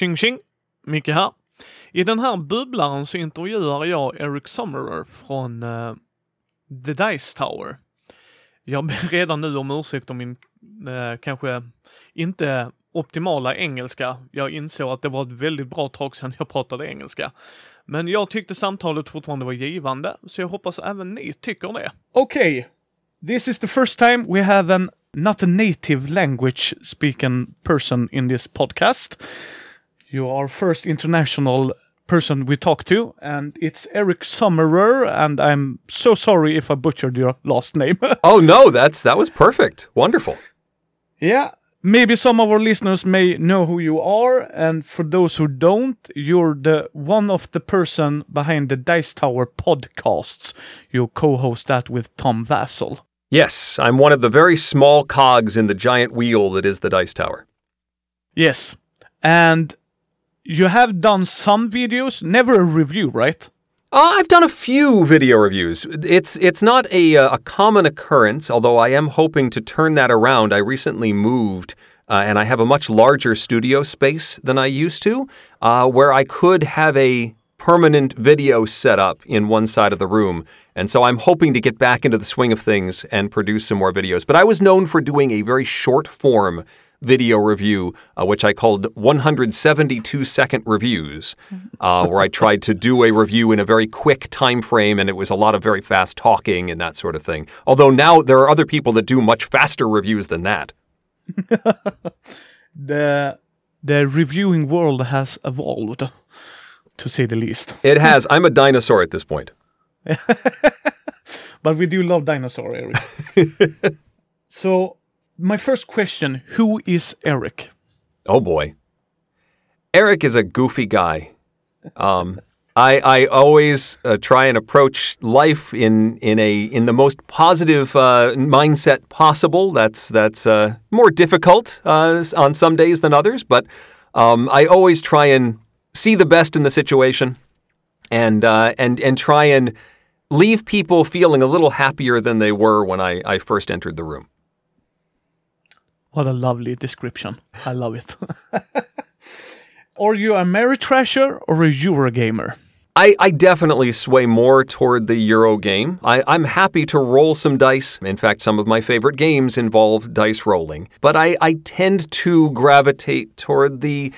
Tjing 0.00 0.16
tjing! 0.16 0.38
Micke 0.86 1.08
här. 1.08 1.32
I 1.92 2.04
den 2.04 2.18
här 2.18 2.36
bubblaren 2.36 3.06
så 3.06 3.16
intervjuar 3.16 3.84
jag 3.84 4.20
Eric 4.20 4.48
Summerer 4.48 5.04
från 5.04 5.62
uh, 5.62 5.94
The 6.86 6.92
Dice 6.92 7.36
Tower. 7.36 7.78
Jag 8.64 8.84
ber 8.84 9.08
redan 9.10 9.40
nu 9.40 9.56
om 9.56 9.70
ursäkt 9.70 10.10
om 10.10 10.16
min 10.16 10.36
uh, 10.88 11.18
kanske 11.22 11.62
inte 12.14 12.70
optimala 12.92 13.54
engelska. 13.54 14.16
Jag 14.32 14.50
insåg 14.50 14.90
att 14.90 15.02
det 15.02 15.08
var 15.08 15.22
ett 15.22 15.32
väldigt 15.32 15.68
bra 15.68 15.88
tag 15.88 16.16
sedan 16.16 16.32
jag 16.38 16.48
pratade 16.48 16.86
engelska. 16.86 17.32
Men 17.86 18.08
jag 18.08 18.30
tyckte 18.30 18.54
samtalet 18.54 19.08
fortfarande 19.08 19.44
var 19.44 19.52
givande, 19.52 20.16
så 20.26 20.40
jag 20.40 20.48
hoppas 20.48 20.78
även 20.78 21.14
ni 21.14 21.32
tycker 21.32 21.72
det. 21.72 21.92
Okay, 22.12 22.64
this 23.26 23.48
is 23.48 23.58
the 23.58 23.66
first 23.66 23.98
time 23.98 24.24
we 24.28 24.42
have 24.42 24.74
an 24.74 24.90
not 25.12 25.42
a 25.42 25.46
native 25.46 26.10
language 26.10 26.74
speaking 26.82 27.46
person 27.62 28.08
in 28.12 28.28
this 28.28 28.48
podcast. 28.48 29.22
You 30.12 30.28
are 30.28 30.48
first 30.48 30.86
international 30.88 31.72
person 32.08 32.44
we 32.44 32.56
talk 32.56 32.82
to, 32.82 33.14
and 33.22 33.56
it's 33.62 33.86
Eric 33.92 34.22
Summerer, 34.24 35.06
and 35.08 35.38
I'm 35.38 35.78
so 35.88 36.16
sorry 36.16 36.56
if 36.56 36.68
I 36.68 36.74
butchered 36.74 37.16
your 37.16 37.36
last 37.44 37.76
name. 37.76 37.96
oh 38.24 38.40
no, 38.40 38.70
that's 38.70 39.04
that 39.04 39.16
was 39.16 39.30
perfect. 39.30 39.88
Wonderful. 39.94 40.36
Yeah. 41.20 41.52
Maybe 41.82 42.16
some 42.16 42.40
of 42.40 42.50
our 42.50 42.58
listeners 42.58 43.06
may 43.06 43.38
know 43.38 43.66
who 43.66 43.78
you 43.78 44.00
are, 44.00 44.40
and 44.52 44.84
for 44.84 45.04
those 45.04 45.36
who 45.36 45.46
don't, 45.46 45.96
you're 46.16 46.56
the 46.60 46.90
one 46.92 47.30
of 47.30 47.48
the 47.52 47.60
person 47.60 48.24
behind 48.30 48.68
the 48.68 48.76
Dice 48.76 49.14
Tower 49.14 49.46
podcasts. 49.46 50.54
You 50.90 51.06
co-host 51.06 51.68
that 51.68 51.88
with 51.88 52.14
Tom 52.16 52.44
Vasel. 52.44 52.98
Yes, 53.30 53.78
I'm 53.78 53.96
one 53.96 54.10
of 54.10 54.22
the 54.22 54.28
very 54.28 54.56
small 54.56 55.04
cogs 55.04 55.56
in 55.56 55.68
the 55.68 55.74
giant 55.74 56.12
wheel 56.12 56.50
that 56.50 56.66
is 56.66 56.80
the 56.80 56.90
Dice 56.90 57.14
Tower. 57.14 57.46
Yes. 58.34 58.74
And 59.22 59.76
you 60.44 60.66
have 60.66 61.00
done 61.00 61.24
some 61.26 61.70
videos, 61.70 62.22
never 62.22 62.60
a 62.60 62.64
review, 62.64 63.08
right? 63.10 63.48
Uh, 63.92 64.12
I've 64.14 64.28
done 64.28 64.42
a 64.42 64.48
few 64.48 65.04
video 65.04 65.36
reviews. 65.36 65.84
It's 65.84 66.36
it's 66.38 66.62
not 66.62 66.86
a 66.92 67.16
uh, 67.16 67.34
a 67.34 67.38
common 67.38 67.86
occurrence, 67.86 68.50
although 68.50 68.76
I 68.76 68.88
am 68.90 69.08
hoping 69.08 69.50
to 69.50 69.60
turn 69.60 69.94
that 69.94 70.10
around. 70.10 70.52
I 70.52 70.58
recently 70.58 71.12
moved, 71.12 71.74
uh, 72.08 72.22
and 72.24 72.38
I 72.38 72.44
have 72.44 72.60
a 72.60 72.64
much 72.64 72.88
larger 72.88 73.34
studio 73.34 73.82
space 73.82 74.36
than 74.44 74.58
I 74.58 74.66
used 74.66 75.02
to, 75.02 75.26
uh, 75.60 75.88
where 75.88 76.12
I 76.12 76.24
could 76.24 76.62
have 76.62 76.96
a 76.96 77.34
permanent 77.58 78.14
video 78.14 78.64
set 78.64 78.98
up 78.98 79.22
in 79.26 79.48
one 79.48 79.66
side 79.66 79.92
of 79.92 79.98
the 79.98 80.06
room. 80.06 80.46
And 80.74 80.88
so 80.88 81.02
I'm 81.02 81.18
hoping 81.18 81.52
to 81.52 81.60
get 81.60 81.76
back 81.76 82.04
into 82.04 82.16
the 82.16 82.24
swing 82.24 82.52
of 82.52 82.60
things 82.60 83.04
and 83.06 83.30
produce 83.30 83.66
some 83.66 83.78
more 83.78 83.92
videos. 83.92 84.24
But 84.26 84.36
I 84.36 84.44
was 84.44 84.62
known 84.62 84.86
for 84.86 85.00
doing 85.00 85.30
a 85.32 85.42
very 85.42 85.64
short 85.64 86.08
form 86.08 86.64
video 87.02 87.38
review, 87.38 87.94
uh, 88.16 88.26
which 88.26 88.44
I 88.44 88.52
called 88.52 88.94
172 88.94 90.24
second 90.24 90.62
reviews, 90.66 91.34
uh, 91.80 92.06
where 92.06 92.20
I 92.20 92.28
tried 92.28 92.62
to 92.62 92.74
do 92.74 93.04
a 93.04 93.10
review 93.10 93.52
in 93.52 93.58
a 93.58 93.64
very 93.64 93.86
quick 93.86 94.28
time 94.30 94.62
frame, 94.62 94.98
and 94.98 95.08
it 95.08 95.16
was 95.16 95.30
a 95.30 95.34
lot 95.34 95.54
of 95.54 95.62
very 95.62 95.80
fast 95.80 96.16
talking 96.16 96.70
and 96.70 96.80
that 96.80 96.96
sort 96.96 97.16
of 97.16 97.22
thing. 97.22 97.48
Although 97.66 97.90
now 97.90 98.22
there 98.22 98.38
are 98.38 98.50
other 98.50 98.66
people 98.66 98.92
that 98.94 99.06
do 99.06 99.20
much 99.20 99.44
faster 99.44 99.88
reviews 99.88 100.26
than 100.26 100.42
that. 100.42 100.72
the 102.74 103.38
the 103.82 104.06
reviewing 104.06 104.68
world 104.68 105.06
has 105.06 105.38
evolved, 105.44 106.02
to 106.98 107.08
say 107.08 107.24
the 107.26 107.36
least. 107.36 107.74
It 107.82 107.98
has. 108.08 108.26
I'm 108.30 108.44
a 108.44 108.50
dinosaur 108.50 109.02
at 109.02 109.10
this 109.10 109.24
point. 109.24 109.52
but 111.62 111.76
we 111.76 111.86
do 111.86 112.02
love 112.02 112.24
dinosaur, 112.24 112.74
Eric. 112.74 112.96
so 114.48 114.96
my 115.40 115.56
first 115.56 115.86
question 115.86 116.42
Who 116.56 116.80
is 116.86 117.16
Eric? 117.24 117.70
Oh 118.26 118.40
boy. 118.40 118.74
Eric 119.92 120.22
is 120.22 120.36
a 120.36 120.42
goofy 120.42 120.86
guy. 120.86 121.32
Um, 121.96 122.40
I, 122.76 123.00
I 123.00 123.26
always 123.26 123.98
uh, 124.04 124.16
try 124.16 124.46
and 124.46 124.56
approach 124.56 125.16
life 125.20 125.74
in, 125.74 126.18
in 126.18 126.38
a 126.38 126.62
in 126.62 126.86
the 126.86 126.92
most 126.92 127.26
positive 127.26 127.96
uh, 127.96 128.34
mindset 128.36 129.08
possible. 129.08 129.72
That's 129.72 130.08
that's 130.08 130.46
uh, 130.46 130.76
more 130.90 131.10
difficult 131.10 131.82
uh, 131.84 132.22
on 132.36 132.54
some 132.54 132.76
days 132.76 133.00
than 133.00 133.12
others, 133.12 133.42
but 133.42 133.66
um, 134.14 134.48
I 134.52 134.66
always 134.66 135.02
try 135.02 135.26
and 135.26 135.58
see 135.94 136.14
the 136.14 136.24
best 136.24 136.54
in 136.54 136.62
the 136.62 136.70
situation, 136.70 137.36
and 138.10 138.44
uh, 138.44 138.72
and 138.78 139.00
and 139.00 139.18
try 139.18 139.46
and 139.46 139.74
leave 140.30 140.64
people 140.64 141.04
feeling 141.04 141.42
a 141.42 141.46
little 141.46 141.70
happier 141.70 142.20
than 142.20 142.38
they 142.38 142.52
were 142.52 142.84
when 142.84 143.00
I, 143.00 143.20
I 143.26 143.38
first 143.38 143.70
entered 143.70 143.96
the 143.96 144.04
room. 144.04 144.29
What 146.12 146.26
a 146.26 146.32
lovely 146.32 146.74
description. 146.74 147.40
I 147.64 147.72
love 147.72 147.94
it. 147.94 148.16
Are 150.00 150.14
you 150.14 150.34
a 150.34 150.44
Ameritrasher 150.44 151.40
or 151.46 151.64
a 151.64 151.70
Eurogamer? 151.70 152.56
I, 152.96 153.14
I 153.18 153.30
definitely 153.30 153.92
sway 153.92 154.26
more 154.26 154.64
toward 154.64 155.06
the 155.06 155.16
Euro 155.16 155.56
game. 155.56 156.00
I, 156.02 156.24
I'm 156.26 156.44
happy 156.44 156.84
to 156.86 156.98
roll 156.98 157.34
some 157.34 157.56
dice. 157.56 157.98
In 158.02 158.16
fact, 158.16 158.42
some 158.42 158.58
of 158.58 158.66
my 158.66 158.80
favorite 158.80 159.16
games 159.16 159.56
involve 159.56 160.12
dice 160.12 160.44
rolling. 160.44 160.88
But 161.00 161.16
I, 161.16 161.36
I 161.40 161.54
tend 161.64 162.10
to 162.10 162.50
gravitate 162.50 163.36
toward 163.36 163.80
the 163.80 164.12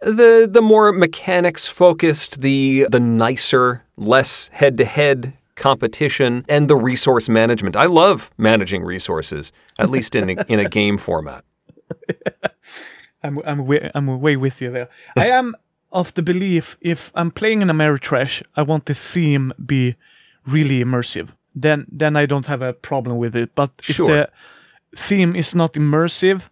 the 0.00 0.48
the 0.50 0.62
more 0.62 0.92
mechanics 0.92 1.66
focused, 1.66 2.40
the 2.40 2.86
the 2.90 3.00
nicer, 3.00 3.84
less 3.96 4.48
head 4.48 4.78
to 4.78 4.84
head 4.84 5.35
competition, 5.56 6.44
and 6.48 6.68
the 6.68 6.76
resource 6.76 7.28
management. 7.28 7.76
I 7.76 7.86
love 7.86 8.30
managing 8.38 8.84
resources, 8.84 9.52
at 9.78 9.90
least 9.90 10.14
in 10.14 10.30
a, 10.30 10.44
in 10.48 10.60
a 10.60 10.68
game 10.68 10.98
format. 10.98 11.44
I'm 13.22 13.40
I'm 13.44 13.66
way, 13.66 13.90
I'm 13.94 14.20
way 14.20 14.36
with 14.36 14.60
you 14.60 14.70
there. 14.70 14.88
I 15.16 15.28
am 15.28 15.56
of 15.90 16.12
the 16.14 16.22
belief 16.22 16.76
if 16.80 17.10
I'm 17.14 17.30
playing 17.30 17.62
in 17.62 17.68
Ameritrash, 17.68 18.42
I 18.56 18.62
want 18.62 18.86
the 18.86 18.94
theme 18.94 19.52
be 19.64 19.96
really 20.46 20.84
immersive. 20.84 21.30
Then 21.54 21.86
then 21.90 22.16
I 22.16 22.26
don't 22.26 22.46
have 22.46 22.62
a 22.62 22.72
problem 22.72 23.16
with 23.18 23.34
it. 23.34 23.54
But 23.54 23.70
sure. 23.80 24.10
if 24.10 24.12
the 24.12 24.98
theme 24.98 25.34
is 25.34 25.54
not 25.54 25.72
immersive, 25.72 26.42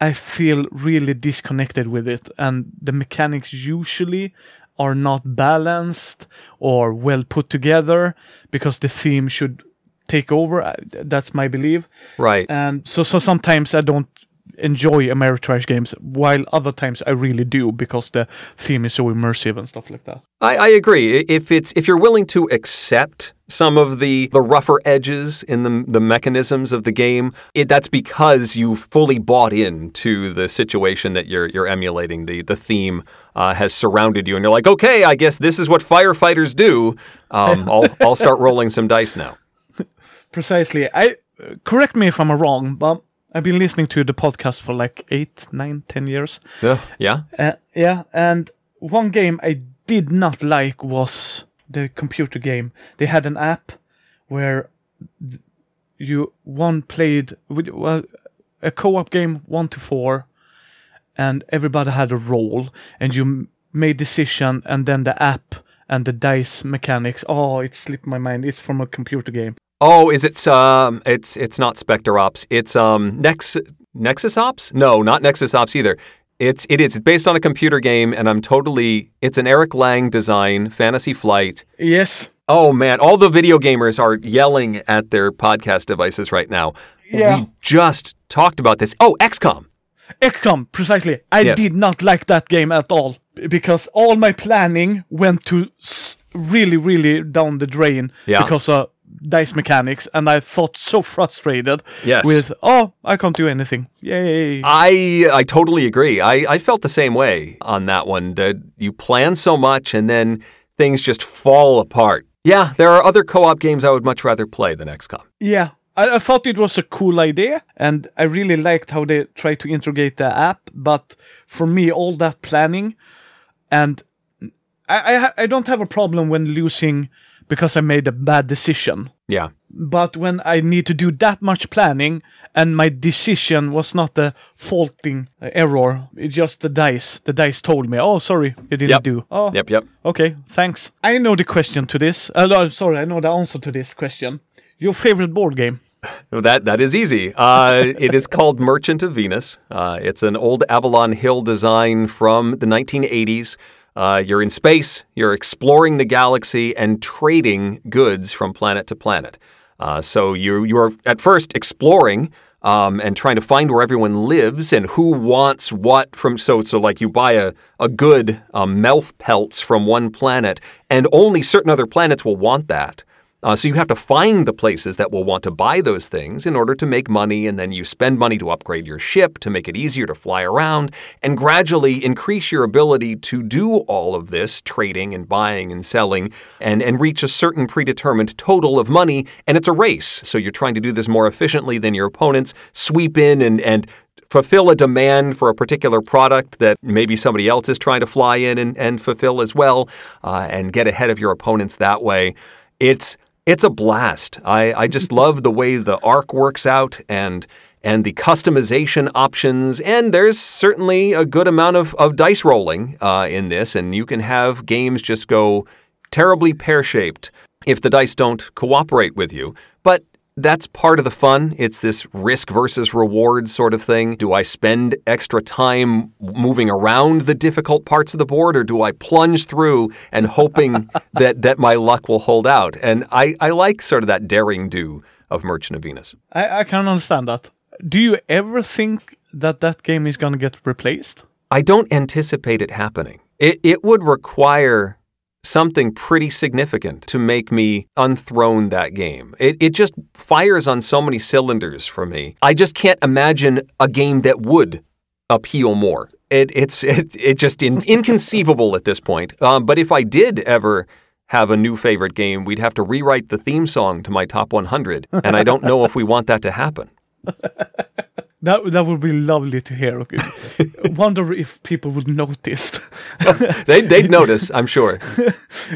I 0.00 0.12
feel 0.12 0.66
really 0.70 1.14
disconnected 1.14 1.88
with 1.88 2.06
it, 2.06 2.28
and 2.38 2.66
the 2.80 2.92
mechanics 2.92 3.52
usually 3.52 4.32
are 4.78 4.94
not 4.94 5.36
balanced 5.36 6.26
or 6.58 6.92
well 6.92 7.24
put 7.24 7.50
together 7.50 8.14
because 8.50 8.78
the 8.78 8.88
theme 8.88 9.28
should 9.28 9.62
take 10.06 10.32
over. 10.32 10.62
Uh, 10.62 10.74
that's 10.90 11.34
my 11.34 11.48
belief. 11.48 11.88
Right. 12.16 12.46
And 12.48 12.86
so, 12.86 13.02
so 13.02 13.18
sometimes 13.18 13.74
I 13.74 13.80
don't 13.80 14.08
enjoy 14.58 15.06
Ameritrash 15.06 15.66
games, 15.66 15.94
while 16.00 16.44
other 16.52 16.72
times 16.72 17.02
I 17.06 17.10
really 17.10 17.44
do 17.44 17.72
because 17.72 18.10
the 18.10 18.26
theme 18.56 18.84
is 18.84 18.94
so 18.94 19.04
immersive 19.04 19.56
and 19.56 19.68
stuff 19.68 19.90
like 19.90 20.04
that. 20.04 20.22
I, 20.40 20.56
I 20.56 20.68
agree. 20.68 21.20
If 21.20 21.50
it's 21.50 21.72
if 21.76 21.88
you're 21.88 21.98
willing 21.98 22.26
to 22.26 22.48
accept 22.52 23.32
some 23.48 23.78
of 23.78 23.98
the 23.98 24.28
the 24.32 24.40
rougher 24.40 24.80
edges 24.84 25.42
in 25.42 25.62
the 25.62 25.84
the 25.88 26.00
mechanisms 26.00 26.72
of 26.72 26.84
the 26.84 26.92
game, 26.92 27.32
it, 27.54 27.68
that's 27.68 27.88
because 27.88 28.56
you 28.56 28.76
fully 28.76 29.18
bought 29.18 29.52
into 29.52 30.32
the 30.32 30.48
situation 30.48 31.14
that 31.14 31.26
you're 31.26 31.48
you're 31.48 31.66
emulating. 31.66 32.26
The 32.26 32.42
the 32.42 32.56
theme 32.56 33.02
uh, 33.34 33.54
has 33.54 33.72
surrounded 33.74 34.28
you, 34.28 34.36
and 34.36 34.42
you're 34.42 34.52
like, 34.52 34.66
okay, 34.66 35.04
I 35.04 35.14
guess 35.14 35.38
this 35.38 35.58
is 35.58 35.68
what 35.68 35.82
firefighters 35.82 36.54
do. 36.54 36.96
Um, 37.30 37.68
I'll 37.68 37.86
I'll 38.00 38.16
start 38.16 38.38
rolling 38.38 38.68
some 38.68 38.88
dice 38.88 39.16
now. 39.16 39.38
Precisely. 40.32 40.88
I 40.92 41.16
correct 41.64 41.96
me 41.96 42.08
if 42.08 42.20
I'm 42.20 42.30
wrong, 42.30 42.74
but 42.74 43.02
I've 43.34 43.44
been 43.44 43.58
listening 43.58 43.88
to 43.88 44.04
the 44.04 44.14
podcast 44.14 44.60
for 44.60 44.72
like 44.72 45.04
eight, 45.10 45.48
nine, 45.52 45.82
ten 45.86 46.06
years. 46.06 46.40
Yeah, 46.62 46.80
yeah, 46.98 47.22
uh, 47.38 47.52
yeah. 47.74 48.04
And 48.12 48.50
one 48.78 49.10
game 49.10 49.38
I 49.42 49.60
did 49.86 50.10
not 50.10 50.42
like 50.42 50.82
was 50.82 51.44
the 51.68 51.90
computer 51.90 52.38
game. 52.38 52.72
They 52.96 53.06
had 53.06 53.26
an 53.26 53.36
app 53.36 53.72
where 54.28 54.70
you 55.98 56.32
one 56.44 56.82
played 56.82 57.36
with 57.48 57.68
well, 57.68 58.02
a 58.62 58.70
co-op 58.70 59.10
game 59.10 59.42
one 59.46 59.68
to 59.68 59.80
four, 59.80 60.26
and 61.16 61.44
everybody 61.50 61.90
had 61.90 62.12
a 62.12 62.16
role, 62.16 62.70
and 62.98 63.14
you 63.14 63.48
made 63.74 63.98
decision, 63.98 64.62
and 64.64 64.86
then 64.86 65.04
the 65.04 65.22
app 65.22 65.56
and 65.86 66.06
the 66.06 66.12
dice 66.14 66.64
mechanics. 66.64 67.24
Oh, 67.28 67.60
it 67.60 67.74
slipped 67.74 68.06
my 68.06 68.18
mind. 68.18 68.46
It's 68.46 68.60
from 68.60 68.80
a 68.80 68.86
computer 68.86 69.32
game. 69.32 69.56
Oh, 69.80 70.10
is 70.10 70.24
it? 70.24 70.46
Um, 70.48 71.02
it's 71.06 71.36
it's 71.36 71.58
not 71.58 71.78
Specter 71.78 72.18
Ops. 72.18 72.46
It's 72.50 72.74
um 72.76 73.20
Nex 73.20 73.56
Nexus 73.94 74.36
Ops. 74.36 74.72
No, 74.74 75.02
not 75.02 75.22
Nexus 75.22 75.54
Ops 75.54 75.76
either. 75.76 75.96
It's 76.38 76.66
it 76.70 76.80
is 76.80 76.96
it's 76.96 77.02
based 77.04 77.28
on 77.28 77.36
a 77.36 77.40
computer 77.40 77.78
game, 77.80 78.12
and 78.12 78.28
I'm 78.28 78.40
totally. 78.40 79.10
It's 79.20 79.38
an 79.38 79.46
Eric 79.46 79.74
Lang 79.74 80.10
design, 80.10 80.70
Fantasy 80.70 81.14
Flight. 81.14 81.64
Yes. 81.78 82.30
Oh 82.48 82.72
man, 82.72 82.98
all 82.98 83.16
the 83.18 83.28
video 83.28 83.58
gamers 83.58 83.98
are 84.00 84.16
yelling 84.16 84.76
at 84.88 85.10
their 85.10 85.30
podcast 85.30 85.86
devices 85.86 86.32
right 86.32 86.48
now. 86.50 86.72
Yeah. 87.10 87.40
We 87.40 87.48
just 87.60 88.16
talked 88.28 88.58
about 88.60 88.78
this. 88.78 88.94
Oh, 89.00 89.16
XCOM. 89.20 89.66
XCOM, 90.22 90.66
precisely. 90.72 91.20
I 91.30 91.40
Yes. 91.42 91.58
did 91.60 91.74
not 91.74 92.02
like 92.02 92.26
that 92.26 92.48
game 92.48 92.72
at 92.72 92.90
all 92.90 93.16
because 93.48 93.86
all 93.92 94.16
my 94.16 94.32
planning 94.32 95.04
went 95.10 95.44
to 95.46 95.68
s- 95.82 96.16
really, 96.34 96.76
really 96.78 97.22
down 97.22 97.58
the 97.58 97.66
drain 97.66 98.10
Yeah. 98.26 98.42
because 98.42 98.68
of 98.68 98.88
dice 99.28 99.54
mechanics, 99.54 100.08
and 100.14 100.28
I 100.28 100.40
thought 100.40 100.76
so 100.76 101.02
frustrated 101.02 101.82
Yes. 102.04 102.24
with, 102.26 102.52
oh, 102.62 102.92
I 103.04 103.16
can't 103.16 103.36
do 103.36 103.48
anything. 103.48 103.88
Yay. 104.00 104.62
I 104.64 105.28
I 105.32 105.42
totally 105.44 105.86
agree. 105.86 106.20
I, 106.20 106.54
I 106.54 106.58
felt 106.58 106.82
the 106.82 106.88
same 106.88 107.14
way 107.14 107.56
on 107.60 107.86
that 107.86 108.06
one. 108.06 108.34
That 108.34 108.56
you 108.76 108.92
plan 108.92 109.34
so 109.36 109.56
much 109.56 109.94
and 109.94 110.08
then 110.08 110.42
things 110.76 111.02
just 111.02 111.22
fall 111.22 111.80
apart. 111.80 112.26
Yeah, 112.44 112.72
there 112.76 112.88
are 112.90 113.04
other 113.04 113.24
co-op 113.24 113.58
games 113.60 113.84
I 113.84 113.90
would 113.90 114.04
much 114.04 114.24
rather 114.24 114.46
play 114.46 114.74
than 114.76 114.88
XCOM. 114.88 115.24
Yeah. 115.40 115.70
I, 115.96 116.14
I 116.14 116.18
thought 116.20 116.46
it 116.46 116.56
was 116.56 116.78
a 116.78 116.82
cool 116.82 117.18
idea, 117.20 117.62
and 117.76 118.06
I 118.16 118.22
really 118.22 118.56
liked 118.56 118.90
how 118.90 119.04
they 119.04 119.24
tried 119.34 119.58
to 119.60 119.68
integrate 119.68 120.16
the 120.16 120.24
app. 120.24 120.60
But 120.72 121.16
for 121.46 121.66
me, 121.66 121.90
all 121.90 122.12
that 122.16 122.40
planning, 122.42 122.94
and 123.70 124.02
I, 124.88 125.16
I, 125.16 125.42
I 125.42 125.46
don't 125.46 125.66
have 125.66 125.80
a 125.82 125.86
problem 125.86 126.28
when 126.28 126.44
losing 126.54 127.08
because 127.48 127.76
I 127.76 127.80
made 127.80 128.06
a 128.08 128.12
bad 128.12 128.46
decision. 128.46 129.10
Yeah. 129.28 129.48
But 129.70 130.16
when 130.16 130.40
I 130.44 130.60
need 130.60 130.86
to 130.86 130.94
do 130.94 131.10
that 131.12 131.42
much 131.42 131.68
planning 131.70 132.22
and 132.54 132.76
my 132.76 132.88
decision 132.88 133.72
was 133.72 133.94
not 133.94 134.16
a 134.18 134.32
faulting 134.54 135.28
uh, 135.42 135.50
error, 135.52 136.08
it's 136.16 136.34
just 136.36 136.60
the 136.60 136.68
dice. 136.68 137.20
The 137.24 137.32
dice 137.32 137.60
told 137.62 137.88
me, 137.88 137.98
"Oh, 137.98 138.18
sorry, 138.18 138.54
you 138.70 138.76
didn't 138.76 138.90
Yep. 138.90 139.02
do." 139.02 139.24
Oh, 139.30 139.50
Yep, 139.54 139.70
yep. 139.70 139.84
Okay, 140.04 140.36
thanks. 140.48 140.90
I 141.02 141.18
know 141.18 141.36
the 141.36 141.44
question 141.44 141.86
to 141.86 141.98
this. 141.98 142.30
Uh, 142.34 142.46
no, 142.46 142.68
sorry, 142.70 142.98
I 142.98 143.04
know 143.04 143.20
the 143.20 143.30
answer 143.30 143.58
to 143.60 143.70
this 143.72 143.94
question. 143.94 144.40
Your 144.78 144.94
favorite 144.94 145.32
board 145.34 145.56
game? 145.56 145.80
Well, 146.30 146.42
That 146.42 146.64
that 146.64 146.80
is 146.80 146.94
easy. 146.94 147.32
Uh, 147.36 147.82
it 147.98 148.14
is 148.14 148.26
called 148.26 148.60
Merchant 148.60 149.02
of 149.02 149.12
Venus. 149.14 149.58
Uh, 149.70 149.98
it's 150.02 150.22
an 150.22 150.36
old 150.36 150.62
Avalon 150.68 151.12
Hill 151.12 151.42
design 151.42 152.06
from 152.08 152.52
the 152.58 152.66
1980s. 152.66 153.56
Uh, 153.98 154.22
you're 154.24 154.40
in 154.40 154.48
space. 154.48 155.04
You're 155.16 155.34
exploring 155.34 155.96
the 155.96 156.04
galaxy 156.04 156.76
and 156.76 157.02
trading 157.02 157.80
goods 157.88 158.32
from 158.32 158.52
planet 158.52 158.86
to 158.86 158.94
planet. 158.94 159.38
Uh, 159.80 160.00
so 160.00 160.34
you 160.34 160.62
you're 160.62 160.92
at 161.04 161.20
first 161.20 161.52
exploring 161.56 162.30
um, 162.62 163.00
and 163.00 163.16
trying 163.16 163.34
to 163.34 163.40
find 163.40 163.72
where 163.72 163.82
everyone 163.82 164.28
lives 164.28 164.72
and 164.72 164.86
who 164.86 165.14
wants 165.14 165.72
what 165.72 166.14
from. 166.14 166.38
So 166.38 166.60
so 166.60 166.78
like 166.78 167.00
you 167.00 167.08
buy 167.08 167.32
a 167.32 167.54
a 167.80 167.88
good 167.88 168.40
um, 168.54 168.80
melf 168.80 169.18
pelts 169.18 169.60
from 169.60 169.84
one 169.84 170.10
planet, 170.12 170.60
and 170.88 171.08
only 171.10 171.42
certain 171.42 171.68
other 171.68 171.86
planets 171.86 172.24
will 172.24 172.36
want 172.36 172.68
that. 172.68 173.02
Uh, 173.40 173.54
so 173.54 173.68
you 173.68 173.74
have 173.74 173.86
to 173.86 173.94
find 173.94 174.48
the 174.48 174.52
places 174.52 174.96
that 174.96 175.12
will 175.12 175.22
want 175.22 175.44
to 175.44 175.50
buy 175.50 175.80
those 175.80 176.08
things 176.08 176.44
in 176.44 176.56
order 176.56 176.74
to 176.74 176.84
make 176.84 177.08
money, 177.08 177.46
and 177.46 177.56
then 177.56 177.70
you 177.70 177.84
spend 177.84 178.18
money 178.18 178.36
to 178.36 178.50
upgrade 178.50 178.84
your 178.84 178.98
ship 178.98 179.38
to 179.38 179.48
make 179.48 179.68
it 179.68 179.76
easier 179.76 180.06
to 180.06 180.14
fly 180.14 180.42
around, 180.42 180.90
and 181.22 181.38
gradually 181.38 182.04
increase 182.04 182.50
your 182.50 182.64
ability 182.64 183.14
to 183.14 183.44
do 183.44 183.76
all 183.76 184.16
of 184.16 184.30
this 184.30 184.60
trading 184.62 185.14
and 185.14 185.28
buying 185.28 185.70
and 185.70 185.86
selling, 185.86 186.32
and, 186.60 186.82
and 186.82 187.00
reach 187.00 187.22
a 187.22 187.28
certain 187.28 187.68
predetermined 187.68 188.36
total 188.36 188.76
of 188.76 188.88
money. 188.88 189.24
And 189.46 189.56
it's 189.56 189.68
a 189.68 189.72
race. 189.72 190.20
So 190.24 190.36
you're 190.36 190.50
trying 190.50 190.74
to 190.74 190.80
do 190.80 190.90
this 190.90 191.08
more 191.08 191.28
efficiently 191.28 191.78
than 191.78 191.94
your 191.94 192.06
opponents, 192.06 192.54
sweep 192.72 193.16
in 193.16 193.40
and, 193.40 193.60
and 193.60 193.88
fulfill 194.30 194.68
a 194.68 194.74
demand 194.74 195.38
for 195.38 195.48
a 195.48 195.54
particular 195.54 196.00
product 196.00 196.58
that 196.58 196.76
maybe 196.82 197.14
somebody 197.14 197.46
else 197.46 197.68
is 197.68 197.78
trying 197.78 198.00
to 198.00 198.06
fly 198.06 198.36
in 198.36 198.58
and, 198.58 198.76
and 198.76 199.00
fulfill 199.00 199.40
as 199.40 199.54
well, 199.54 199.88
uh, 200.24 200.48
and 200.50 200.72
get 200.72 200.88
ahead 200.88 201.08
of 201.08 201.20
your 201.20 201.30
opponents 201.30 201.76
that 201.76 202.02
way. 202.02 202.34
It's 202.80 203.16
it's 203.48 203.64
a 203.64 203.70
blast. 203.70 204.38
I, 204.44 204.74
I 204.74 204.88
just 204.88 205.10
love 205.10 205.42
the 205.42 205.50
way 205.50 205.78
the 205.78 205.98
arc 206.00 206.34
works 206.34 206.66
out 206.66 207.00
and 207.08 207.46
and 207.82 208.04
the 208.04 208.12
customization 208.12 209.10
options. 209.14 209.80
And 209.80 210.12
there's 210.12 210.38
certainly 210.38 211.14
a 211.14 211.24
good 211.24 211.48
amount 211.48 211.76
of, 211.76 211.94
of 211.94 212.16
dice 212.16 212.44
rolling 212.44 212.98
uh, 213.00 213.26
in 213.30 213.48
this, 213.48 213.74
and 213.74 213.94
you 213.94 214.04
can 214.04 214.20
have 214.20 214.66
games 214.66 215.00
just 215.00 215.28
go 215.28 215.64
terribly 216.10 216.52
pear 216.52 216.82
shaped 216.82 217.30
if 217.66 217.80
the 217.80 217.88
dice 217.88 218.14
don't 218.14 218.54
cooperate 218.54 219.16
with 219.16 219.32
you. 219.32 219.54
But 219.82 220.02
that's 220.42 220.66
part 220.66 220.98
of 220.98 221.04
the 221.04 221.10
fun. 221.10 221.54
It's 221.58 221.80
this 221.80 222.06
risk 222.12 222.50
versus 222.50 222.94
reward 222.94 223.48
sort 223.48 223.74
of 223.74 223.82
thing. 223.82 224.16
Do 224.16 224.32
I 224.32 224.42
spend 224.42 224.96
extra 225.06 225.42
time 225.42 226.12
moving 226.20 226.70
around 226.70 227.22
the 227.22 227.34
difficult 227.34 227.84
parts 227.84 228.14
of 228.14 228.18
the 228.18 228.26
board, 228.26 228.56
or 228.56 228.64
do 228.64 228.82
I 228.82 228.92
plunge 228.92 229.46
through 229.46 229.90
and 230.12 230.26
hoping 230.26 230.88
that, 231.14 231.42
that 231.42 231.58
my 231.58 231.74
luck 231.74 232.08
will 232.08 232.20
hold 232.20 232.46
out? 232.46 232.76
And 232.82 233.04
I, 233.10 233.36
I 233.40 233.50
like 233.50 233.82
sort 233.82 234.02
of 234.02 234.06
that 234.08 234.28
daring 234.28 234.68
do 234.68 235.02
of 235.30 235.44
Merchant 235.44 235.76
of 235.76 235.82
Venus. 235.82 236.14
I, 236.32 236.60
I 236.60 236.64
can 236.64 236.88
understand 236.88 237.28
that. 237.28 237.50
Do 237.86 237.98
you 237.98 238.18
ever 238.28 238.62
think 238.62 239.16
that 239.32 239.60
that 239.60 239.82
game 239.82 240.06
is 240.06 240.16
gonna 240.16 240.38
get 240.38 240.58
replaced? 240.64 241.24
I 241.50 241.62
don't 241.62 241.92
anticipate 241.92 242.62
it 242.62 242.70
happening. 242.70 243.20
It, 243.38 243.60
it 243.62 243.84
would 243.84 244.02
require 244.02 244.97
something 245.42 245.92
pretty 245.92 246.30
significant 246.30 247.02
to 247.02 247.18
make 247.18 247.50
me 247.52 247.86
unthrone 247.96 248.70
that 248.70 248.94
game. 248.94 249.34
It, 249.38 249.56
it 249.60 249.70
just 249.70 249.94
fires 250.14 250.66
on 250.66 250.82
so 250.82 251.00
many 251.00 251.18
cylinders 251.18 251.86
for 251.86 252.06
me. 252.06 252.36
I 252.42 252.54
just 252.54 252.74
can't 252.74 252.98
imagine 253.02 253.60
a 253.78 253.88
game 253.88 254.22
that 254.22 254.42
would 254.42 254.84
appeal 255.30 255.74
more. 255.74 256.10
It, 256.30 256.50
it's 256.54 256.84
it, 256.84 257.16
it 257.16 257.38
just 257.38 257.62
in, 257.62 257.82
inconceivable 257.86 258.76
at 258.76 258.84
this 258.84 259.00
point. 259.00 259.40
Um, 259.42 259.64
but 259.64 259.78
if 259.78 259.92
I 259.92 260.02
did 260.02 260.40
ever 260.40 260.86
have 261.28 261.50
a 261.50 261.56
new 261.56 261.76
favorite 261.76 262.14
game, 262.14 262.44
we'd 262.44 262.58
have 262.58 262.74
to 262.74 262.82
rewrite 262.82 263.28
the 263.28 263.38
theme 263.38 263.66
song 263.66 264.02
to 264.02 264.10
my 264.10 264.24
top 264.24 264.52
100, 264.52 265.06
and 265.12 265.36
I 265.36 265.44
don't 265.44 265.62
know 265.62 265.84
if 265.84 265.94
we 265.94 266.02
want 266.02 266.26
that 266.26 266.42
to 266.42 266.50
happen. 266.50 266.90
That 268.42 268.70
that 268.72 268.86
would 268.86 269.00
be 269.00 269.12
lovely 269.12 269.60
to 269.60 269.74
hear. 269.74 270.00
Okay. 270.00 270.18
Wonder 270.96 271.32
if 271.32 271.60
people 271.62 271.90
would 271.92 272.08
notice. 272.08 272.72
They, 273.66 273.80
they'd 273.82 274.10
notice, 274.18 274.50
I'm 274.54 274.66
sure. 274.66 274.98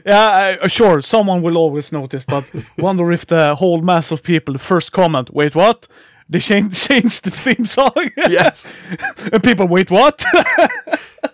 yeah, 0.06 0.56
I, 0.62 0.68
sure, 0.68 1.02
someone 1.02 1.42
will 1.42 1.56
always 1.56 1.90
notice, 1.92 2.24
but 2.24 2.44
wonder 2.78 3.10
if 3.12 3.26
the 3.26 3.54
whole 3.56 3.82
mass 3.82 4.12
of 4.12 4.22
people, 4.22 4.52
the 4.52 4.58
first 4.60 4.92
comment, 4.92 5.30
wait, 5.34 5.54
what? 5.54 5.88
They 6.28 6.38
changed, 6.38 6.76
changed 6.88 7.24
the 7.24 7.30
theme 7.30 7.66
song. 7.66 7.92
Yes. 8.16 8.70
and 9.32 9.42
people, 9.42 9.66
wait, 9.66 9.90
what? 9.90 10.24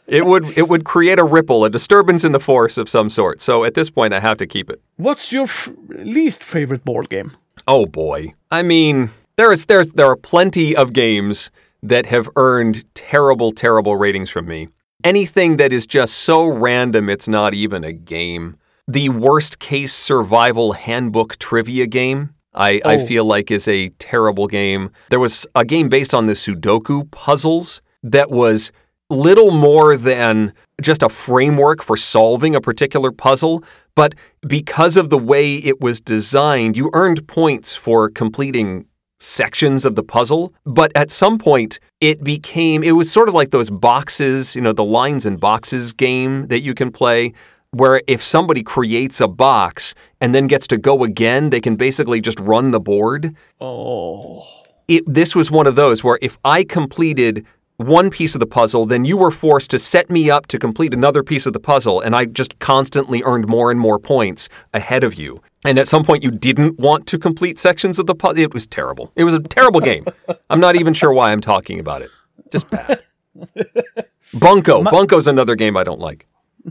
It 0.06 0.24
would 0.24 0.56
it 0.56 0.68
would 0.68 0.84
create 0.84 1.18
a 1.18 1.24
ripple, 1.24 1.64
a 1.64 1.70
disturbance 1.70 2.24
in 2.26 2.32
the 2.32 2.40
force 2.40 2.78
of 2.78 2.88
some 2.88 3.08
sort. 3.10 3.40
So 3.40 3.64
at 3.64 3.74
this 3.74 3.90
point, 3.90 4.12
I 4.14 4.20
have 4.20 4.38
to 4.38 4.46
keep 4.46 4.70
it. 4.70 4.80
What's 4.96 5.30
your 5.32 5.44
f- 5.44 5.68
least 5.88 6.42
favorite 6.42 6.84
board 6.84 7.08
game? 7.10 7.30
Oh 7.66 7.86
boy. 7.86 8.34
I 8.50 8.62
mean, 8.62 9.10
there 9.38 9.52
is 9.52 9.64
there's 9.66 9.88
there 9.92 10.06
are 10.06 10.16
plenty 10.16 10.76
of 10.76 10.92
games 10.92 11.50
that 11.82 12.06
have 12.06 12.28
earned 12.36 12.84
terrible, 12.94 13.52
terrible 13.52 13.96
ratings 13.96 14.28
from 14.30 14.46
me. 14.46 14.68
Anything 15.04 15.56
that 15.58 15.72
is 15.72 15.86
just 15.86 16.12
so 16.14 16.46
random 16.46 17.08
it's 17.08 17.28
not 17.28 17.54
even 17.54 17.84
a 17.84 17.92
game. 17.92 18.56
The 18.88 19.08
worst 19.10 19.60
case 19.60 19.92
survival 19.92 20.72
handbook 20.72 21.38
trivia 21.38 21.86
game. 21.86 22.34
I, 22.52 22.80
I 22.84 22.96
Oh. 22.96 23.06
feel 23.06 23.24
like 23.24 23.50
is 23.52 23.68
a 23.68 23.90
terrible 24.00 24.48
game. 24.48 24.90
There 25.10 25.20
was 25.20 25.46
a 25.54 25.64
game 25.64 25.88
based 25.88 26.12
on 26.14 26.26
the 26.26 26.32
Sudoku 26.32 27.08
puzzles 27.12 27.80
that 28.02 28.30
was 28.30 28.72
little 29.08 29.52
more 29.52 29.96
than 29.96 30.52
just 30.82 31.02
a 31.02 31.08
framework 31.08 31.80
for 31.82 31.96
solving 31.96 32.56
a 32.56 32.60
particular 32.60 33.12
puzzle, 33.12 33.62
but 33.94 34.14
because 34.46 34.96
of 34.96 35.10
the 35.10 35.18
way 35.18 35.56
it 35.56 35.80
was 35.80 36.00
designed, 36.00 36.76
you 36.76 36.90
earned 36.92 37.28
points 37.28 37.76
for 37.76 38.08
completing 38.10 38.84
sections 39.18 39.84
of 39.84 39.94
the 39.94 40.02
puzzle. 40.02 40.52
But 40.64 40.92
at 40.94 41.10
some 41.10 41.38
point, 41.38 41.80
it 42.00 42.22
became, 42.22 42.82
it 42.82 42.92
was 42.92 43.10
sort 43.10 43.28
of 43.28 43.34
like 43.34 43.50
those 43.50 43.70
boxes, 43.70 44.54
you 44.56 44.62
know, 44.62 44.72
the 44.72 44.84
lines 44.84 45.26
and 45.26 45.38
boxes 45.40 45.92
game 45.92 46.46
that 46.48 46.60
you 46.60 46.74
can 46.74 46.90
play. 46.90 47.32
Where 47.70 48.00
if 48.06 48.24
somebody 48.24 48.62
creates 48.62 49.20
a 49.20 49.28
box 49.28 49.94
and 50.22 50.34
then 50.34 50.46
gets 50.46 50.66
to 50.68 50.78
go 50.78 51.04
again, 51.04 51.50
they 51.50 51.60
can 51.60 51.76
basically 51.76 52.20
just 52.20 52.40
run 52.40 52.70
the 52.70 52.80
board 52.80 53.36
Oh. 53.60 54.46
it, 54.88 55.04
this 55.06 55.36
was 55.36 55.50
one 55.50 55.66
of 55.66 55.74
those 55.74 56.02
where 56.02 56.18
if 56.22 56.38
I 56.44 56.64
completed 56.64 57.44
one 57.76 58.10
piece 58.10 58.34
of 58.34 58.40
the 58.40 58.46
puzzle, 58.46 58.86
then 58.86 59.04
you 59.04 59.16
were 59.16 59.30
forced 59.30 59.70
to 59.70 59.78
set 59.78 60.10
me 60.10 60.30
up 60.30 60.46
to 60.48 60.58
complete 60.58 60.92
another 60.94 61.22
piece 61.22 61.46
of 61.46 61.52
the 61.52 61.60
puzzle, 61.60 62.00
and 62.00 62.16
I 62.16 62.24
just 62.24 62.58
constantly 62.58 63.22
earned 63.22 63.46
more 63.46 63.70
and 63.70 63.78
more 63.78 63.98
points 64.00 64.48
ahead 64.74 65.04
of 65.04 65.14
you. 65.14 65.40
And 65.64 65.78
at 65.78 65.88
some 65.88 66.04
point, 66.04 66.22
you 66.22 66.30
didn't 66.30 66.78
want 66.78 67.06
to 67.08 67.18
complete 67.18 67.58
sections 67.58 67.98
of 67.98 68.06
the 68.06 68.14
puzzle. 68.14 68.42
It 68.42 68.54
was 68.54 68.66
terrible. 68.66 69.12
It 69.16 69.24
was 69.24 69.34
a 69.34 69.40
terrible 69.40 69.80
game. 69.80 70.04
I'm 70.50 70.60
not 70.60 70.76
even 70.76 70.94
sure 70.94 71.12
why 71.12 71.32
I'm 71.32 71.40
talking 71.40 71.80
about 71.80 72.02
it. 72.02 72.10
Just 72.52 72.70
bad. 72.70 73.00
Bunko. 74.34 74.82
Bunko's 74.84 75.26
another 75.26 75.54
game 75.56 75.76
I 75.76 75.84
don't 75.84 76.00
like. 76.00 76.26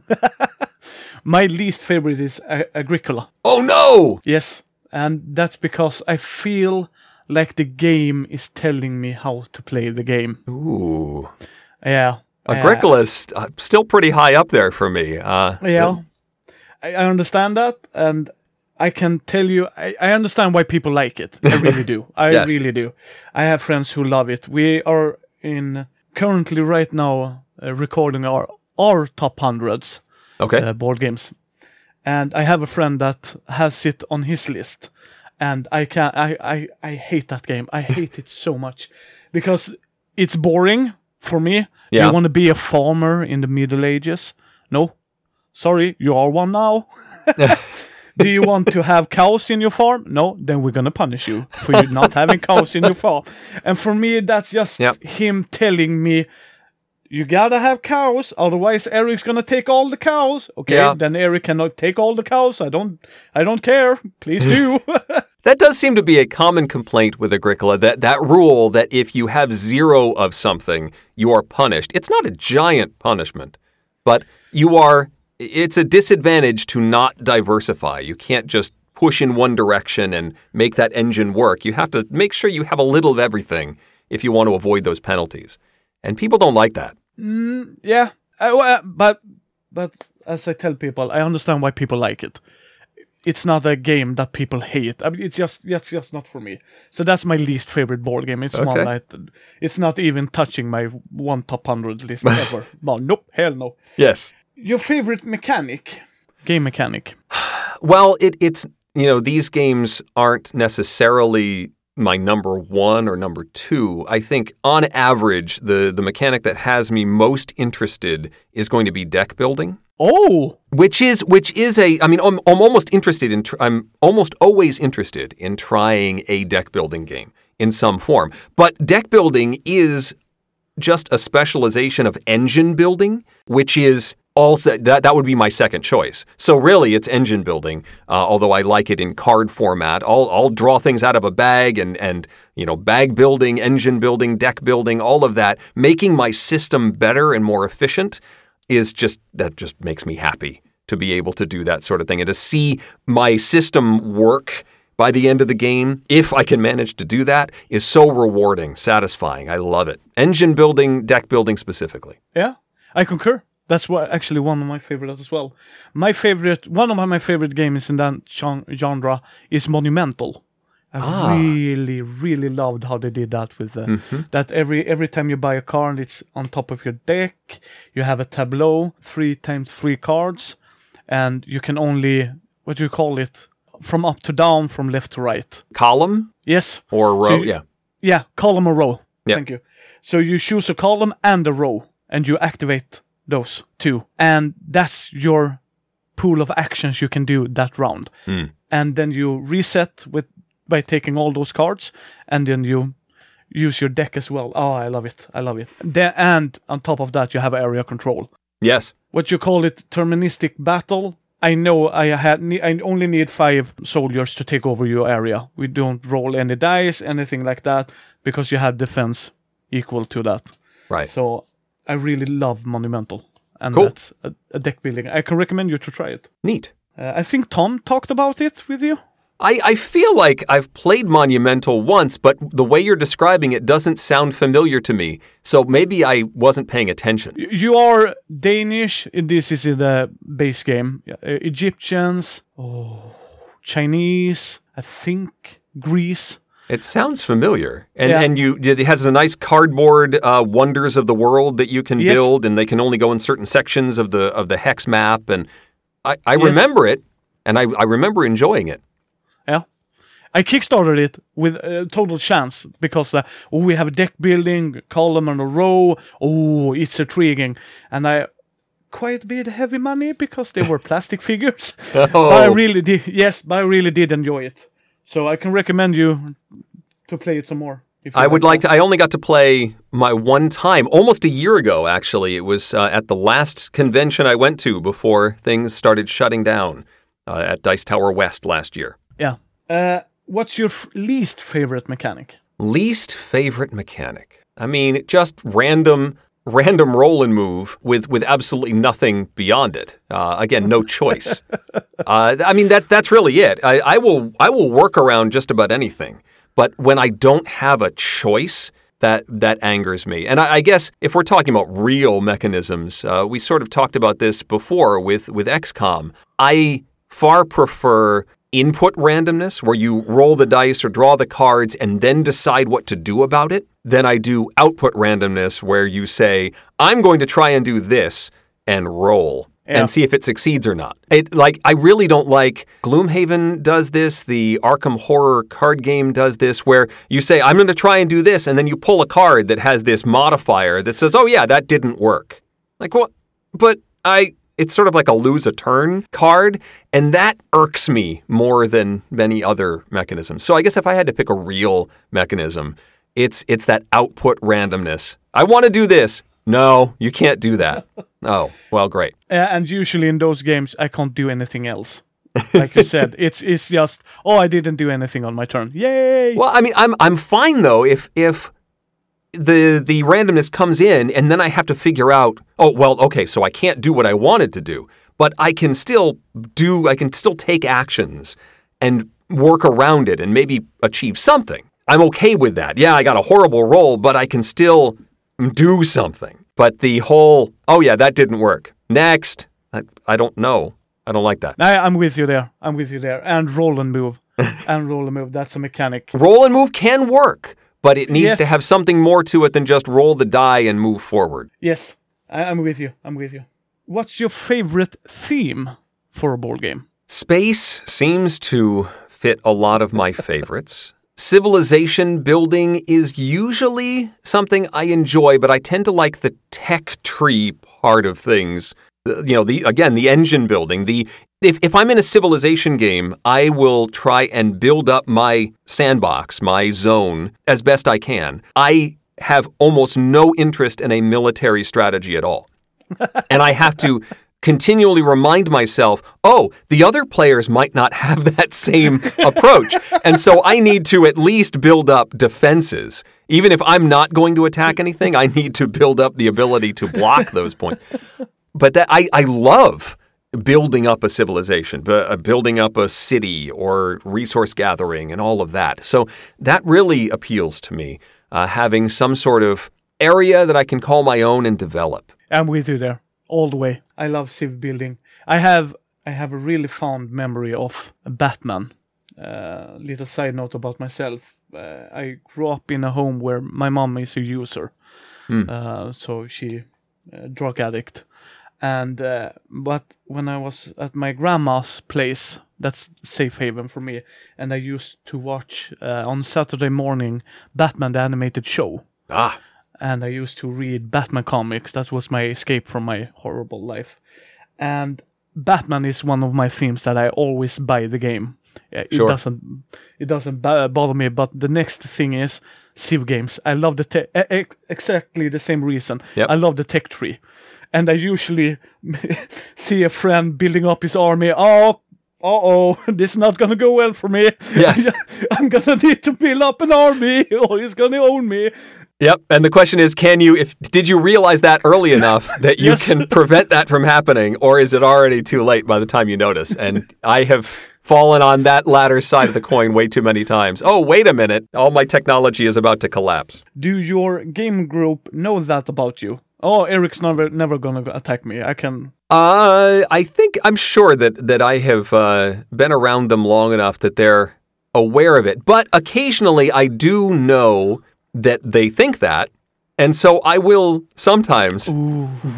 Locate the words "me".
9.01-9.11, 14.89-15.17, 41.39-41.67, 53.93-54.19, 56.03-56.25, 96.39-96.59, 116.91-117.05, 150.05-150.15, 234.93-235.19, 310.07-310.25, 347.89-348.23, 457.73-457.99, 483.81-484.01, 500.95-501.09, 514.09-514.31, 518.27-518.49, 538.25-538.41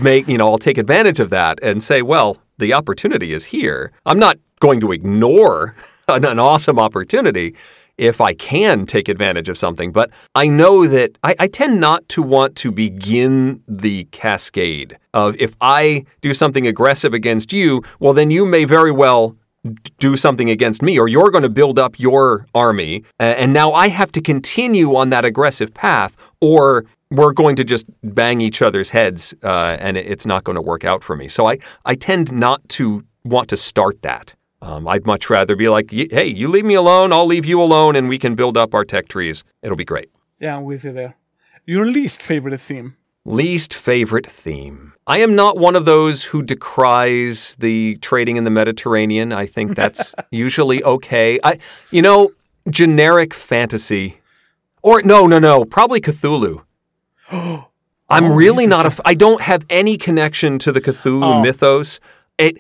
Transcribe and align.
make 0.01 0.27
you 0.29 0.37
know 0.37 0.47
I'll 0.49 0.57
take 0.57 0.77
advantage 0.77 1.19
of 1.19 1.29
that 1.31 1.59
and 1.61 1.83
say, 1.83 2.01
well, 2.01 2.37
the 2.57 2.73
opportunity 2.73 3.33
is 3.33 3.45
here. 3.45 3.91
I'm 4.05 4.19
not 4.19 4.37
going 4.61 4.79
to 4.79 4.93
ignore 4.93 5.75
an, 6.07 6.23
an 6.23 6.39
awesome 6.39 6.79
opportunity 6.79 7.55
if 7.99 8.21
I 8.21 8.33
can 8.33 8.85
take 8.85 9.09
advantage 9.09 9.49
of 9.49 9.57
something, 9.57 9.91
but 9.91 10.09
I 10.33 10.47
know 10.47 10.87
that 10.87 11.17
I, 11.23 11.35
I 11.39 11.47
tend 11.47 11.79
not 11.79 12.07
to 12.09 12.21
want 12.21 12.55
to 12.57 12.71
begin 12.71 13.61
the 13.67 14.05
cascade 14.05 14.97
of 15.13 15.35
if 15.37 15.55
I 15.61 16.05
do 16.21 16.33
something 16.33 16.65
aggressive 16.65 17.13
against 17.13 17.51
you, 17.53 17.83
well, 17.99 18.13
then 18.13 18.31
you 18.31 18.45
may 18.45 18.63
very 18.65 18.91
well 18.91 19.35
do 19.99 20.15
something 20.15 20.49
against 20.49 20.81
me, 20.81 20.97
or 20.97 21.09
you're 21.09 21.31
going 21.31 21.43
to 21.43 21.49
build 21.49 21.77
up 21.77 21.99
your 21.99 22.45
army, 22.55 23.03
and 23.19 23.51
now 23.53 23.73
I 23.73 23.89
have 23.89 24.11
to 24.13 24.21
continue 24.21 24.95
on 24.95 25.09
that 25.09 25.25
aggressive 25.25 25.73
path, 25.73 26.15
or 26.39 26.85
we're 27.11 27.33
going 27.33 27.55
to 27.57 27.63
just 27.63 27.85
bang 28.03 28.39
each 28.39 28.61
other's 28.61 28.91
heads, 28.91 29.33
uh, 29.43 29.75
and 29.79 29.97
it's 29.97 30.25
not 30.25 30.43
going 30.45 30.55
to 30.55 30.61
work 30.61 30.85
out 30.85 31.03
for 31.03 31.15
me. 31.15 31.27
So 31.27 31.49
I, 31.49 31.57
I 31.85 31.95
tend 31.95 32.31
not 32.31 32.67
to 32.69 33.03
want 33.25 33.49
to 33.49 33.57
start 33.57 34.01
that. 34.03 34.33
Um, 34.61 34.87
I'd 34.87 35.05
much 35.05 35.29
rather 35.29 35.55
be 35.55 35.69
like, 35.69 35.89
hey, 35.91 36.25
you 36.27 36.49
leave 36.49 36.65
me 36.65 36.73
alone, 36.75 37.13
I'll 37.13 37.25
leave 37.25 37.45
you 37.45 37.61
alone, 37.61 37.95
and 37.95 38.09
we 38.09 38.19
can 38.19 38.35
build 38.35 38.57
up 38.57 38.73
our 38.73 38.83
tech 38.83 39.07
trees. 39.07 39.43
It'll 39.61 39.77
be 39.77 39.85
great. 39.85 40.09
Yeah, 40.39 40.57
I'm 40.57 40.65
with 40.65 40.83
you 40.83 40.91
there. 40.91 41.15
Your 41.65 41.85
least 41.85 42.21
favorite 42.21 42.59
theme? 42.59 42.95
Least 43.25 43.73
favorite 43.73 44.25
theme. 44.25 44.93
I 45.07 45.19
am 45.19 45.35
not 45.35 45.57
one 45.57 45.75
of 45.75 45.85
those 45.85 46.25
who 46.25 46.41
decries 46.43 47.55
the 47.57 47.95
trading 48.01 48.37
in 48.37 48.43
the 48.43 48.49
Mediterranean. 48.49 49.31
I 49.31 49.45
think 49.45 49.75
that's 49.75 50.13
usually 50.31 50.83
okay. 50.83 51.39
I, 51.43 51.59
you 51.91 52.01
know, 52.01 52.31
generic 52.69 53.33
fantasy, 53.33 54.19
or 54.81 55.01
no, 55.03 55.25
no, 55.27 55.39
no, 55.39 55.63
probably 55.65 56.01
Cthulhu. 56.01 56.63
I'm 57.31 58.31
really 58.33 58.65
not 58.67 58.85
a. 58.87 59.01
I 59.05 59.13
don't 59.13 59.41
have 59.41 59.65
any 59.69 59.97
connection 59.97 60.57
to 60.59 60.71
the 60.71 60.81
Cthulhu 60.81 61.23
Oh. 61.23 61.41
mythos. 61.41 61.99
It. 62.37 62.59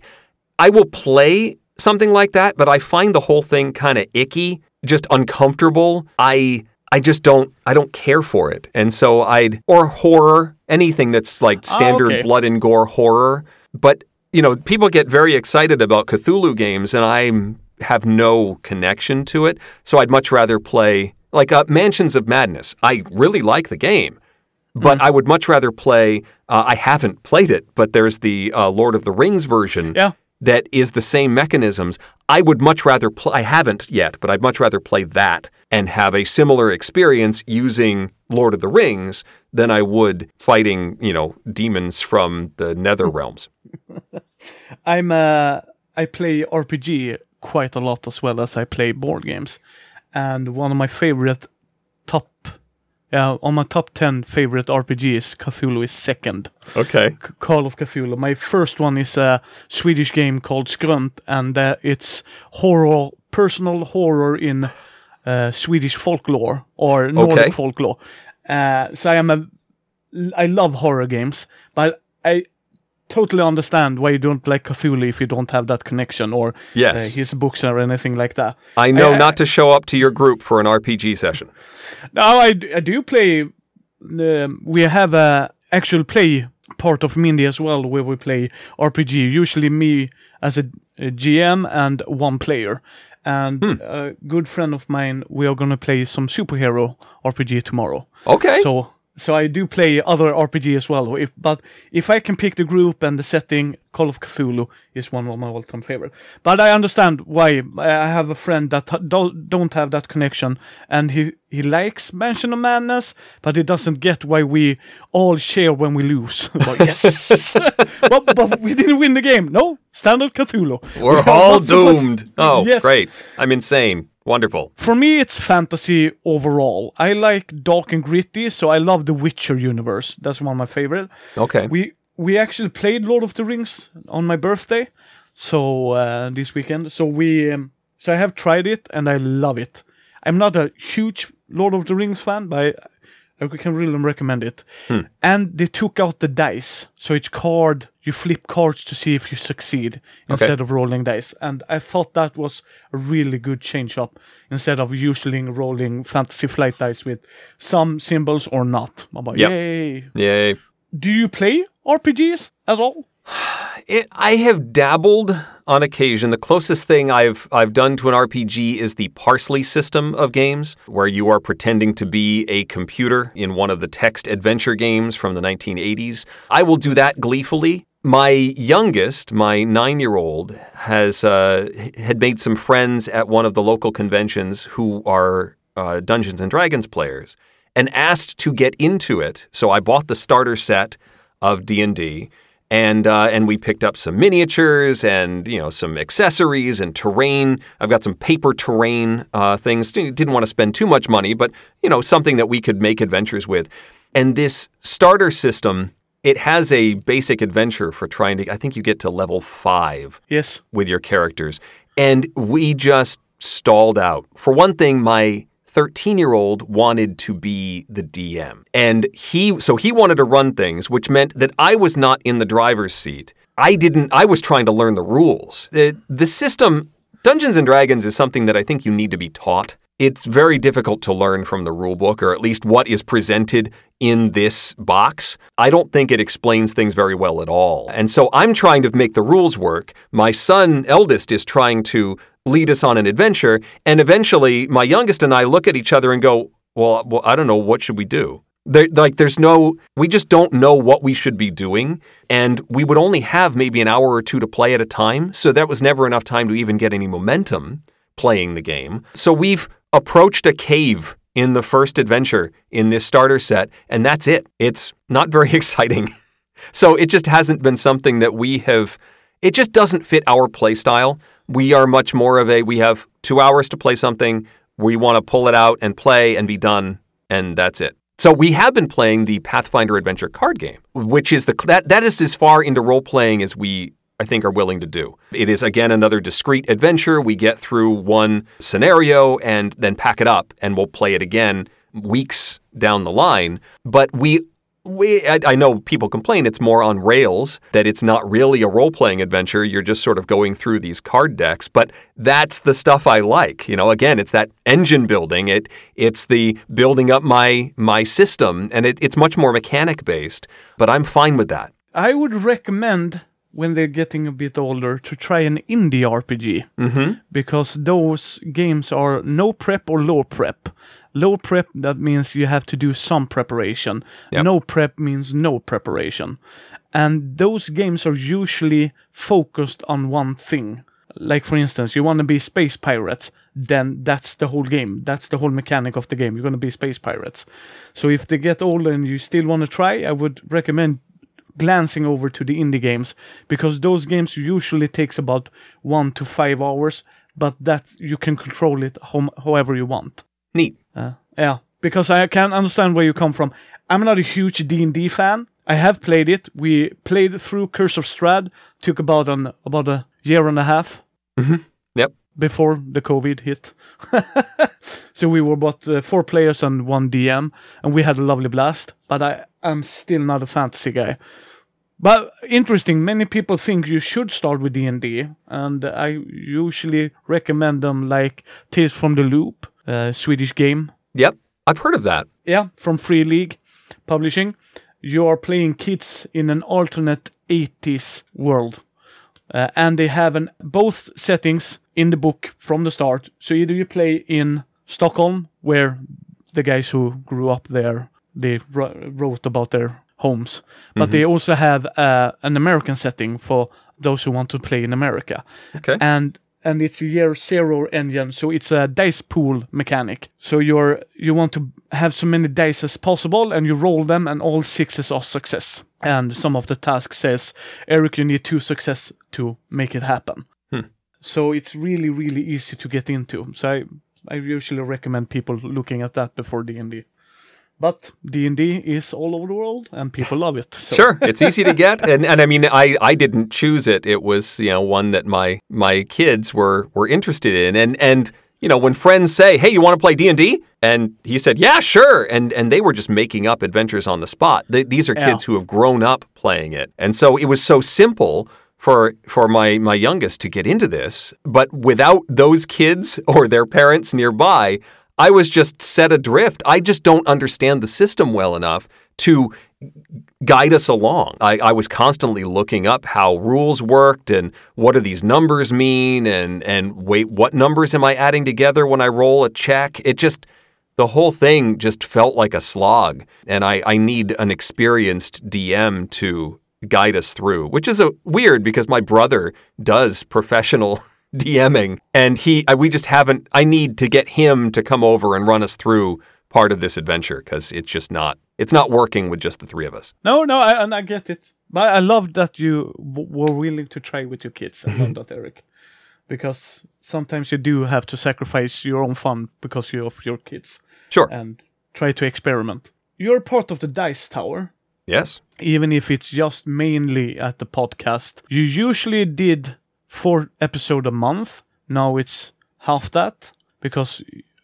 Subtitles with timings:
[0.59, 4.61] I will play something like that, but I find the whole thing kind of icky,
[4.85, 6.05] just uncomfortable.
[6.17, 6.65] I.
[6.91, 8.67] I just don't I don't care for it.
[8.73, 12.21] And so I'd or horror, anything that's like standard okay.
[12.23, 13.45] blood and gore horror.
[13.75, 19.23] But you know, people get very excited about Cthulhu games, and I have no connection
[19.25, 19.59] to it.
[19.83, 22.75] So I'd much rather play like uh, Mansions of Madness.
[22.81, 24.19] I really like the game,
[24.73, 26.23] but I would much rather play.
[26.47, 29.93] Uh, I haven't played it, but there's the uh, Lord of the Rings version.
[29.95, 30.13] Yeah.
[30.41, 31.99] That is the same mechanisms.
[32.29, 33.33] I would much rather play.
[33.33, 38.11] I haven't yet, but I'd much rather play that and have a similar experience using
[38.29, 43.49] Lord of the Rings than I would fighting, you know, demons from the Nether realms.
[44.85, 45.61] I'm uh,
[45.97, 49.59] I play RPG quite a lot as well as I play board games,
[50.13, 51.47] and one of my favorite
[52.05, 52.47] top,
[53.11, 56.49] yeah, on my top ten favorite RPGs, Cthulhu is second.
[56.75, 57.09] Okay.
[57.25, 58.17] C- Call of Cthulhu.
[58.17, 64.35] My first one is a Swedish game called Skrunt, and uh, it's horror, personal horror
[64.37, 64.69] in
[65.25, 67.51] uh, Swedish folklore or Nordic Okay.
[67.51, 67.97] folklore.
[68.47, 69.45] Uh, so I am a,
[70.37, 72.45] I love horror games, but I
[73.09, 76.95] totally understand why you don't like Cthulhu if you don't have that connection or Yes.
[76.95, 78.55] uh, his books or anything like that.
[78.77, 81.49] I know I- not to show up to your group for an RPG session.
[82.13, 83.49] Now I, I do play.
[84.01, 89.13] Um, we have a actual play part of Mindy as well, where we play RPG.
[89.31, 90.07] Usually me
[90.41, 90.63] as a,
[90.97, 92.81] a GM and one player.
[93.25, 96.95] And a good friend of mine, we are gonna play some superhero
[97.25, 98.07] RPG tomorrow.
[98.25, 98.61] Okay.
[98.63, 101.15] So so I do play other RPG as well.
[101.15, 105.11] If, but if I can pick the group and the setting, Call of Cthulhu is
[105.11, 106.11] one of my all-time favorite.
[106.43, 107.63] But I understand why.
[107.77, 112.59] I have a friend that don't have that connection, and he he likes Mansion of
[112.59, 114.77] Madness, but he doesn't get why we
[115.11, 116.49] all share when we lose.
[116.53, 117.53] But yes,
[118.01, 119.47] but, but we didn't win the game.
[119.51, 120.77] No, standard Cthulhu.
[121.05, 122.19] We're We all doomed.
[122.37, 122.81] Oh, Yes.
[122.81, 123.09] great.
[123.37, 124.07] I'm insane.
[124.25, 124.71] Wonderful.
[124.75, 126.93] For me, it's fantasy overall.
[126.97, 130.15] I like dark and gritty, so I love the Witcher universe.
[130.23, 131.09] That's one of my favorite.
[131.37, 131.67] Okay.
[131.67, 131.81] We
[132.17, 134.87] we actually played Lord of the Rings on my birthday,
[135.33, 136.91] so uh, this weekend.
[136.91, 139.83] So we um, so I have tried it and I love it.
[140.25, 142.73] I'm not a huge Lord of the Rings fan, but I,
[143.41, 144.63] I can really recommend it.
[144.87, 145.01] Hmm.
[145.21, 147.87] And they took out the dice, so each card.
[148.01, 151.35] You flip cards to see if you succeed instead of rolling dice.
[151.41, 154.17] And I thought that was a really good change up
[154.49, 157.19] instead of usually rolling fantasy flight dice with
[157.59, 159.05] some symbols or not.
[159.15, 159.49] I'm like, Yep.
[159.51, 160.05] yay!
[160.15, 160.55] Yay.
[160.97, 163.07] Do you play RPGs at all?
[163.87, 166.29] It, I have dabbled on occasion.
[166.29, 170.75] The closest thing I've I've done to an RPG is the Parsely system of games,
[170.85, 175.15] where you are pretending to be a computer in one of the text adventure games
[175.15, 176.25] from the 1980s.
[176.51, 177.87] I will do that gleefully.
[178.03, 183.91] My youngest, my nine-year-old, has uh, had made some friends at one of the local
[183.91, 187.35] conventions who are uh, Dungeons and Dragons players,
[187.75, 189.47] and asked to get into it.
[189.51, 190.95] So I bought the starter set
[191.41, 192.29] of D and D
[192.71, 197.59] and uh, and we picked up some miniatures and you know some accessories and terrain.
[197.79, 199.91] I've got some paper terrain uh, things.
[199.91, 201.51] Didn't want to spend too much money, but
[201.81, 203.69] you know something that we could make adventures with.
[204.15, 208.51] And this starter system, it has a basic adventure for trying to.
[208.51, 210.61] I think you get to level five Yes.
[210.71, 211.59] with your characters.
[211.97, 214.25] And we just stalled out.
[214.35, 218.63] For one thing, my 13 year old wanted to be the DM.
[218.73, 222.39] And he, so he wanted to run things, which meant that I was not in
[222.39, 223.33] the driver's seat.
[223.57, 225.69] I didn't, I was trying to learn the rules.
[225.71, 226.91] The, the system,
[227.23, 229.77] Dungeons and Dragons is something that I think you need to be taught.
[229.99, 233.73] It's very difficult to learn from the rule book, or at least what is presented
[233.99, 235.37] in this box.
[235.57, 237.89] I don't think it explains things very well at all.
[237.93, 239.91] And so I'm trying to make the rules work.
[240.13, 243.59] My son, eldest, is trying to lead us on an adventure.
[243.85, 247.35] And eventually, my youngest and I look at each other and go, Well, well I
[247.35, 247.55] don't know.
[247.55, 248.43] What should we do?
[248.65, 252.01] There, like, there's no, we just don't know what we should be doing.
[252.29, 255.33] And we would only have maybe an hour or two to play at a time.
[255.33, 257.83] So that was never enough time to even get any momentum
[258.15, 259.03] playing the game.
[259.15, 264.27] So we've approached a cave in the first adventure in this starter set, and that's
[264.27, 264.45] it.
[264.59, 266.09] It's not very exciting.
[266.71, 268.97] so it just hasn't been something that we have,
[269.41, 271.19] it just doesn't fit our play style.
[271.49, 275.15] We are much more of a, we have two hours to play something, we want
[275.15, 277.97] to pull it out and play and be done, and that's it.
[278.19, 282.03] So we have been playing the Pathfinder Adventure card game, which is the that that
[282.03, 285.17] is as far into role playing as we I think are willing to do.
[285.31, 287.21] It is again another discrete adventure.
[287.21, 291.67] We get through one scenario and then pack it up and we'll play it again
[291.93, 293.59] weeks down the line.
[293.85, 294.41] But we
[294.89, 298.67] we I, I know people complain it's more on rails that it's not really a
[298.67, 299.63] role playing adventure.
[299.63, 303.69] You're just sort of going through these card decks, but that's the stuff I like.
[303.69, 305.47] You know, again, it's that engine building.
[305.47, 310.47] It it's the building up my my system, and it, it's much more mechanic based.
[310.77, 311.73] But I'm fine with that.
[311.93, 313.21] I would recommend
[313.51, 317.13] when they're getting a bit older to try an indie RPG Mm-hmm.
[317.31, 320.69] because those games are no prep or low prep.
[321.13, 324.03] Low prep that means you have to do some preparation.
[324.31, 324.43] Yep.
[324.43, 326.37] No prep means no preparation.
[326.93, 330.83] And those games are usually focused on one thing.
[331.15, 335.01] Like for instance, you want to be space pirates, then that's the whole game.
[335.03, 336.35] That's the whole mechanic of the game.
[336.35, 337.45] You're going to be space pirates.
[337.93, 340.99] So if they get older and you still want to try, I would recommend
[341.57, 343.15] glancing over to the indie games
[343.47, 345.49] because those games usually takes about
[345.81, 347.03] one to five hours,
[347.35, 350.23] but that you can control it hom- however you want.
[350.53, 350.77] Neat.
[350.95, 353.51] Uh, yeah, because I can understand where you come from.
[353.89, 355.47] I'm not a huge D and D fan.
[355.67, 356.49] I have played it.
[356.55, 358.49] We played through Curse of Strahd.
[358.81, 361.03] Took about an about a year and a half
[361.95, 362.13] Yep.
[362.37, 363.73] before the COVID hit.
[365.13, 367.51] so we were about uh, four players and one DM,
[367.83, 368.93] and we had a lovely blast.
[369.07, 371.17] But I am still not a fantasy guy.
[372.01, 378.07] But interesting, many people think you should start with D&D, and I usually recommend them
[378.07, 380.91] like Tales from the Loop, uh, Swedish game.
[381.13, 381.35] Yep.
[381.67, 382.27] I've heard of that.
[382.45, 383.57] Yeah, from Free League
[384.05, 384.55] Publishing.
[385.01, 388.79] You are playing kids in an alternate 80s world.
[389.53, 393.29] Uh, and they have an, both settings in the book from the start.
[393.39, 395.97] So either you play in Stockholm, where
[396.53, 400.61] the guys who grew up there they wr- wrote about their homes,
[400.95, 403.69] but they also have uh, an American setting for
[404.03, 405.43] those who want to play in America
[405.75, 405.97] Okay.
[405.99, 410.29] and and it's a year zero engine, so it's a dice pool mechanic.
[410.37, 414.27] So you're you want to have so many dice as possible, and you roll them,
[414.27, 415.83] and all sixes are success.
[416.01, 417.53] And some of the tasks says,
[417.87, 420.45] Eric, you need two success to make it happen.
[420.71, 420.87] Hmm.
[421.21, 423.53] So it's really really easy to get into.
[423.53, 423.83] So I
[424.27, 427.05] I usually recommend people looking at that before D and D.
[427.79, 430.73] But D and D is all over the world, and people love it.
[430.73, 430.95] So.
[430.95, 434.05] Sure, it's easy to get, and and I mean, I I didn't choose it.
[434.05, 438.31] It was you know one that my my kids were were interested in, and and
[438.59, 441.39] you know when friends say, hey, you want to play D and D, and he
[441.39, 444.65] said, yeah, sure, and and they were just making up adventures on the spot.
[444.69, 445.29] They, these are Yeah.
[445.31, 448.47] kids who have grown up playing it, and so it was so simple.
[448.81, 453.65] For, for my, my youngest to get into this, but without those kids or their
[453.65, 454.79] parents nearby,
[455.19, 456.63] I was just set adrift.
[456.65, 459.53] I just don't understand the system well enough to
[460.45, 461.35] guide us along.
[461.41, 466.25] I, I was constantly looking up how rules worked and what do these numbers mean
[466.25, 470.01] and and wait, what numbers am I adding together when I roll a check?
[470.05, 470.45] It just
[470.95, 473.25] the whole thing just felt like a slog.
[473.45, 478.63] And I, I need an experienced DM to guide us through, which is a weird
[478.63, 479.53] because my brother
[479.83, 480.99] does professional
[481.35, 485.35] DMing and he I, we just haven't I need to get him to come over
[485.35, 489.29] and run us through part of this adventure because it's just not it's not working
[489.29, 490.13] with just the three of us.
[490.25, 491.53] No, no, I, and I get it.
[491.69, 494.83] But I love that you w- were willing to try with your kids.
[494.87, 495.63] I love that, Eric.
[496.27, 500.81] Because sometimes you do have to sacrifice your own fun because you of your kids
[501.09, 501.27] Sure.
[501.31, 501.61] and
[501.93, 502.91] try to experiment.
[503.17, 504.73] You're part of the Dice Tower,
[505.07, 505.41] Yes.
[505.59, 508.41] even if it's just mainly at the podcast.
[508.49, 509.75] You usually did
[510.09, 511.63] four episode a month.
[511.87, 514.21] Now it's half that because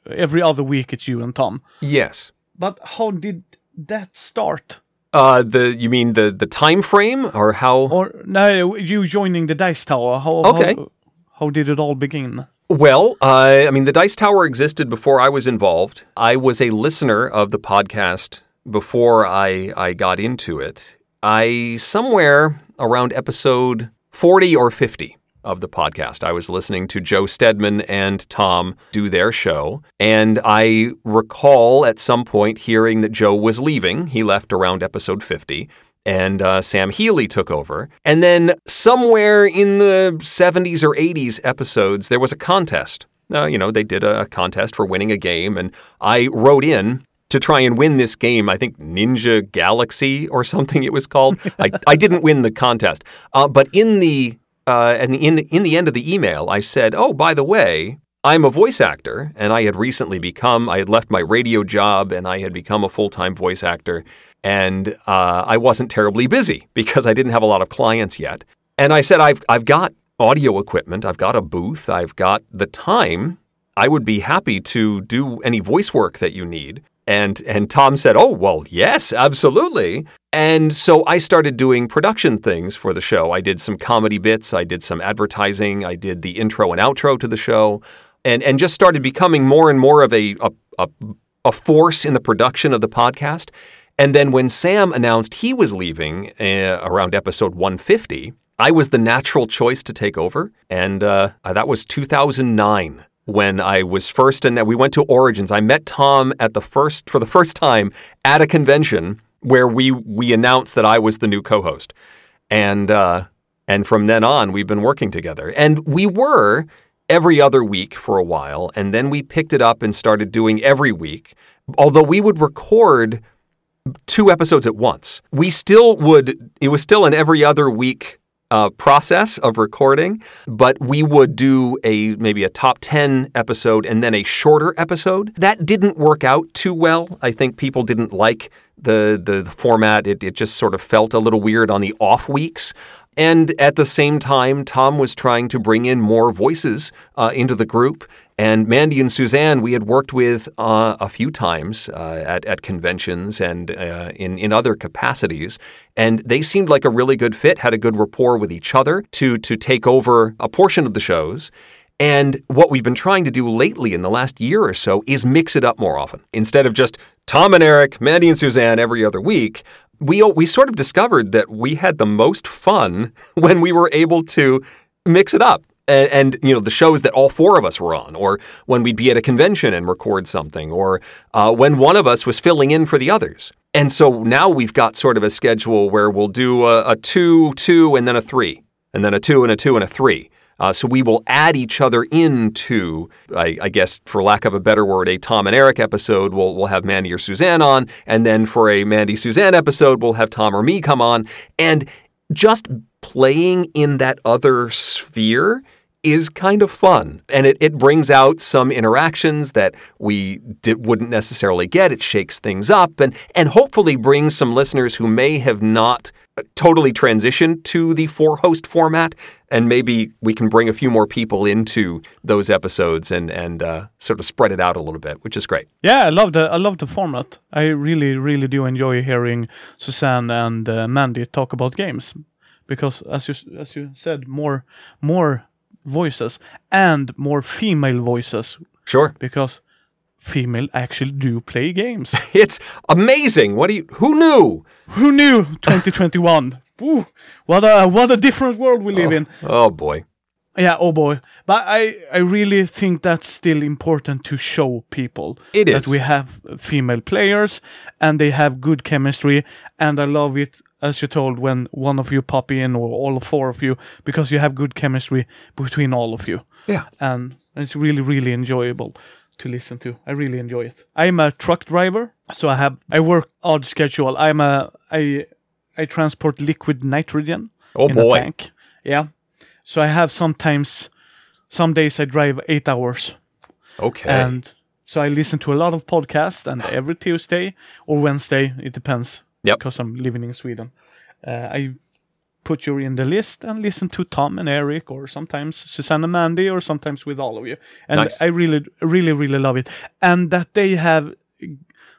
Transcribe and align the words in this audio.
every 0.09 0.41
other 0.41 0.63
week 0.63 0.91
it's 0.91 1.07
you 1.07 1.23
and 1.23 1.33
Tom. 1.33 1.61
Yes. 1.79 2.31
But 2.57 2.79
how 2.83 3.11
did 3.11 3.43
that 3.77 4.17
start? 4.17 4.81
Uh, 5.13 5.43
the 5.43 5.73
you 5.73 5.89
mean 5.89 6.13
the 6.13 6.29
the 6.31 6.45
time 6.45 6.81
frame 6.81 7.31
or 7.33 7.53
how? 7.53 7.87
Or 7.87 8.11
no, 8.25 8.75
you 8.75 9.05
joining 9.05 9.47
the 9.47 9.55
Dice 9.55 9.85
Tower. 9.85 10.19
How, 10.19 10.43
Okay. 10.43 10.75
How, 10.75 10.91
how 11.39 11.49
did 11.49 11.69
it 11.69 11.79
all 11.79 11.95
begin? 11.95 12.47
Well, 12.67 13.15
uh, 13.21 13.65
I 13.67 13.71
mean, 13.71 13.85
the 13.85 13.91
Dice 13.93 14.15
Tower 14.15 14.45
existed 14.45 14.89
before 14.89 15.21
I 15.21 15.29
was 15.29 15.47
involved. 15.47 16.03
I 16.17 16.35
was 16.35 16.59
a 16.59 16.71
listener 16.71 17.27
of 17.27 17.51
the 17.51 17.59
podcast 17.59 18.41
before 18.69 19.25
I 19.25 19.71
I 19.77 19.93
got 19.93 20.19
into 20.19 20.59
it. 20.59 20.97
I 21.23 21.77
somewhere 21.77 22.59
around 22.77 23.13
episode 23.13 23.89
forty 24.11 24.55
or 24.55 24.69
fifty 24.71 25.15
of 25.45 25.61
the 25.61 25.69
podcast, 25.69 26.23
I 26.23 26.31
was 26.31 26.49
listening 26.49 26.87
to 26.89 26.99
Joe 26.99 27.25
Steadman 27.25 27.81
and 27.81 28.27
Tom 28.29 28.75
do 28.91 29.09
their 29.09 29.31
show, 29.31 29.81
and 29.99 30.39
I 30.43 30.91
recall 31.03 31.85
at 31.85 31.99
some 31.99 32.25
point 32.25 32.57
hearing 32.57 33.01
that 33.01 33.11
Joe 33.11 33.35
was 33.35 33.59
leaving. 33.59 34.07
He 34.07 34.23
left 34.23 34.51
around 34.51 34.83
episode 34.83 35.23
fifty. 35.23 35.69
And 36.07 36.39
uh, 36.39 36.61
Sam 36.61 36.91
Healey 36.91 37.27
took 37.27 37.49
over. 37.49 37.89
And 38.03 38.21
then 38.21 38.53
somewhere 38.67 39.47
in 39.47 39.79
the 39.79 40.15
70s 40.19 40.83
or 40.83 40.93
80s 40.93 41.39
episodes, 41.43 42.09
there 42.09 42.19
was 42.19 42.31
a 42.31 42.35
contest. 42.35 43.07
Uh, 43.33 43.45
you 43.45 43.57
know, 43.57 43.71
they 43.71 43.83
did 43.83 44.03
a 44.03 44.27
contest 44.27 44.75
for 44.75 44.85
winning 44.85 45.11
a 45.11 45.17
game, 45.17 45.57
and 45.57 45.73
I 45.99 46.27
wrote 46.31 46.63
in 46.63 47.01
to 47.29 47.39
try 47.39 47.59
and 47.59 47.77
win 47.77 47.97
this 47.97 48.15
game. 48.15 48.49
I 48.49 48.57
think 48.57 48.77
Ninja 48.77 49.49
Galaxy 49.51 50.27
or 50.27 50.43
something 50.43 50.83
it 50.83 50.93
was 50.93 51.07
called. 51.07 51.39
I, 51.59 51.71
I 51.87 51.95
didn't 51.95 52.23
win 52.23 52.43
the 52.43 52.51
contest, 52.51 53.03
uh, 53.33 53.47
but 53.47 53.67
in 53.73 53.99
the 53.99 54.37
uh, 54.67 54.95
and 54.99 55.15
in 55.15 55.35
the 55.35 55.43
in 55.43 55.63
the 55.63 55.77
end 55.77 55.87
of 55.87 55.93
the 55.93 56.13
email, 56.13 56.49
I 56.49 56.59
said, 56.59 56.95
"Oh, 56.95 57.13
by 57.13 57.33
the 57.33 57.43
way." 57.43 57.99
I'm 58.25 58.43
a 58.43 58.49
voice 58.49 58.81
actor, 58.81 59.31
and 59.35 59.53
I 59.53 59.65
had 59.65 59.75
recently 59.75 60.17
become, 60.17 60.67
I 60.67 60.79
had 60.79 60.89
left 60.89 61.11
my 61.11 61.19
radio 61.19 61.63
job 61.63 62.11
and 62.11 62.27
I 62.27 62.39
had 62.39 62.53
become 62.53 62.83
a 62.83 62.89
full 62.89 63.07
time 63.07 63.35
voice 63.35 63.61
actor. 63.61 64.03
And 64.43 64.97
uh, 65.05 65.43
I 65.45 65.57
wasn't 65.57 65.91
terribly 65.91 66.25
busy 66.25 66.67
because 66.73 67.05
I 67.05 67.13
didn't 67.13 67.33
have 67.33 67.43
a 67.43 67.45
lot 67.45 67.61
of 67.61 67.69
clients 67.69 68.19
yet. 68.19 68.43
And 68.79 68.93
I 68.93 69.01
said, 69.01 69.19
I've, 69.19 69.43
I've 69.47 69.65
got 69.65 69.93
audio 70.19 70.57
equipment, 70.57 71.05
I've 71.05 71.17
got 71.17 71.35
a 71.35 71.41
booth, 71.41 71.87
I've 71.87 72.15
got 72.15 72.41
the 72.51 72.65
time. 72.65 73.37
I 73.77 73.87
would 73.87 74.05
be 74.05 74.21
happy 74.21 74.59
to 74.61 75.01
do 75.01 75.37
any 75.41 75.59
voice 75.59 75.93
work 75.93 76.17
that 76.17 76.33
you 76.33 76.45
need. 76.45 76.81
And, 77.07 77.41
and 77.41 77.69
Tom 77.69 77.97
said, 77.97 78.15
Oh, 78.15 78.29
well, 78.29 78.63
yes, 78.69 79.13
absolutely. 79.13 80.05
And 80.33 80.73
so 80.73 81.03
I 81.05 81.17
started 81.17 81.55
doing 81.55 81.87
production 81.87 82.39
things 82.39 82.75
for 82.75 82.93
the 82.93 83.01
show. 83.01 83.31
I 83.31 83.41
did 83.41 83.61
some 83.61 83.77
comedy 83.77 84.17
bits, 84.17 84.53
I 84.53 84.63
did 84.63 84.83
some 84.83 85.01
advertising, 85.01 85.85
I 85.85 85.95
did 85.95 86.21
the 86.21 86.37
intro 86.37 86.71
and 86.71 86.81
outro 86.81 87.19
to 87.19 87.27
the 87.27 87.37
show, 87.37 87.81
and, 88.23 88.41
and 88.43 88.59
just 88.59 88.73
started 88.73 89.03
becoming 89.03 89.45
more 89.45 89.69
and 89.69 89.79
more 89.79 90.01
of 90.01 90.11
a, 90.11 90.35
a, 90.41 90.49
a, 90.79 90.87
a 91.45 91.51
force 91.51 92.05
in 92.05 92.13
the 92.13 92.19
production 92.19 92.73
of 92.73 92.81
the 92.81 92.89
podcast. 92.89 93.51
And 93.97 94.13
then 94.13 94.31
when 94.31 94.49
Sam 94.49 94.91
announced 94.91 95.35
he 95.35 95.53
was 95.53 95.73
leaving 95.73 96.33
uh, 96.39 96.79
around 96.83 97.15
episode 97.15 97.55
150, 97.55 98.33
I 98.57 98.71
was 98.71 98.89
the 98.89 98.97
natural 98.97 99.47
choice 99.47 99.83
to 99.83 99.93
take 99.93 100.17
over, 100.17 100.51
and 100.69 101.03
uh, 101.03 101.31
that 101.43 101.67
was 101.67 101.85
2009 101.85 103.05
when 103.25 103.59
I 103.59 103.83
was 103.83 104.09
first, 104.09 104.45
and 104.45 104.65
we 104.65 104.75
went 104.75 104.93
to 104.93 105.03
Origins. 105.03 105.51
I 105.51 105.59
met 105.59 105.85
Tom 105.85 106.33
at 106.39 106.53
the 106.53 106.61
first 106.61 107.09
for 107.09 107.19
the 107.19 107.25
first 107.25 107.55
time 107.55 107.91
at 108.23 108.41
a 108.41 108.47
convention 108.47 109.21
where 109.41 109.67
we 109.67 109.91
we 109.91 110.33
announced 110.33 110.75
that 110.75 110.85
I 110.85 110.99
was 110.99 111.17
the 111.17 111.27
new 111.27 111.41
co-host, 111.41 111.93
and 112.49 112.89
uh, 112.89 113.25
and 113.67 113.85
from 113.85 114.07
then 114.07 114.23
on 114.23 114.51
we've 114.51 114.67
been 114.67 114.81
working 114.81 115.11
together, 115.11 115.51
and 115.51 115.85
we 115.85 116.05
were 116.05 116.65
every 117.09 117.41
other 117.41 117.63
week 117.63 117.93
for 117.93 118.17
a 118.17 118.23
while, 118.23 118.71
and 118.75 118.93
then 118.93 119.09
we 119.09 119.21
picked 119.21 119.53
it 119.53 119.61
up 119.61 119.83
and 119.83 119.93
started 119.93 120.31
doing 120.31 120.63
every 120.63 120.91
week. 120.91 121.33
Although 121.77 122.03
we 122.03 122.21
would 122.21 122.39
record 122.39 123.21
two 124.05 124.31
episodes 124.31 124.65
at 124.65 124.75
once, 124.75 125.21
we 125.31 125.49
still 125.49 125.97
would. 125.97 126.51
It 126.61 126.69
was 126.69 126.81
still 126.81 127.05
an 127.05 127.13
every 127.13 127.43
other 127.43 127.69
week 127.69 128.19
uh, 128.55 128.69
process 128.69 129.37
of 129.39 129.57
recording, 129.57 130.23
but 130.47 130.79
we 130.79 131.03
would 131.03 131.35
do 131.35 131.77
a 131.83 132.15
maybe 132.15 132.45
a 132.45 132.49
top 132.49 132.77
10 132.79 133.29
episode 133.35 133.85
and 133.85 134.01
then 134.01 134.13
a 134.13 134.23
shorter 134.23 134.73
episode. 134.77 135.35
That 135.35 135.65
didn't 135.65 135.97
work 135.97 136.23
out 136.23 136.45
too 136.53 136.73
well. 136.73 137.19
I 137.21 137.33
think 137.33 137.57
people 137.57 137.83
didn't 137.83 138.13
like 138.13 138.49
the, 138.77 139.21
the, 139.21 139.41
the 139.41 139.51
format. 139.51 140.07
It, 140.07 140.23
it 140.23 140.35
just 140.35 140.55
sort 140.55 140.73
of 140.73 140.81
felt 140.81 141.13
a 141.13 141.19
little 141.19 141.41
weird 141.41 141.69
on 141.69 141.81
the 141.81 141.93
off 141.99 142.29
weeks. 142.29 142.73
And 143.17 143.53
at 143.59 143.75
the 143.75 143.83
same 143.83 144.19
time, 144.19 144.63
Tom 144.63 144.99
was 144.99 145.15
trying 145.15 145.49
to 145.49 145.59
bring 145.59 145.83
in 145.83 145.99
more 145.99 146.31
voices 146.31 146.93
uh, 147.17 147.31
into 147.33 147.55
the 147.55 147.65
group. 147.65 148.05
And 148.37 148.67
Mandy 148.67 148.99
and 148.99 149.09
Suzanne, 149.09 149.61
we 149.61 149.71
had 149.71 149.83
worked 149.83 150.11
with 150.11 150.49
uh, 150.57 150.97
a 150.99 151.07
few 151.07 151.31
times 151.31 151.87
uh, 151.89 152.23
at, 152.27 152.43
at 152.43 152.61
conventions 152.61 153.39
and 153.39 153.71
uh, 153.71 154.11
in, 154.15 154.37
in 154.37 154.51
other 154.51 154.75
capacities. 154.75 155.57
And 155.95 156.19
they 156.19 156.41
seemed 156.41 156.67
like 156.67 156.83
a 156.83 156.89
really 156.89 157.15
good 157.15 157.33
fit, 157.33 157.59
had 157.59 157.73
a 157.73 157.77
good 157.77 157.95
rapport 157.95 158.37
with 158.37 158.51
each 158.51 158.75
other 158.75 159.03
to, 159.13 159.37
to 159.37 159.55
take 159.55 159.87
over 159.87 160.35
a 160.39 160.49
portion 160.49 160.85
of 160.85 160.93
the 160.93 160.99
shows. 160.99 161.49
And 161.97 162.41
what 162.47 162.69
we've 162.69 162.83
been 162.83 162.93
trying 162.93 163.23
to 163.23 163.31
do 163.31 163.49
lately 163.49 163.93
in 163.93 164.01
the 164.01 164.09
last 164.09 164.41
year 164.41 164.63
or 164.63 164.73
so 164.73 165.01
is 165.07 165.25
mix 165.25 165.55
it 165.55 165.63
up 165.63 165.79
more 165.79 165.97
often. 165.97 166.19
Instead 166.33 166.65
of 166.65 166.73
just 166.73 166.97
Tom 167.27 167.53
and 167.53 167.63
Eric, 167.63 168.01
Mandy 168.01 168.27
and 168.27 168.37
Suzanne 168.37 168.79
every 168.79 169.05
other 169.05 169.21
week, 169.21 169.63
we 170.01 170.21
we 170.23 170.45
sort 170.45 170.67
of 170.67 170.75
discovered 170.75 171.31
that 171.31 171.49
we 171.49 171.75
had 171.75 171.99
the 171.99 172.05
most 172.05 172.47
fun 172.47 173.13
when 173.35 173.61
we 173.61 173.71
were 173.71 173.89
able 173.93 174.23
to 174.23 174.61
mix 175.05 175.33
it 175.33 175.41
up. 175.41 175.63
And, 175.87 176.09
and, 176.09 176.37
you 176.41 176.51
know 176.51 176.59
the 176.59 176.71
shows 176.71 177.03
that 177.03 177.13
all 177.13 177.29
four 177.29 177.59
of 177.59 177.65
us 177.65 177.79
were 177.79 177.93
on, 177.93 178.15
or 178.15 178.39
when 178.65 178.81
we'd 178.81 178.95
be 178.95 179.11
at 179.11 179.17
a 179.17 179.21
convention 179.21 179.71
and 179.71 179.87
record 179.87 180.27
something, 180.27 180.71
or 180.71 180.99
uh, 181.35 181.53
when 181.53 181.77
one 181.77 181.95
of 181.95 182.07
us 182.07 182.25
was 182.25 182.39
filling 182.39 182.71
in 182.71 182.87
for 182.87 182.97
the 182.97 183.11
others. 183.11 183.51
And 183.75 183.91
so 183.91 184.23
now 184.23 184.49
we've 184.49 184.73
got 184.73 184.95
sort 184.95 185.15
of 185.15 185.21
a 185.21 185.29
schedule 185.29 185.91
where 185.91 186.09
we'll 186.09 186.29
do 186.29 186.65
a, 186.65 186.91
a 186.91 186.95
two, 186.95 187.53
two, 187.53 187.95
and 187.95 188.07
then 188.07 188.15
a 188.15 188.21
three, 188.21 188.63
and 188.95 189.05
then 189.05 189.13
a 189.13 189.19
two 189.19 189.43
and 189.43 189.51
a 189.51 189.55
two 189.55 189.75
and 189.75 189.83
a 189.83 189.87
three. 189.87 190.31
Uh, 190.59 190.71
so 190.71 190.87
we 190.87 191.01
will 191.01 191.21
add 191.27 191.55
each 191.55 191.81
other 191.81 192.03
into, 192.03 193.09
I, 193.35 193.57
I, 193.61 193.69
guess, 193.69 193.99
for 194.05 194.23
lack 194.23 194.45
of 194.45 194.53
a 194.53 194.59
better 194.59 194.85
word, 194.85 195.09
a 195.09 195.17
Tom 195.17 195.47
and 195.47 195.55
Eric 195.55 195.79
episode. 195.79 196.33
We'll, 196.33 196.55
we'll 196.55 196.67
have 196.67 196.85
Mandy 196.85 197.11
or 197.11 197.17
Suzanne 197.17 197.61
on. 197.61 197.87
And 198.05 198.25
then 198.25 198.45
for 198.45 198.69
a 198.69 198.85
Mandy 198.85 199.17
Suzanne 199.17 199.53
episode, 199.53 200.01
we'll 200.01 200.13
have 200.13 200.29
Tom 200.29 200.55
or 200.55 200.63
me 200.63 200.79
come 200.79 201.01
on. 201.01 201.27
And 201.59 201.89
just 202.31 202.67
playing 203.01 203.65
in 203.73 203.97
that 203.97 204.19
other 204.23 204.69
sphere 204.69 205.61
is 206.05 206.29
kind 206.29 206.61
of 206.61 206.69
fun. 206.69 207.21
And 207.29 207.45
it, 207.47 207.57
it 207.59 207.77
brings 207.77 208.11
out 208.11 208.39
some 208.39 208.71
interactions 208.71 209.53
that 209.53 209.73
we 209.99 210.39
wouldn't 210.67 211.09
necessarily 211.09 211.67
get. 211.67 211.91
It 211.91 212.03
shakes 212.03 212.39
things 212.39 212.69
up 212.69 212.99
and, 212.99 213.15
and 213.33 213.49
hopefully 213.49 213.95
brings 213.95 214.37
some 214.37 214.53
listeners 214.53 214.95
who 214.95 215.07
may 215.07 215.39
have 215.39 215.61
not 215.61 216.11
totally 216.55 216.93
transitioned 216.93 217.63
to 217.63 217.93
the 217.93 218.07
four 218.07 218.37
host 218.37 218.67
format. 218.67 219.15
And 219.49 219.67
maybe 219.67 220.11
we 220.21 220.33
can 220.33 220.47
bring 220.47 220.69
a 220.69 220.73
few 220.73 220.91
more 220.91 221.07
people 221.07 221.45
into 221.45 222.01
those 222.23 222.49
episodes 222.49 223.11
and, 223.11 223.31
and 223.31 223.63
uh, 223.63 223.87
sort 223.97 224.19
of 224.19 224.25
spread 224.25 224.51
it 224.51 224.59
out 224.59 224.75
a 224.75 224.81
little 224.81 224.99
bit, 224.99 225.23
which 225.23 225.37
is 225.37 225.47
great. 225.47 225.67
Yeah, 225.81 226.05
I 226.05 226.09
love 226.09 226.33
the 226.33 226.49
I 226.51 226.57
love 226.57 226.77
the 226.77 226.87
format. 226.87 227.39
I 227.53 227.63
really 227.63 228.17
really 228.17 228.47
do 228.47 228.65
enjoy 228.65 229.01
hearing 229.01 229.47
Suzanne 229.77 230.29
and 230.29 230.67
uh, 230.67 230.87
Mandy 230.87 231.25
talk 231.25 231.53
about 231.53 231.75
games 231.75 232.13
because 232.67 233.01
as 233.03 233.27
you 233.27 233.59
as 233.59 233.75
you 233.75 233.91
said, 233.93 234.27
more 234.27 234.65
more 235.01 235.45
voices 235.85 236.39
and 236.71 237.17
more 237.17 237.41
female 237.41 238.01
voices. 238.01 238.57
Sure. 238.85 239.15
Because 239.19 239.61
female 240.19 240.67
actually 240.73 241.11
do 241.11 241.39
play 241.41 241.71
games. 241.71 242.15
it's 242.33 242.59
amazing. 242.89 243.55
What 243.55 243.67
do 243.67 243.75
you 243.75 243.87
who 243.93 244.15
knew? 244.15 244.65
Who 244.89 245.11
knew 245.11 245.45
2021? 245.61 246.61
Ooh, 246.81 247.05
what 247.45 247.63
a 247.63 247.87
what 247.87 248.11
a 248.11 248.17
different 248.17 248.57
world 248.57 248.83
we 248.83 248.93
live 248.93 249.11
oh, 249.11 249.15
in. 249.15 249.27
Oh 249.43 249.69
boy. 249.69 250.05
Yeah, 250.57 250.77
oh 250.79 250.93
boy. 250.93 251.19
But 251.45 251.63
I, 251.67 251.97
I 252.11 252.19
really 252.19 252.65
think 252.65 253.01
that's 253.01 253.27
still 253.27 253.61
important 253.61 254.23
to 254.25 254.37
show 254.37 254.85
people 254.89 255.37
it 255.53 255.65
that 255.65 255.85
we 255.87 255.97
have 255.97 256.39
female 256.57 257.01
players 257.01 257.59
and 257.99 258.19
they 258.19 258.31
have 258.31 258.61
good 258.61 258.83
chemistry. 258.83 259.43
And 259.77 259.99
I 259.99 260.05
love 260.05 260.37
it 260.37 260.61
as 260.81 261.01
you 261.01 261.07
told, 261.07 261.39
when 261.39 261.67
one 261.71 261.99
of 261.99 262.11
you 262.11 262.21
pop 262.21 262.51
in 262.51 262.75
or 262.75 262.89
all 262.89 263.19
four 263.19 263.49
of 263.49 263.61
you, 263.61 263.77
because 264.03 264.31
you 264.31 264.39
have 264.39 264.55
good 264.55 264.75
chemistry 264.75 265.25
between 265.55 265.93
all 265.93 266.13
of 266.13 266.27
you. 266.27 266.41
Yeah. 266.67 266.85
And 266.99 267.35
it's 267.55 267.75
really, 267.75 268.01
really 268.01 268.33
enjoyable 268.33 268.95
to 269.37 269.49
listen 269.49 269.77
to. 269.79 269.97
I 270.05 270.11
really 270.11 270.39
enjoy 270.39 270.65
it. 270.65 270.85
I'm 270.95 271.19
a 271.19 271.31
truck 271.31 271.65
driver, 271.65 272.13
so 272.31 272.49
I 272.49 272.55
have 272.55 272.77
I 272.89 272.99
work 272.99 273.29
odd 273.43 273.65
schedule. 273.65 274.17
I'm 274.17 274.39
a 274.39 274.71
I 274.91 275.25
I 275.77 275.85
transport 275.85 276.39
liquid 276.39 276.83
nitrogen 276.83 277.49
oh, 277.75 277.87
in 277.87 277.95
boy. 277.95 278.13
a 278.13 278.19
tank. 278.19 278.51
Yeah. 278.83 279.07
So 279.63 279.81
I 279.81 279.87
have 279.87 280.11
sometimes 280.11 280.89
some 281.49 281.73
days 281.73 281.99
I 281.99 282.05
drive 282.05 282.39
eight 282.47 282.69
hours. 282.69 283.15
Okay. 283.79 284.09
And 284.09 284.51
so 284.85 285.01
I 285.01 285.09
listen 285.09 285.39
to 285.39 285.53
a 285.53 285.55
lot 285.55 285.73
of 285.73 285.85
podcasts 285.85 286.47
and 286.47 286.61
every 286.65 286.95
Tuesday 286.95 287.55
or 287.87 287.99
Wednesday, 287.99 288.53
it 288.59 288.73
depends 288.73 289.23
Yep. 289.45 289.59
Because 289.59 289.79
I'm 289.79 289.95
living 289.95 290.23
in 290.23 290.33
Sweden. 290.33 290.71
Uh, 291.25 291.49
I 291.51 291.75
put 292.43 292.67
you 292.67 292.77
in 292.77 292.95
the 292.95 293.05
list 293.05 293.43
and 293.43 293.61
listen 293.61 293.89
to 293.89 294.03
Tom 294.03 294.39
and 294.39 294.47
Eric, 294.47 294.91
or 294.91 295.07
sometimes 295.07 295.55
Susanna 295.57 296.07
Mandy, 296.07 296.49
or 296.49 296.61
sometimes 296.61 297.05
with 297.05 297.19
all 297.19 297.37
of 297.37 297.47
you. 297.47 297.57
And 297.89 298.01
nice. 298.01 298.17
I 298.21 298.25
really, 298.25 298.65
really, 298.81 299.11
really 299.11 299.39
love 299.39 299.57
it. 299.57 299.69
And 300.01 300.31
that 300.31 300.53
they 300.53 300.75
have 300.75 301.13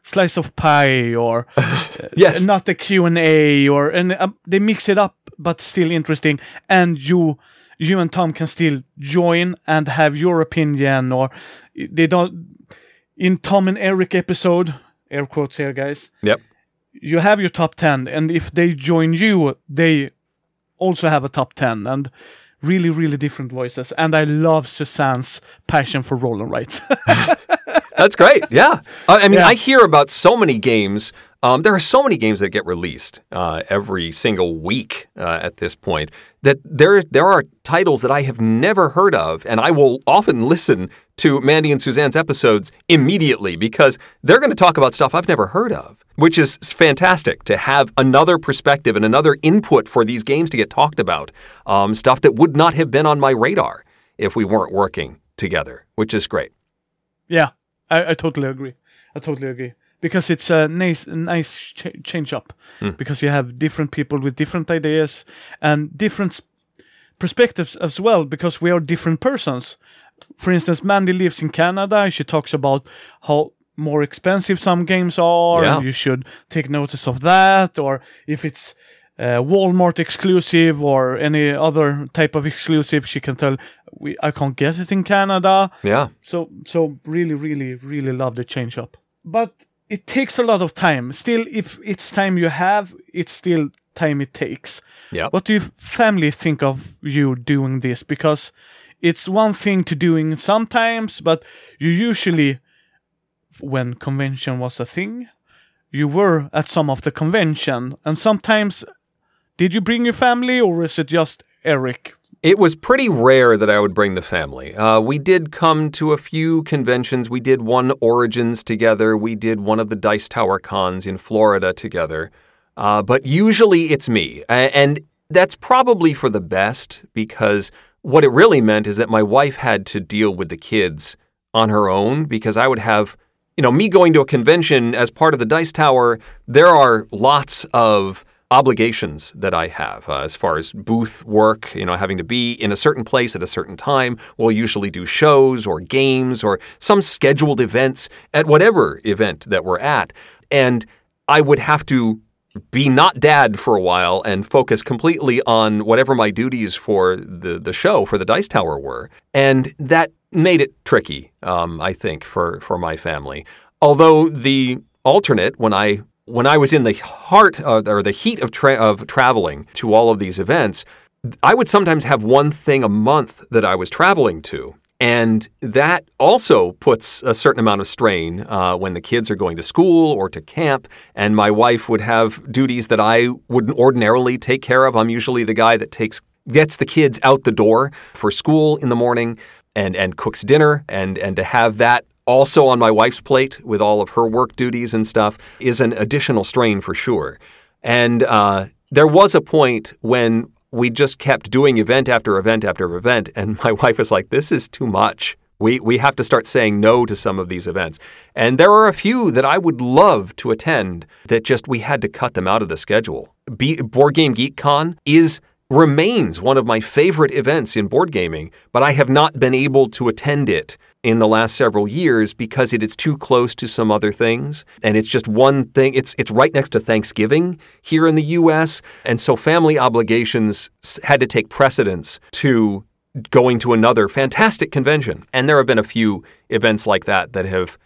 slice 0.07 0.37
of 0.37 0.55
pie 0.55 1.15
or 1.15 1.47
yes. 2.17 2.43
uh, 2.43 2.47
not 2.47 2.69
a 2.69 2.75
Q&A 2.75 3.69
or 3.69 3.91
and 3.91 4.13
uh, 4.13 4.29
they 4.47 4.61
mix 4.61 4.89
it 4.89 4.99
up 4.99 5.17
but 5.37 5.61
still 5.61 5.91
interesting 5.91 6.39
and 6.69 6.97
you 7.01 7.39
you 7.79 7.99
and 7.99 8.13
Tom 8.13 8.33
can 8.33 8.47
still 8.47 8.83
join 9.01 9.57
and 9.67 9.89
have 9.89 10.17
your 10.17 10.41
opinion 10.41 11.11
or 11.11 11.29
they 11.75 12.07
don't 12.07 12.69
in 13.17 13.39
Tom 13.39 13.67
and 13.67 13.77
Eric 13.77 14.15
episode 14.15 14.75
air 15.11 15.27
quotes 15.27 15.57
here 15.57 15.73
guys 15.73 16.11
yep 16.23 16.41
you 17.03 17.19
have 17.21 17.41
your 17.41 17.51
top 17.51 17.75
10 17.75 18.09
and 18.09 18.31
if 18.31 18.51
they 18.51 18.75
join 18.75 19.13
you 19.13 19.57
they 19.69 20.11
also 20.79 21.09
have 21.09 21.25
a 21.25 21.29
top 21.29 21.53
10 21.55 21.87
and 21.87 22.11
really 22.63 22.91
really 22.91 23.17
different 23.17 23.53
voices. 23.53 23.93
And 23.93 24.15
i 24.15 24.25
love 24.25 24.67
suzanne's 24.67 25.41
passion 25.67 26.03
for 26.03 26.17
roll 26.17 26.43
and 26.43 26.51
that's 27.97 28.17
great 28.17 28.45
yeah. 28.51 28.81
I, 29.09 29.21
I 29.25 29.29
mean 29.29 29.41
Yeah. 29.41 29.47
i 29.47 29.55
hear 29.55 29.81
about 29.85 30.11
so 30.11 30.37
many 30.37 30.59
games. 30.59 31.13
Um, 31.43 31.63
there 31.63 31.75
are 31.75 31.79
so 31.81 32.03
many 32.03 32.17
games 32.17 32.41
that 32.41 32.49
get 32.51 32.67
released 32.67 33.21
uh, 33.31 33.63
every 33.69 34.11
single 34.11 34.57
week 34.57 35.07
uh, 35.17 35.39
at 35.43 35.59
this 35.59 35.77
point 35.77 36.11
that 36.43 36.57
there 36.65 37.03
there 37.03 37.27
are 37.27 37.45
titles 37.63 38.01
that 38.03 38.11
I 38.11 38.23
have 38.23 38.41
never 38.41 38.89
heard 38.91 39.15
of, 39.15 39.47
and 39.47 39.61
I 39.61 39.71
will 39.71 40.01
often 40.07 40.49
listen 40.49 40.91
to 41.19 41.41
Mandy 41.41 41.73
and 41.73 41.81
Suzanne's 41.81 42.15
episodes 42.17 42.73
immediately 42.89 43.57
because 43.57 43.99
they're 44.23 44.39
going 44.41 44.51
to 44.51 44.57
talk 44.57 44.77
about 44.77 44.93
stuff 44.95 45.15
I've 45.15 45.29
never 45.29 45.47
heard 45.49 45.73
of, 45.73 46.05
which 46.17 46.39
is 46.39 46.57
fantastic 46.59 47.43
to 47.45 47.57
have 47.57 47.91
another 47.97 48.39
perspective 48.39 48.97
and 48.97 49.05
another 49.05 49.39
input 49.43 49.89
for 49.89 50.05
these 50.05 50.23
games 50.23 50.51
to 50.51 50.57
get 50.59 50.69
talked 50.69 51.01
about. 51.01 51.33
Um, 51.67 51.95
stuff 51.95 52.21
that 52.21 52.35
would 52.35 52.57
not 52.57 52.75
have 52.75 52.91
been 52.91 53.07
on 53.07 53.19
my 53.19 53.31
radar 53.31 53.85
if 54.19 54.37
we 54.37 54.45
weren't 54.45 54.73
working 54.73 55.21
together, 55.37 55.87
which 55.95 56.13
is 56.15 56.27
great. 56.27 56.53
yeah 57.29 57.51
I, 57.91 58.11
I 58.11 58.15
totally 58.15 58.49
agree 58.49 58.75
i 59.15 59.21
totally 59.21 59.49
agree 59.49 59.73
because 60.01 60.29
it's 60.35 60.51
a 60.51 60.67
nice 60.69 61.07
nice 61.07 61.57
ch- 61.79 62.03
change 62.05 62.33
up 62.33 62.53
because 62.99 63.23
you 63.23 63.29
have 63.31 63.59
different 63.59 63.91
people 63.91 64.19
with 64.21 64.35
different 64.37 64.71
ideas 64.71 65.25
and 65.61 65.97
different 65.97 66.41
perspectives 67.19 67.77
as 67.77 68.01
well 68.01 68.25
because 68.25 68.61
we 68.61 68.71
are 68.73 68.81
different 68.81 69.21
persons 69.21 69.77
for 70.37 70.53
instance 70.53 70.83
mandy 70.85 71.13
lives 71.13 71.43
in 71.43 71.49
canada 71.51 72.11
she 72.11 72.25
talks 72.25 72.55
about 72.55 72.87
how 73.23 73.53
more 73.77 74.03
expensive 74.03 74.59
some 74.59 74.85
games 74.85 75.19
are 75.19 75.63
Yeah. 75.65 75.77
and 75.77 75.85
you 75.85 75.93
should 75.93 76.25
take 76.49 76.69
notice 76.71 77.07
of 77.07 77.21
that 77.21 77.79
or 77.79 78.01
if 78.27 78.45
it's 78.45 78.75
uh, 79.19 79.41
Walmart 79.43 79.99
exclusive 79.99 80.83
or 80.83 81.17
any 81.17 81.51
other 81.51 82.07
type 82.13 82.35
of 82.35 82.45
exclusive, 82.45 83.07
she 83.09 83.19
can 83.19 83.35
tell 83.35 83.57
we 83.99 84.15
I 84.23 84.31
can't 84.31 84.55
get 84.57 84.79
it 84.79 84.93
in 84.93 85.05
Canada. 85.05 85.71
Yeah. 85.83 86.09
So 86.21 86.51
so 86.67 86.99
really 87.07 87.33
really 87.35 87.77
really 87.77 88.13
love 88.13 88.35
the 88.37 88.45
change 88.45 88.77
up. 88.77 88.99
But 89.25 89.53
it 89.89 90.07
takes 90.07 90.39
a 90.39 90.43
lot 90.43 90.61
of 90.61 90.75
time. 90.75 91.15
Still 91.15 91.47
if 91.51 91.79
it's 91.83 92.11
time 92.11 92.37
you 92.37 92.51
have, 92.51 92.95
it's 93.15 93.33
still 93.33 93.71
time 93.95 94.21
it 94.21 94.35
takes. 94.35 94.83
Yeah. 95.11 95.29
What 95.31 95.45
do 95.47 95.53
your 95.55 95.63
family 95.77 96.31
think 96.31 96.63
of 96.63 96.77
you 97.01 97.37
doing 97.37 97.81
this? 97.81 98.03
Because 98.03 98.53
it's 99.01 99.29
one 99.29 99.53
thing 99.53 99.85
to 99.85 99.95
doing 99.95 100.37
sometimes, 100.37 101.21
but 101.21 101.45
you 101.79 101.91
usually, 101.91 102.61
when 103.61 103.95
convention 103.95 104.59
was 104.59 104.81
a 104.81 104.87
thing, 104.87 105.29
you 105.91 106.09
were 106.09 106.51
at 106.53 106.69
some 106.69 106.91
of 106.91 107.03
the 107.03 107.11
convention, 107.11 107.95
and 108.05 108.19
sometimes, 108.19 108.85
did 109.57 109.73
you 109.73 109.81
bring 109.81 110.05
your 110.05 110.15
family 110.15 110.61
or 110.61 110.85
is 110.85 110.99
it 110.99 111.07
just 111.07 111.45
Eric? 111.65 112.15
It 112.43 112.59
was 112.59 112.77
pretty 112.77 113.09
rare 113.09 113.57
that 113.57 113.71
I 113.71 113.81
would 113.81 113.95
bring 113.95 114.15
the 114.15 114.23
family. 114.23 114.75
Uh, 114.75 115.01
we 115.01 115.19
did 115.19 115.51
come 115.51 115.91
to 115.93 116.13
a 116.13 116.19
few 116.19 116.63
conventions. 116.65 117.31
We 117.31 117.41
did 117.41 117.63
one 117.63 117.93
Origins 118.01 118.63
together. 118.63 119.17
We 119.17 119.35
did 119.35 119.61
one 119.61 119.81
of 119.81 119.89
the 119.89 119.97
Dice 119.97 120.29
Tower 120.29 120.59
cons 120.59 121.07
in 121.07 121.17
Florida 121.17 121.73
together. 121.73 122.31
Uh, 122.77 123.03
but 123.03 123.25
usually 123.25 123.91
it's 123.91 124.09
me. 124.09 124.45
And 124.49 125.01
that's 125.31 125.57
probably 125.57 126.13
for 126.13 126.29
the 126.29 126.41
best 126.41 127.05
because 127.15 127.73
what 128.07 128.23
it 128.23 128.29
really 128.29 128.61
meant 128.61 128.87
is 128.87 128.95
that 128.99 129.11
my 129.11 129.21
wife 129.21 129.57
had 129.57 129.85
to 129.85 129.99
deal 129.99 130.31
with 130.31 130.49
the 130.49 130.57
kids 130.57 131.17
on 131.53 131.71
her 131.71 131.89
own 131.89 132.25
because 132.25 132.57
I 132.57 132.69
would 132.69 132.79
have, 132.79 133.17
you 133.57 133.63
know, 133.63 133.73
me 133.73 133.89
going 133.89 134.13
to 134.13 134.21
a 134.21 134.25
convention 134.25 134.95
as 134.95 135.11
part 135.11 135.35
of 135.35 135.41
the 135.41 135.45
Dice 135.45 135.73
Tower, 135.73 136.21
there 136.47 136.69
are 136.69 137.09
lots 137.11 137.65
of 137.75 138.25
obligations 138.53 139.33
that 139.33 139.53
I 139.55 139.67
have 139.67 140.09
uh, 140.09 140.21
as 140.21 140.37
far 140.37 140.57
as 140.57 140.73
booth 140.73 141.25
work, 141.25 141.75
you 141.75 141.85
know, 141.85 141.97
having 141.97 142.17
to 142.19 142.23
be 142.23 142.53
in 142.53 142.71
a 142.71 142.77
certain 142.77 143.03
place 143.03 143.35
at 143.35 143.43
a 143.43 143.47
certain 143.47 143.77
time. 143.77 144.19
We'll 144.39 144.53
usually 144.53 144.89
do 144.89 145.05
shows 145.05 145.67
or 145.67 145.81
games 145.81 146.45
or 146.45 146.61
some 146.79 147.03
scheduled 147.03 147.61
events 147.61 148.09
at 148.33 148.47
whatever 148.47 149.01
event 149.03 149.51
that 149.51 149.65
we're 149.65 149.81
at. 149.81 150.13
And 150.53 150.87
I 151.27 151.41
would 151.41 151.59
have 151.59 151.85
to 151.87 152.21
be 152.71 152.89
not 152.89 153.21
dad 153.21 153.59
for 153.59 153.77
a 153.77 153.81
while 153.81 154.23
and 154.25 154.49
focus 154.49 154.83
completely 154.83 155.41
on 155.47 155.85
whatever 155.85 156.15
my 156.15 156.31
duties 156.31 156.75
for 156.75 157.17
the, 157.17 157.59
the 157.59 157.73
show 157.73 158.05
for 158.05 158.19
the 158.19 158.25
Dice 158.25 158.49
Tower 158.49 158.79
were. 158.79 159.11
And 159.35 159.75
that 159.79 160.13
made 160.33 160.61
it 160.61 160.73
tricky, 160.85 161.33
um, 161.43 161.81
I 161.81 161.93
think, 161.93 162.25
for, 162.25 162.61
for 162.61 162.79
my 162.79 162.97
family. 162.97 163.47
Although 163.81 164.29
the 164.29 164.79
alternate, 165.05 165.59
when 165.59 165.73
I 165.73 166.03
when 166.27 166.47
I 166.47 166.57
was 166.57 166.73
in 166.73 166.83
the 166.83 166.95
heart 166.95 167.61
or 167.65 168.03
the 168.03 168.11
heat 168.11 168.41
of, 168.41 168.51
tra- 168.51 168.75
of 168.75 169.07
traveling 169.07 169.69
to 169.75 169.95
all 169.95 170.11
of 170.11 170.19
these 170.19 170.41
events, 170.41 170.85
I 171.43 171.55
would 171.55 171.69
sometimes 171.69 172.05
have 172.05 172.25
one 172.25 172.51
thing 172.51 172.83
a 172.83 172.89
month 172.89 173.45
that 173.51 173.65
I 173.65 173.77
was 173.77 173.89
traveling 173.89 174.43
to. 174.43 174.75
And 174.99 175.47
that 175.61 176.09
also 176.19 176.73
puts 176.73 177.23
a 177.23 177.35
certain 177.35 177.61
amount 177.61 177.83
of 177.83 177.87
strain 177.87 178.47
uh, 178.49 178.77
when 178.77 178.95
the 178.95 179.01
kids 179.01 179.31
are 179.31 179.35
going 179.35 179.57
to 179.59 179.63
school 179.63 180.13
or 180.13 180.31
to 180.31 180.41
camp. 180.41 180.89
And 181.15 181.37
my 181.37 181.51
wife 181.51 181.89
would 181.89 182.01
have 182.01 182.51
duties 182.51 182.89
that 182.89 183.01
I 183.01 183.29
wouldn't 183.49 183.79
ordinarily 183.79 184.39
take 184.39 184.63
care 184.63 184.87
of. 184.87 184.97
I'm 184.97 185.11
usually 185.11 185.45
the 185.45 185.55
guy 185.55 185.77
that 185.77 185.91
takes 185.91 186.21
gets 186.49 186.77
the 186.77 186.87
kids 186.87 187.19
out 187.25 187.43
the 187.43 187.53
door 187.53 187.91
for 188.15 188.31
school 188.31 188.77
in 188.77 188.89
the 188.89 188.97
morning 188.97 189.37
and, 189.75 189.97
and 189.97 190.17
cooks 190.17 190.43
dinner. 190.43 190.85
And, 190.89 191.19
and 191.19 191.37
to 191.37 191.45
have 191.45 191.79
that 191.79 192.05
also 192.25 192.67
on 192.67 192.79
my 192.79 192.91
wife's 192.91 193.21
plate 193.21 193.65
with 193.65 193.83
all 193.83 194.01
of 194.01 194.11
her 194.11 194.27
work 194.27 194.57
duties 194.57 194.95
and 194.95 195.07
stuff 195.07 195.39
is 195.61 195.81
an 195.81 195.93
additional 195.93 196.45
strain 196.45 196.81
for 196.81 196.95
sure. 196.95 197.39
And 197.83 198.23
uh, 198.23 198.67
there 198.91 199.07
was 199.07 199.35
a 199.35 199.41
point 199.41 199.95
when 200.01 200.53
we 200.77 200.91
just 200.91 201.19
kept 201.19 201.51
doing 201.51 201.79
event 201.79 202.09
after 202.09 202.37
event 202.37 202.65
after 202.65 202.95
event, 202.95 203.31
and 203.35 203.59
my 203.65 203.73
wife 203.83 203.99
was 203.99 204.13
like, 204.13 204.29
"This 204.29 204.53
is 204.53 204.69
too 204.69 204.87
much. 204.87 205.37
We 205.59 205.81
we 205.81 205.99
have 205.99 206.17
to 206.17 206.25
start 206.25 206.47
saying 206.47 206.79
no 206.81 207.07
to 207.07 207.17
some 207.17 207.39
of 207.39 207.49
these 207.49 207.67
events." 207.67 207.99
And 208.35 208.59
there 208.59 208.71
are 208.71 208.87
a 208.87 208.93
few 208.93 209.31
that 209.31 209.45
I 209.45 209.59
would 209.59 209.81
love 209.81 210.37
to 210.37 210.51
attend 210.51 211.07
that 211.29 211.45
just 211.45 211.67
we 211.67 211.81
had 211.81 212.03
to 212.03 212.09
cut 212.09 212.35
them 212.35 212.47
out 212.47 212.63
of 212.63 212.69
the 212.69 212.77
schedule. 212.77 213.35
Be- 213.57 213.81
Board 213.81 214.15
Game 214.15 214.35
Geek 214.35 214.57
Con 214.57 214.99
is 215.05 215.41
remains 215.69 216.41
one 216.41 216.57
of 216.57 216.67
my 216.67 216.79
favorite 216.79 217.33
events 217.33 217.77
in 217.77 217.89
board 217.89 218.13
gaming, 218.13 218.53
but 218.71 218.83
I 218.83 218.93
have 218.93 219.09
not 219.09 219.41
been 219.41 219.55
able 219.55 219.89
to 219.91 220.09
attend 220.09 220.49
it 220.49 220.77
in 221.03 221.19
the 221.19 221.29
last 221.29 221.55
several 221.55 221.87
years 221.87 222.35
because 222.35 222.73
it 222.73 222.83
is 222.83 222.97
too 222.97 223.17
close 223.17 223.55
to 223.55 223.69
some 223.69 223.91
other 223.91 224.11
things. 224.11 224.65
And 224.83 224.97
it's 224.97 225.09
just 225.09 225.29
one 225.29 225.67
thing 225.69 225.95
it's 225.95 226.15
it's 226.19 226.31
right 226.31 226.53
next 226.53 226.71
to 226.71 226.81
Thanksgiving 226.81 227.59
here 227.83 228.07
in 228.07 228.15
the 228.15 228.23
US 228.23 228.83
and 229.05 229.21
so 229.21 229.37
family 229.37 229.79
obligations 229.79 230.71
had 231.05 231.21
to 231.21 231.27
take 231.27 231.49
precedence 231.49 232.19
to 232.33 232.85
going 233.31 233.59
to 233.61 233.73
another 233.73 234.09
fantastic 234.09 234.71
convention. 234.71 235.25
And 235.33 235.49
there 235.49 235.57
have 235.57 235.67
been 235.67 235.79
a 235.79 235.85
few 235.85 236.23
events 236.51 236.87
like 236.87 237.05
that 237.07 237.33
that 237.33 237.47
have 237.47 237.79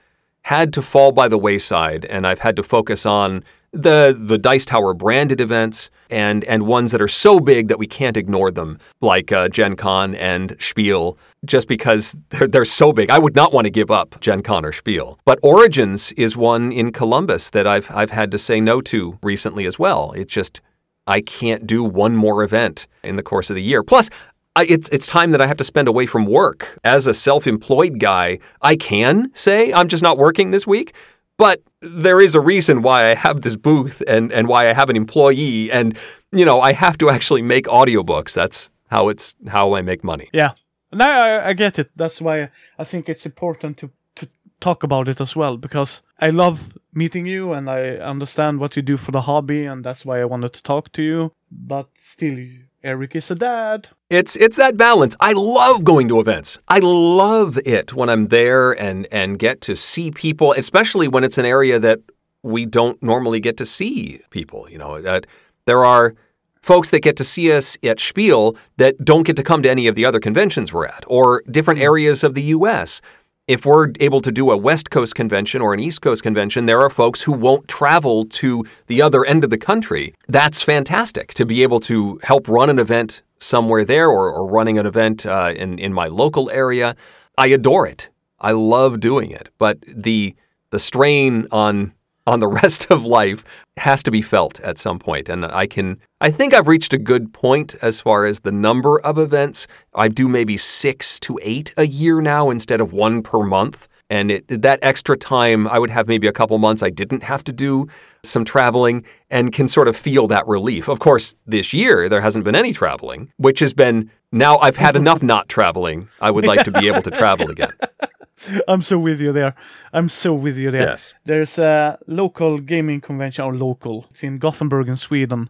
had 0.42 0.72
to 0.72 0.82
fall 0.82 1.12
by 1.12 1.28
the 1.28 1.38
wayside. 1.38 2.04
And 2.06 2.26
I've 2.26 2.40
had 2.40 2.56
to 2.56 2.62
focus 2.62 3.06
on 3.06 3.44
the 3.72 4.16
the 4.18 4.38
Dice 4.38 4.64
Tower 4.64 4.94
branded 4.94 5.40
events 5.40 5.90
and 6.10 6.44
and 6.44 6.64
ones 6.64 6.92
that 6.92 7.00
are 7.00 7.08
so 7.08 7.40
big 7.40 7.68
that 7.68 7.78
we 7.78 7.86
can't 7.86 8.16
ignore 8.16 8.50
them, 8.50 8.78
like 9.00 9.32
uh, 9.32 9.48
Gen 9.48 9.76
Con 9.76 10.14
and 10.14 10.56
Spiel, 10.60 11.18
just 11.44 11.68
because 11.68 12.16
they're 12.30 12.48
they're 12.48 12.64
so 12.64 12.92
big. 12.92 13.10
I 13.10 13.18
would 13.18 13.34
not 13.34 13.52
want 13.52 13.66
to 13.66 13.70
give 13.70 13.90
up 13.90 14.20
Gen 14.20 14.42
Con 14.42 14.64
or 14.64 14.72
Spiel. 14.72 15.18
But 15.24 15.38
Origins 15.42 16.12
is 16.12 16.36
one 16.36 16.72
in 16.72 16.92
Columbus 16.92 17.50
that 17.50 17.66
I've 17.66 17.90
I've 17.90 18.10
had 18.10 18.30
to 18.32 18.38
say 18.38 18.60
no 18.60 18.80
to 18.82 19.18
recently 19.22 19.66
as 19.66 19.78
well. 19.78 20.12
It's 20.12 20.32
just 20.32 20.60
I 21.06 21.20
can't 21.20 21.66
do 21.66 21.82
one 21.82 22.16
more 22.16 22.42
event 22.42 22.86
in 23.02 23.16
the 23.16 23.22
course 23.22 23.50
of 23.50 23.56
the 23.56 23.62
year. 23.62 23.82
Plus, 23.82 24.10
I, 24.56 24.66
it's 24.68 24.88
it's 24.90 25.06
time 25.06 25.30
that 25.30 25.40
I 25.40 25.46
have 25.46 25.56
to 25.58 25.64
spend 25.64 25.88
away 25.88 26.06
from 26.06 26.26
work. 26.26 26.78
As 26.84 27.06
a 27.06 27.14
self-employed 27.14 27.98
guy, 27.98 28.38
I 28.60 28.76
can 28.76 29.30
say 29.34 29.72
I'm 29.72 29.88
just 29.88 30.02
not 30.02 30.18
working 30.18 30.50
this 30.50 30.66
week, 30.66 30.92
but 31.40 31.62
there 31.80 32.20
is 32.20 32.34
a 32.34 32.40
reason 32.40 32.82
why 32.82 33.10
I 33.10 33.14
have 33.14 33.40
this 33.40 33.56
booth 33.56 34.02
and, 34.06 34.30
and 34.30 34.46
why 34.46 34.68
I 34.68 34.74
have 34.74 34.90
an 34.90 34.96
employee 34.96 35.72
and 35.72 35.96
you 36.32 36.44
know 36.44 36.60
I 36.60 36.72
have 36.74 36.96
to 36.98 37.08
actually 37.08 37.42
make 37.42 37.66
audiobooks. 37.66 38.34
That's 38.34 38.70
how 38.88 39.08
it's 39.08 39.34
how 39.48 39.74
I 39.78 39.82
make 39.82 40.04
money. 40.04 40.28
Yeah. 40.32 40.52
No, 40.92 41.06
I, 41.06 41.50
I 41.50 41.52
get 41.54 41.78
it. 41.78 41.90
That's 41.96 42.20
why 42.20 42.50
I 42.78 42.84
think 42.84 43.08
it's 43.08 43.24
important 43.24 43.78
to 43.78 43.90
to 44.16 44.28
talk 44.60 44.82
about 44.82 45.08
it 45.08 45.20
as 45.20 45.34
well 45.34 45.56
because 45.56 46.02
I 46.18 46.30
love 46.30 46.58
meeting 46.92 47.26
you 47.26 47.54
and 47.54 47.70
I 47.70 47.82
understand 48.12 48.60
what 48.60 48.76
you 48.76 48.82
do 48.82 48.96
for 48.96 49.12
the 49.12 49.22
hobby 49.22 49.64
and 49.64 49.84
that's 49.84 50.04
why 50.04 50.20
I 50.20 50.26
wanted 50.26 50.52
to 50.52 50.62
talk 50.62 50.92
to 50.92 51.02
you. 51.02 51.32
But 51.50 51.88
still, 51.96 52.38
Eric 52.82 53.14
is 53.14 53.30
a 53.30 53.34
dad. 53.34 53.88
It's 54.08 54.36
it's 54.36 54.56
that 54.56 54.76
balance. 54.76 55.14
I 55.20 55.32
love 55.32 55.84
going 55.84 56.08
to 56.08 56.18
events. 56.18 56.58
I 56.68 56.78
love 56.78 57.58
it 57.66 57.92
when 57.92 58.08
I'm 58.08 58.28
there 58.28 58.72
and 58.72 59.06
and 59.12 59.38
get 59.38 59.60
to 59.62 59.76
see 59.76 60.10
people, 60.10 60.52
especially 60.56 61.06
when 61.06 61.22
it's 61.22 61.36
an 61.36 61.44
area 61.44 61.78
that 61.78 62.00
we 62.42 62.64
don't 62.64 63.00
normally 63.02 63.38
get 63.38 63.58
to 63.58 63.66
see 63.66 64.20
people. 64.30 64.66
You 64.70 64.78
know, 64.78 64.94
uh, 64.94 65.20
there 65.66 65.84
are 65.84 66.14
folks 66.62 66.90
that 66.90 67.00
get 67.00 67.16
to 67.18 67.24
see 67.24 67.52
us 67.52 67.76
at 67.82 68.00
Spiel 68.00 68.56
that 68.78 69.04
don't 69.04 69.24
get 69.24 69.36
to 69.36 69.42
come 69.42 69.62
to 69.62 69.70
any 69.70 69.86
of 69.86 69.94
the 69.94 70.06
other 70.06 70.20
conventions 70.20 70.72
we're 70.72 70.86
at, 70.86 71.04
or 71.06 71.42
different 71.50 71.80
areas 71.80 72.24
of 72.24 72.34
the 72.34 72.42
U.S 72.42 73.02
if 73.50 73.66
we're 73.66 73.88
able 73.98 74.20
to 74.20 74.30
do 74.30 74.52
a 74.52 74.56
West 74.56 74.90
Coast 74.90 75.16
convention 75.16 75.60
or 75.60 75.74
an 75.74 75.80
East 75.80 76.02
Coast 76.02 76.22
convention, 76.22 76.66
there 76.66 76.80
are 76.80 76.88
folks 76.88 77.22
who 77.22 77.32
won't 77.32 77.66
travel 77.66 78.24
to 78.26 78.64
the 78.86 79.02
other 79.02 79.24
end 79.24 79.42
of 79.42 79.50
the 79.50 79.58
country. 79.58 80.14
That's 80.28 80.62
fantastic 80.62 81.34
to 81.34 81.44
be 81.44 81.64
able 81.64 81.80
to 81.80 82.20
help 82.22 82.46
run 82.46 82.70
an 82.70 82.78
event 82.78 83.22
somewhere 83.40 83.84
there 83.84 84.06
or, 84.06 84.30
or 84.30 84.46
running 84.46 84.78
an 84.78 84.86
event 84.86 85.26
uh, 85.26 85.52
in, 85.56 85.80
in 85.80 85.92
my 85.92 86.06
local 86.06 86.48
area. 86.50 86.94
I 87.36 87.48
adore 87.48 87.88
it. 87.88 88.08
I 88.38 88.52
love 88.52 89.00
doing 89.00 89.32
it. 89.32 89.48
But 89.58 89.80
the 89.80 90.36
the 90.70 90.78
strain 90.78 91.48
on 91.50 91.92
on 92.28 92.38
the 92.38 92.46
rest 92.62 92.88
of 92.88 93.04
life 93.04 93.44
has 93.78 94.04
to 94.04 94.12
be 94.12 94.22
felt 94.22 94.60
at 94.60 94.78
some 94.78 95.00
point. 95.00 95.28
And 95.28 95.44
I 95.44 95.66
can, 95.66 95.98
I 96.22 96.30
think 96.30 96.52
I've 96.52 96.68
reached 96.68 96.92
a 96.92 96.98
good 96.98 97.32
point 97.32 97.76
as 97.80 98.02
far 98.02 98.26
as 98.26 98.40
the 98.40 98.52
number 98.52 99.00
of 99.00 99.16
events. 99.16 99.66
I 99.94 100.08
do 100.08 100.28
maybe 100.28 100.58
six 100.58 101.18
to 101.20 101.38
eight 101.40 101.72
a 101.78 101.86
year 101.86 102.20
now 102.20 102.50
instead 102.50 102.82
of 102.82 102.92
one 102.92 103.22
per 103.22 103.42
month. 103.42 103.88
And 104.10 104.30
it, 104.30 104.62
that 104.62 104.80
extra 104.82 105.16
time, 105.16 105.66
I 105.66 105.78
would 105.78 105.88
have 105.88 106.08
maybe 106.08 106.26
a 106.26 106.32
couple 106.32 106.58
months 106.58 106.82
I 106.82 106.90
didn't 106.90 107.22
have 107.22 107.42
to 107.44 107.52
do 107.52 107.86
some 108.22 108.44
traveling 108.44 109.04
and 109.30 109.50
can 109.50 109.66
sort 109.66 109.88
of 109.88 109.96
feel 109.96 110.26
that 110.26 110.46
relief. 110.46 110.88
Of 110.88 110.98
course, 110.98 111.36
this 111.46 111.72
year 111.72 112.06
there 112.10 112.20
hasn't 112.20 112.44
been 112.44 112.56
any 112.56 112.74
traveling, 112.74 113.32
which 113.38 113.60
has 113.60 113.72
been 113.72 114.10
now 114.30 114.58
I've 114.58 114.76
had 114.76 114.96
enough 115.02 115.22
not 115.22 115.48
traveling. 115.48 116.08
I 116.20 116.30
would 116.30 116.44
like 116.44 116.64
to 116.64 116.70
be 116.70 116.86
able 116.88 117.02
to 117.02 117.10
travel 117.10 117.50
again. 117.50 117.72
I'm 118.68 118.82
so 118.82 118.98
with 118.98 119.22
you 119.22 119.32
there. 119.32 119.54
I'm 119.92 120.10
so 120.10 120.34
with 120.34 120.58
you 120.58 120.70
there. 120.70 120.82
Yes. 120.82 121.14
There's 121.24 121.58
a 121.58 121.98
local 122.06 122.58
gaming 122.58 123.00
convention, 123.00 123.44
or 123.44 123.54
local. 123.54 124.06
It's 124.10 124.22
in 124.22 124.38
Gothenburg 124.38 124.88
in 124.88 124.96
Sweden. 124.96 125.48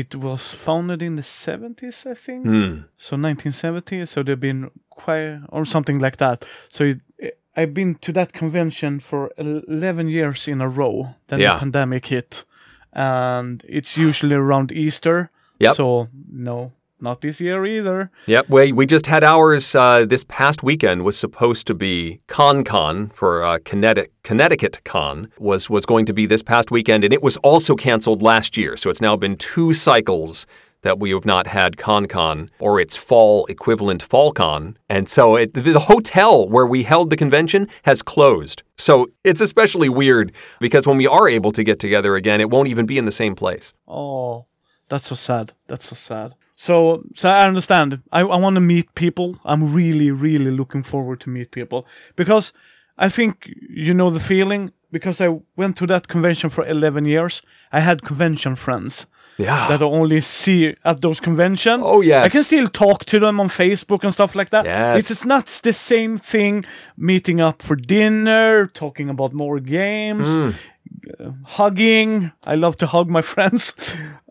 It 0.00 0.14
was 0.14 0.52
founded 0.52 1.02
in 1.02 1.16
the 1.16 1.22
70s, 1.22 2.06
I 2.06 2.14
think. 2.14 2.44
Hmm. 2.44 2.74
So 2.96 3.16
1970. 3.16 4.06
So 4.06 4.22
they've 4.22 4.38
been 4.40 4.70
quite, 4.90 5.40
or 5.48 5.64
something 5.64 5.98
like 5.98 6.16
that. 6.18 6.44
So 6.68 6.84
it, 7.18 7.38
I've 7.56 7.72
been 7.72 7.94
to 7.96 8.12
that 8.12 8.32
convention 8.32 9.00
for 9.00 9.30
11 9.38 10.08
years 10.08 10.48
in 10.48 10.60
a 10.60 10.68
row. 10.68 11.14
Then 11.28 11.40
Yeah. 11.40 11.54
the 11.54 11.58
pandemic 11.60 12.06
hit. 12.06 12.44
And 12.92 13.62
it's 13.68 13.96
usually 13.96 14.34
around 14.36 14.72
Easter. 14.72 15.30
Yep. 15.60 15.74
So 15.76 16.08
no 16.30 16.72
not 17.00 17.20
this 17.20 17.40
year 17.40 17.64
either. 17.66 18.10
Yep, 18.26 18.46
we, 18.48 18.72
we 18.72 18.86
just 18.86 19.06
had 19.06 19.22
ours 19.22 19.74
uh, 19.74 20.04
this 20.06 20.24
past 20.24 20.62
weekend 20.62 21.04
was 21.04 21.18
supposed 21.18 21.66
to 21.66 21.74
be 21.74 22.20
ConnCon 22.28 23.12
for 23.12 23.42
uh, 23.42 23.58
Connecticut, 23.64 24.12
Connecticut 24.22 24.80
Con 24.84 25.28
was, 25.38 25.70
was 25.70 25.86
going 25.86 26.06
to 26.06 26.12
be 26.12 26.26
this 26.26 26.42
past 26.42 26.70
weekend, 26.70 27.04
and 27.04 27.12
it 27.12 27.22
was 27.22 27.36
also 27.38 27.74
canceled 27.74 28.22
last 28.22 28.56
year. 28.56 28.76
So 28.76 28.90
it's 28.90 29.00
now 29.00 29.16
been 29.16 29.36
two 29.36 29.72
cycles 29.72 30.46
that 30.82 30.98
we 30.98 31.10
have 31.10 31.24
not 31.24 31.48
had 31.48 31.76
ConnCon 31.76 32.48
or 32.60 32.78
its 32.78 32.96
fall 32.96 33.44
equivalent 33.46 34.06
FallCon. 34.06 34.76
And 34.88 35.08
so 35.08 35.34
it, 35.34 35.52
the 35.54 35.78
hotel 35.80 36.48
where 36.48 36.66
we 36.66 36.84
held 36.84 37.10
the 37.10 37.16
convention 37.16 37.68
has 37.82 38.02
closed. 38.02 38.62
So 38.76 39.08
it's 39.24 39.40
especially 39.40 39.88
weird 39.88 40.32
because 40.60 40.86
when 40.86 40.96
we 40.96 41.06
are 41.06 41.28
able 41.28 41.50
to 41.52 41.64
get 41.64 41.80
together 41.80 42.14
again, 42.14 42.40
it 42.40 42.50
won't 42.50 42.68
even 42.68 42.86
be 42.86 42.98
in 42.98 43.04
the 43.04 43.10
same 43.10 43.34
place. 43.34 43.74
Oh, 43.88 44.46
that's 44.88 45.06
so 45.06 45.16
sad. 45.16 45.52
That's 45.66 45.88
so 45.88 45.96
sad. 45.96 46.34
So, 46.56 47.02
so 47.14 47.28
I 47.28 47.46
understand. 47.46 48.00
I, 48.12 48.20
I 48.20 48.36
want 48.38 48.54
to 48.56 48.60
meet 48.60 48.94
people. 48.94 49.36
I'm 49.44 49.74
really, 49.74 50.10
really 50.10 50.50
looking 50.50 50.82
forward 50.82 51.20
to 51.20 51.30
meet 51.30 51.50
people 51.50 51.86
because 52.16 52.52
I 52.98 53.08
think 53.10 53.48
you 53.68 53.94
know 53.94 54.10
the 54.10 54.20
feeling. 54.20 54.72
Because 54.92 55.20
I 55.20 55.40
went 55.56 55.76
to 55.78 55.86
that 55.88 56.06
convention 56.08 56.48
for 56.48 56.64
11 56.64 57.04
years, 57.06 57.42
I 57.72 57.80
had 57.80 58.02
convention 58.02 58.56
friends 58.56 59.06
Yeah. 59.36 59.66
that 59.68 59.82
I 59.82 59.84
only 59.84 60.20
see 60.20 60.74
at 60.84 61.00
those 61.02 61.20
conventions. 61.20 61.82
Oh, 61.84 62.00
yes. 62.02 62.24
I 62.24 62.28
can 62.28 62.44
still 62.44 62.68
talk 62.68 63.04
to 63.06 63.18
them 63.18 63.40
on 63.40 63.48
Facebook 63.48 64.04
and 64.04 64.12
stuff 64.12 64.34
like 64.36 64.50
that. 64.50 64.64
Yes. 64.64 65.10
It's 65.10 65.24
not 65.24 65.46
the 65.64 65.72
same 65.72 66.18
thing 66.18 66.64
meeting 66.96 67.40
up 67.40 67.62
for 67.62 67.76
dinner, 67.76 68.68
talking 68.68 69.10
about 69.10 69.32
more 69.32 69.58
games, 69.60 70.34
Hmm. 70.36 70.50
uh, 71.20 71.30
hugging. 71.44 72.30
I 72.46 72.54
love 72.54 72.76
to 72.76 72.86
hug 72.86 73.08
my 73.10 73.22
friends. 73.34 73.74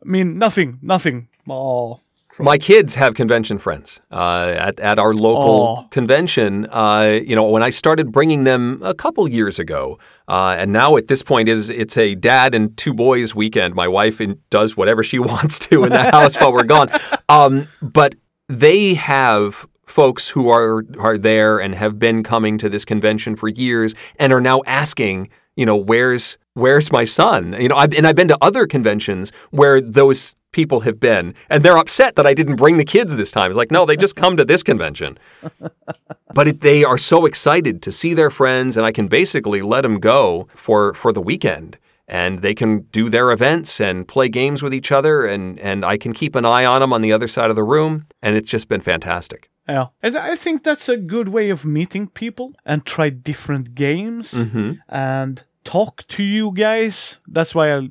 I 0.02 0.06
mean, 0.06 0.38
nothing, 0.40 0.80
nothing. 0.82 1.28
Oh, 1.50 2.00
My 2.38 2.58
kids 2.58 2.96
have 2.96 3.14
convention 3.14 3.58
friends 3.60 4.02
uh, 4.12 4.54
at, 4.58 4.80
at 4.80 5.00
our 5.00 5.14
local 5.14 5.62
Aw. 5.62 5.88
convention. 5.88 6.68
Uh, 6.70 7.20
you 7.24 7.36
know, 7.36 7.50
when 7.50 7.64
I 7.64 7.70
started 7.70 8.12
bringing 8.12 8.44
them 8.44 8.82
a 8.84 8.94
couple 8.94 9.28
years 9.28 9.58
ago, 9.58 10.00
uh, 10.28 10.56
and 10.58 10.74
now 10.74 10.98
at 10.98 11.08
this 11.08 11.24
point 11.24 11.48
is 11.48 11.70
it's 11.70 11.98
a 11.98 12.16
dad 12.16 12.54
and 12.54 12.76
two 12.78 12.94
boys 12.94 13.34
weekend. 13.34 13.74
My 13.74 13.88
wife 13.88 14.20
in, 14.20 14.40
does 14.50 14.76
whatever 14.76 15.02
she 15.02 15.20
wants 15.32 15.60
to 15.60 15.86
in 15.86 15.92
the 15.92 16.12
house 16.12 16.36
while 16.40 16.54
we're 16.54 16.64
gone. 16.64 16.90
Um, 17.28 17.68
but 17.82 18.14
they 18.48 18.94
have 18.94 19.66
folks 19.88 20.28
who 20.30 20.50
are 20.50 20.84
are 21.00 21.18
there 21.18 21.58
and 21.58 21.74
have 21.74 21.98
been 21.98 22.22
coming 22.22 22.60
to 22.60 22.70
this 22.70 22.86
convention 22.86 23.36
for 23.36 23.48
years 23.48 23.96
and 24.18 24.32
are 24.32 24.42
now 24.42 24.62
asking, 24.68 25.30
you 25.56 25.66
know, 25.66 25.76
where's 25.76 26.38
where's 26.54 26.92
my 26.92 27.04
son? 27.04 27.56
You 27.60 27.70
know, 27.70 27.78
I've, 27.78 27.94
and 27.94 28.06
I've 28.06 28.16
been 28.16 28.28
to 28.28 28.38
other 28.42 28.68
conventions 28.68 29.32
where 29.50 29.82
those 29.82 30.36
people 30.60 30.80
have 30.88 31.00
been, 31.00 31.26
and 31.50 31.64
they're 31.64 31.78
upset 31.86 32.16
that 32.16 32.26
I 32.32 32.34
didn't 32.34 32.56
bring 32.64 32.78
the 32.78 32.86
kids 32.96 33.12
this 33.16 33.32
time. 33.32 33.52
It's 33.52 33.58
like, 33.58 33.72
no, 33.78 33.86
they 33.86 33.98
just 33.98 34.16
come 34.16 34.38
to 34.38 34.46
this 34.46 34.64
convention. 34.64 35.18
but 36.34 36.48
it, 36.48 36.62
they 36.62 36.84
are 36.84 36.98
so 36.98 37.26
excited 37.26 37.82
to 37.84 37.92
see 37.92 38.14
their 38.14 38.30
friends, 38.30 38.78
and 38.78 38.86
I 38.86 38.92
can 38.92 39.08
basically 39.08 39.62
let 39.62 39.82
them 39.82 40.00
go 40.00 40.48
for 40.56 40.94
for 40.94 41.12
the 41.14 41.22
weekend. 41.22 41.78
And 42.08 42.42
they 42.44 42.54
can 42.54 42.82
do 42.92 43.10
their 43.10 43.32
events 43.32 43.82
and 43.82 44.08
play 44.08 44.30
games 44.30 44.62
with 44.62 44.74
each 44.74 44.92
other, 44.92 45.26
and, 45.26 45.60
and 45.60 45.84
I 45.94 45.98
can 45.98 46.14
keep 46.14 46.36
an 46.36 46.46
eye 46.46 46.64
on 46.74 46.82
them 46.82 46.94
on 46.94 47.02
the 47.02 47.12
other 47.12 47.28
side 47.28 47.50
of 47.50 47.56
the 47.56 47.64
room. 47.64 48.06
And 48.22 48.36
it's 48.38 48.52
just 48.52 48.68
been 48.68 48.82
fantastic. 48.82 49.50
yeah. 49.68 49.88
And 50.04 50.16
I 50.16 50.36
think 50.36 50.64
that's 50.64 50.88
a 50.88 50.98
good 50.98 51.30
way 51.30 51.50
of 51.52 51.66
meeting 51.66 52.08
people 52.08 52.54
and 52.64 52.86
try 52.86 53.10
different 53.10 53.74
games 53.74 54.34
Mm-hmm. 54.34 54.72
and 54.90 55.44
talk 55.64 56.06
to 56.08 56.22
you 56.22 56.52
guys. 56.54 57.20
That's 57.36 57.56
why 57.56 57.68
I, 57.76 57.90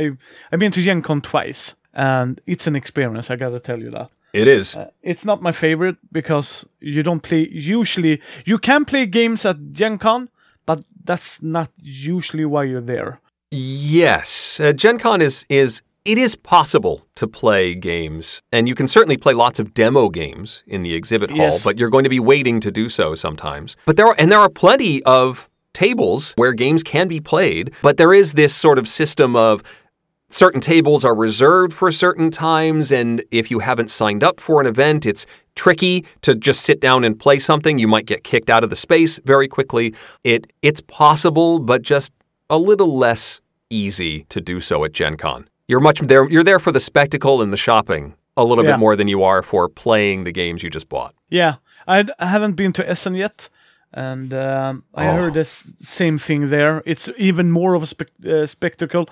I 0.00 0.10
I've 0.50 0.58
been 0.58 0.72
to 0.72 0.82
Gen 0.82 1.02
Con 1.02 1.20
twice, 1.20 1.76
and 1.96 2.40
it's 2.46 2.66
an 2.68 2.76
experience. 2.76 3.30
I 3.30 3.36
gotta 3.36 3.58
tell 3.58 3.80
you 3.80 3.90
that. 3.90 4.10
It 4.32 4.46
is. 4.46 4.76
Uh, 4.76 4.90
it's 5.02 5.24
not 5.24 5.40
my 5.40 5.52
favorite 5.52 5.96
because 6.12 6.66
you 6.78 7.02
don't 7.02 7.22
play 7.22 7.48
usually 7.48 8.20
you 8.44 8.58
can 8.58 8.84
play 8.84 9.06
games 9.06 9.44
at 9.44 9.72
Gen 9.72 9.98
Con, 9.98 10.28
but 10.66 10.84
that's 11.04 11.42
not 11.42 11.70
usually 11.80 12.44
why 12.44 12.64
you're 12.64 12.80
there. 12.80 13.20
Yes, 13.50 14.60
uh, 14.60 14.72
Gen 14.72 14.98
Con 14.98 15.22
is 15.22 15.46
is 15.48 15.82
it 16.04 16.18
is 16.18 16.36
possible 16.36 17.06
to 17.16 17.26
play 17.26 17.74
games, 17.74 18.42
and 18.52 18.68
you 18.68 18.74
can 18.74 18.86
certainly 18.86 19.16
play 19.16 19.32
lots 19.32 19.58
of 19.58 19.74
demo 19.74 20.08
games 20.08 20.62
in 20.66 20.82
the 20.82 20.94
exhibit 20.94 21.30
hall. 21.30 21.38
Yes. 21.38 21.64
But 21.64 21.78
you're 21.78 21.90
going 21.90 22.04
to 22.04 22.10
be 22.10 22.20
waiting 22.20 22.60
to 22.60 22.70
do 22.70 22.88
so 22.88 23.14
sometimes. 23.14 23.76
But 23.86 23.96
there 23.96 24.06
are 24.06 24.14
and 24.18 24.30
there 24.30 24.38
are 24.38 24.50
plenty 24.50 25.02
of 25.04 25.48
tables 25.72 26.32
where 26.36 26.52
games 26.52 26.82
can 26.82 27.08
be 27.08 27.20
played. 27.20 27.72
But 27.82 27.96
there 27.96 28.14
is 28.14 28.34
this 28.34 28.54
sort 28.54 28.78
of 28.78 28.86
system 28.86 29.34
of 29.34 29.62
certain 30.28 30.60
tables 30.60 31.04
are 31.04 31.14
reserved 31.14 31.72
for 31.72 31.90
certain 31.90 32.30
times 32.30 32.90
and 32.90 33.22
if 33.30 33.50
you 33.50 33.60
haven't 33.60 33.88
signed 33.90 34.24
up 34.24 34.40
for 34.40 34.60
an 34.60 34.66
event 34.66 35.06
it's 35.06 35.24
tricky 35.54 36.04
to 36.20 36.34
just 36.34 36.62
sit 36.62 36.80
down 36.80 37.04
and 37.04 37.18
play 37.18 37.38
something 37.38 37.78
you 37.78 37.86
might 37.88 38.06
get 38.06 38.24
kicked 38.24 38.50
out 38.50 38.64
of 38.64 38.70
the 38.70 38.76
space 38.76 39.18
very 39.24 39.46
quickly 39.46 39.94
it 40.24 40.52
it's 40.62 40.80
possible 40.82 41.58
but 41.60 41.80
just 41.82 42.12
a 42.50 42.58
little 42.58 42.96
less 42.98 43.40
easy 43.70 44.24
to 44.24 44.40
do 44.40 44.58
so 44.58 44.84
at 44.84 44.92
gen 44.92 45.16
con 45.16 45.48
you're 45.68 45.80
much 45.80 46.00
there 46.00 46.28
you're 46.28 46.44
there 46.44 46.58
for 46.58 46.72
the 46.72 46.80
spectacle 46.80 47.40
and 47.40 47.52
the 47.52 47.56
shopping 47.56 48.14
a 48.36 48.44
little 48.44 48.64
Yeah. 48.64 48.72
bit 48.72 48.78
more 48.80 48.96
than 48.96 49.08
you 49.08 49.22
are 49.22 49.42
for 49.42 49.68
playing 49.68 50.24
the 50.24 50.32
games 50.32 50.62
you 50.62 50.70
just 50.70 50.88
bought 50.88 51.14
Yeah, 51.30 51.54
I 51.86 52.04
I 52.18 52.26
haven't 52.26 52.54
been 52.56 52.72
to 52.74 52.88
Essen 52.88 53.14
yet, 53.14 53.48
and 53.92 54.34
um, 54.34 54.82
I 54.94 55.06
Oh. 55.08 55.12
heard 55.14 55.34
the 55.34 55.40
s- 55.40 55.64
same 55.82 56.18
thing 56.18 56.50
there. 56.50 56.82
It's 56.84 57.08
even 57.16 57.50
more 57.50 57.74
of 57.76 57.82
a 57.82 57.86
spec- 57.86 58.24
uh, 58.28 58.46
spectacle. 58.46 59.06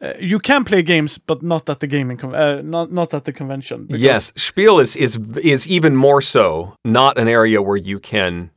Uh, 0.00 0.12
you 0.20 0.38
can 0.38 0.64
play 0.64 0.82
games, 0.82 1.18
but 1.18 1.42
not 1.42 1.68
at 1.68 1.80
the 1.80 1.86
gaming, 1.86 2.22
uh, 2.22 2.60
not 2.62 2.92
not 2.92 3.12
at 3.14 3.24
the 3.24 3.32
convention. 3.32 3.86
Yes, 3.90 4.32
Spiel 4.36 4.78
is 4.78 4.96
is 4.96 5.18
is 5.42 5.66
even 5.68 5.96
more 5.96 6.22
so 6.22 6.74
not 6.84 7.18
an 7.18 7.26
area 7.26 7.60
where 7.60 7.76
you 7.76 7.98
can. 7.98 8.50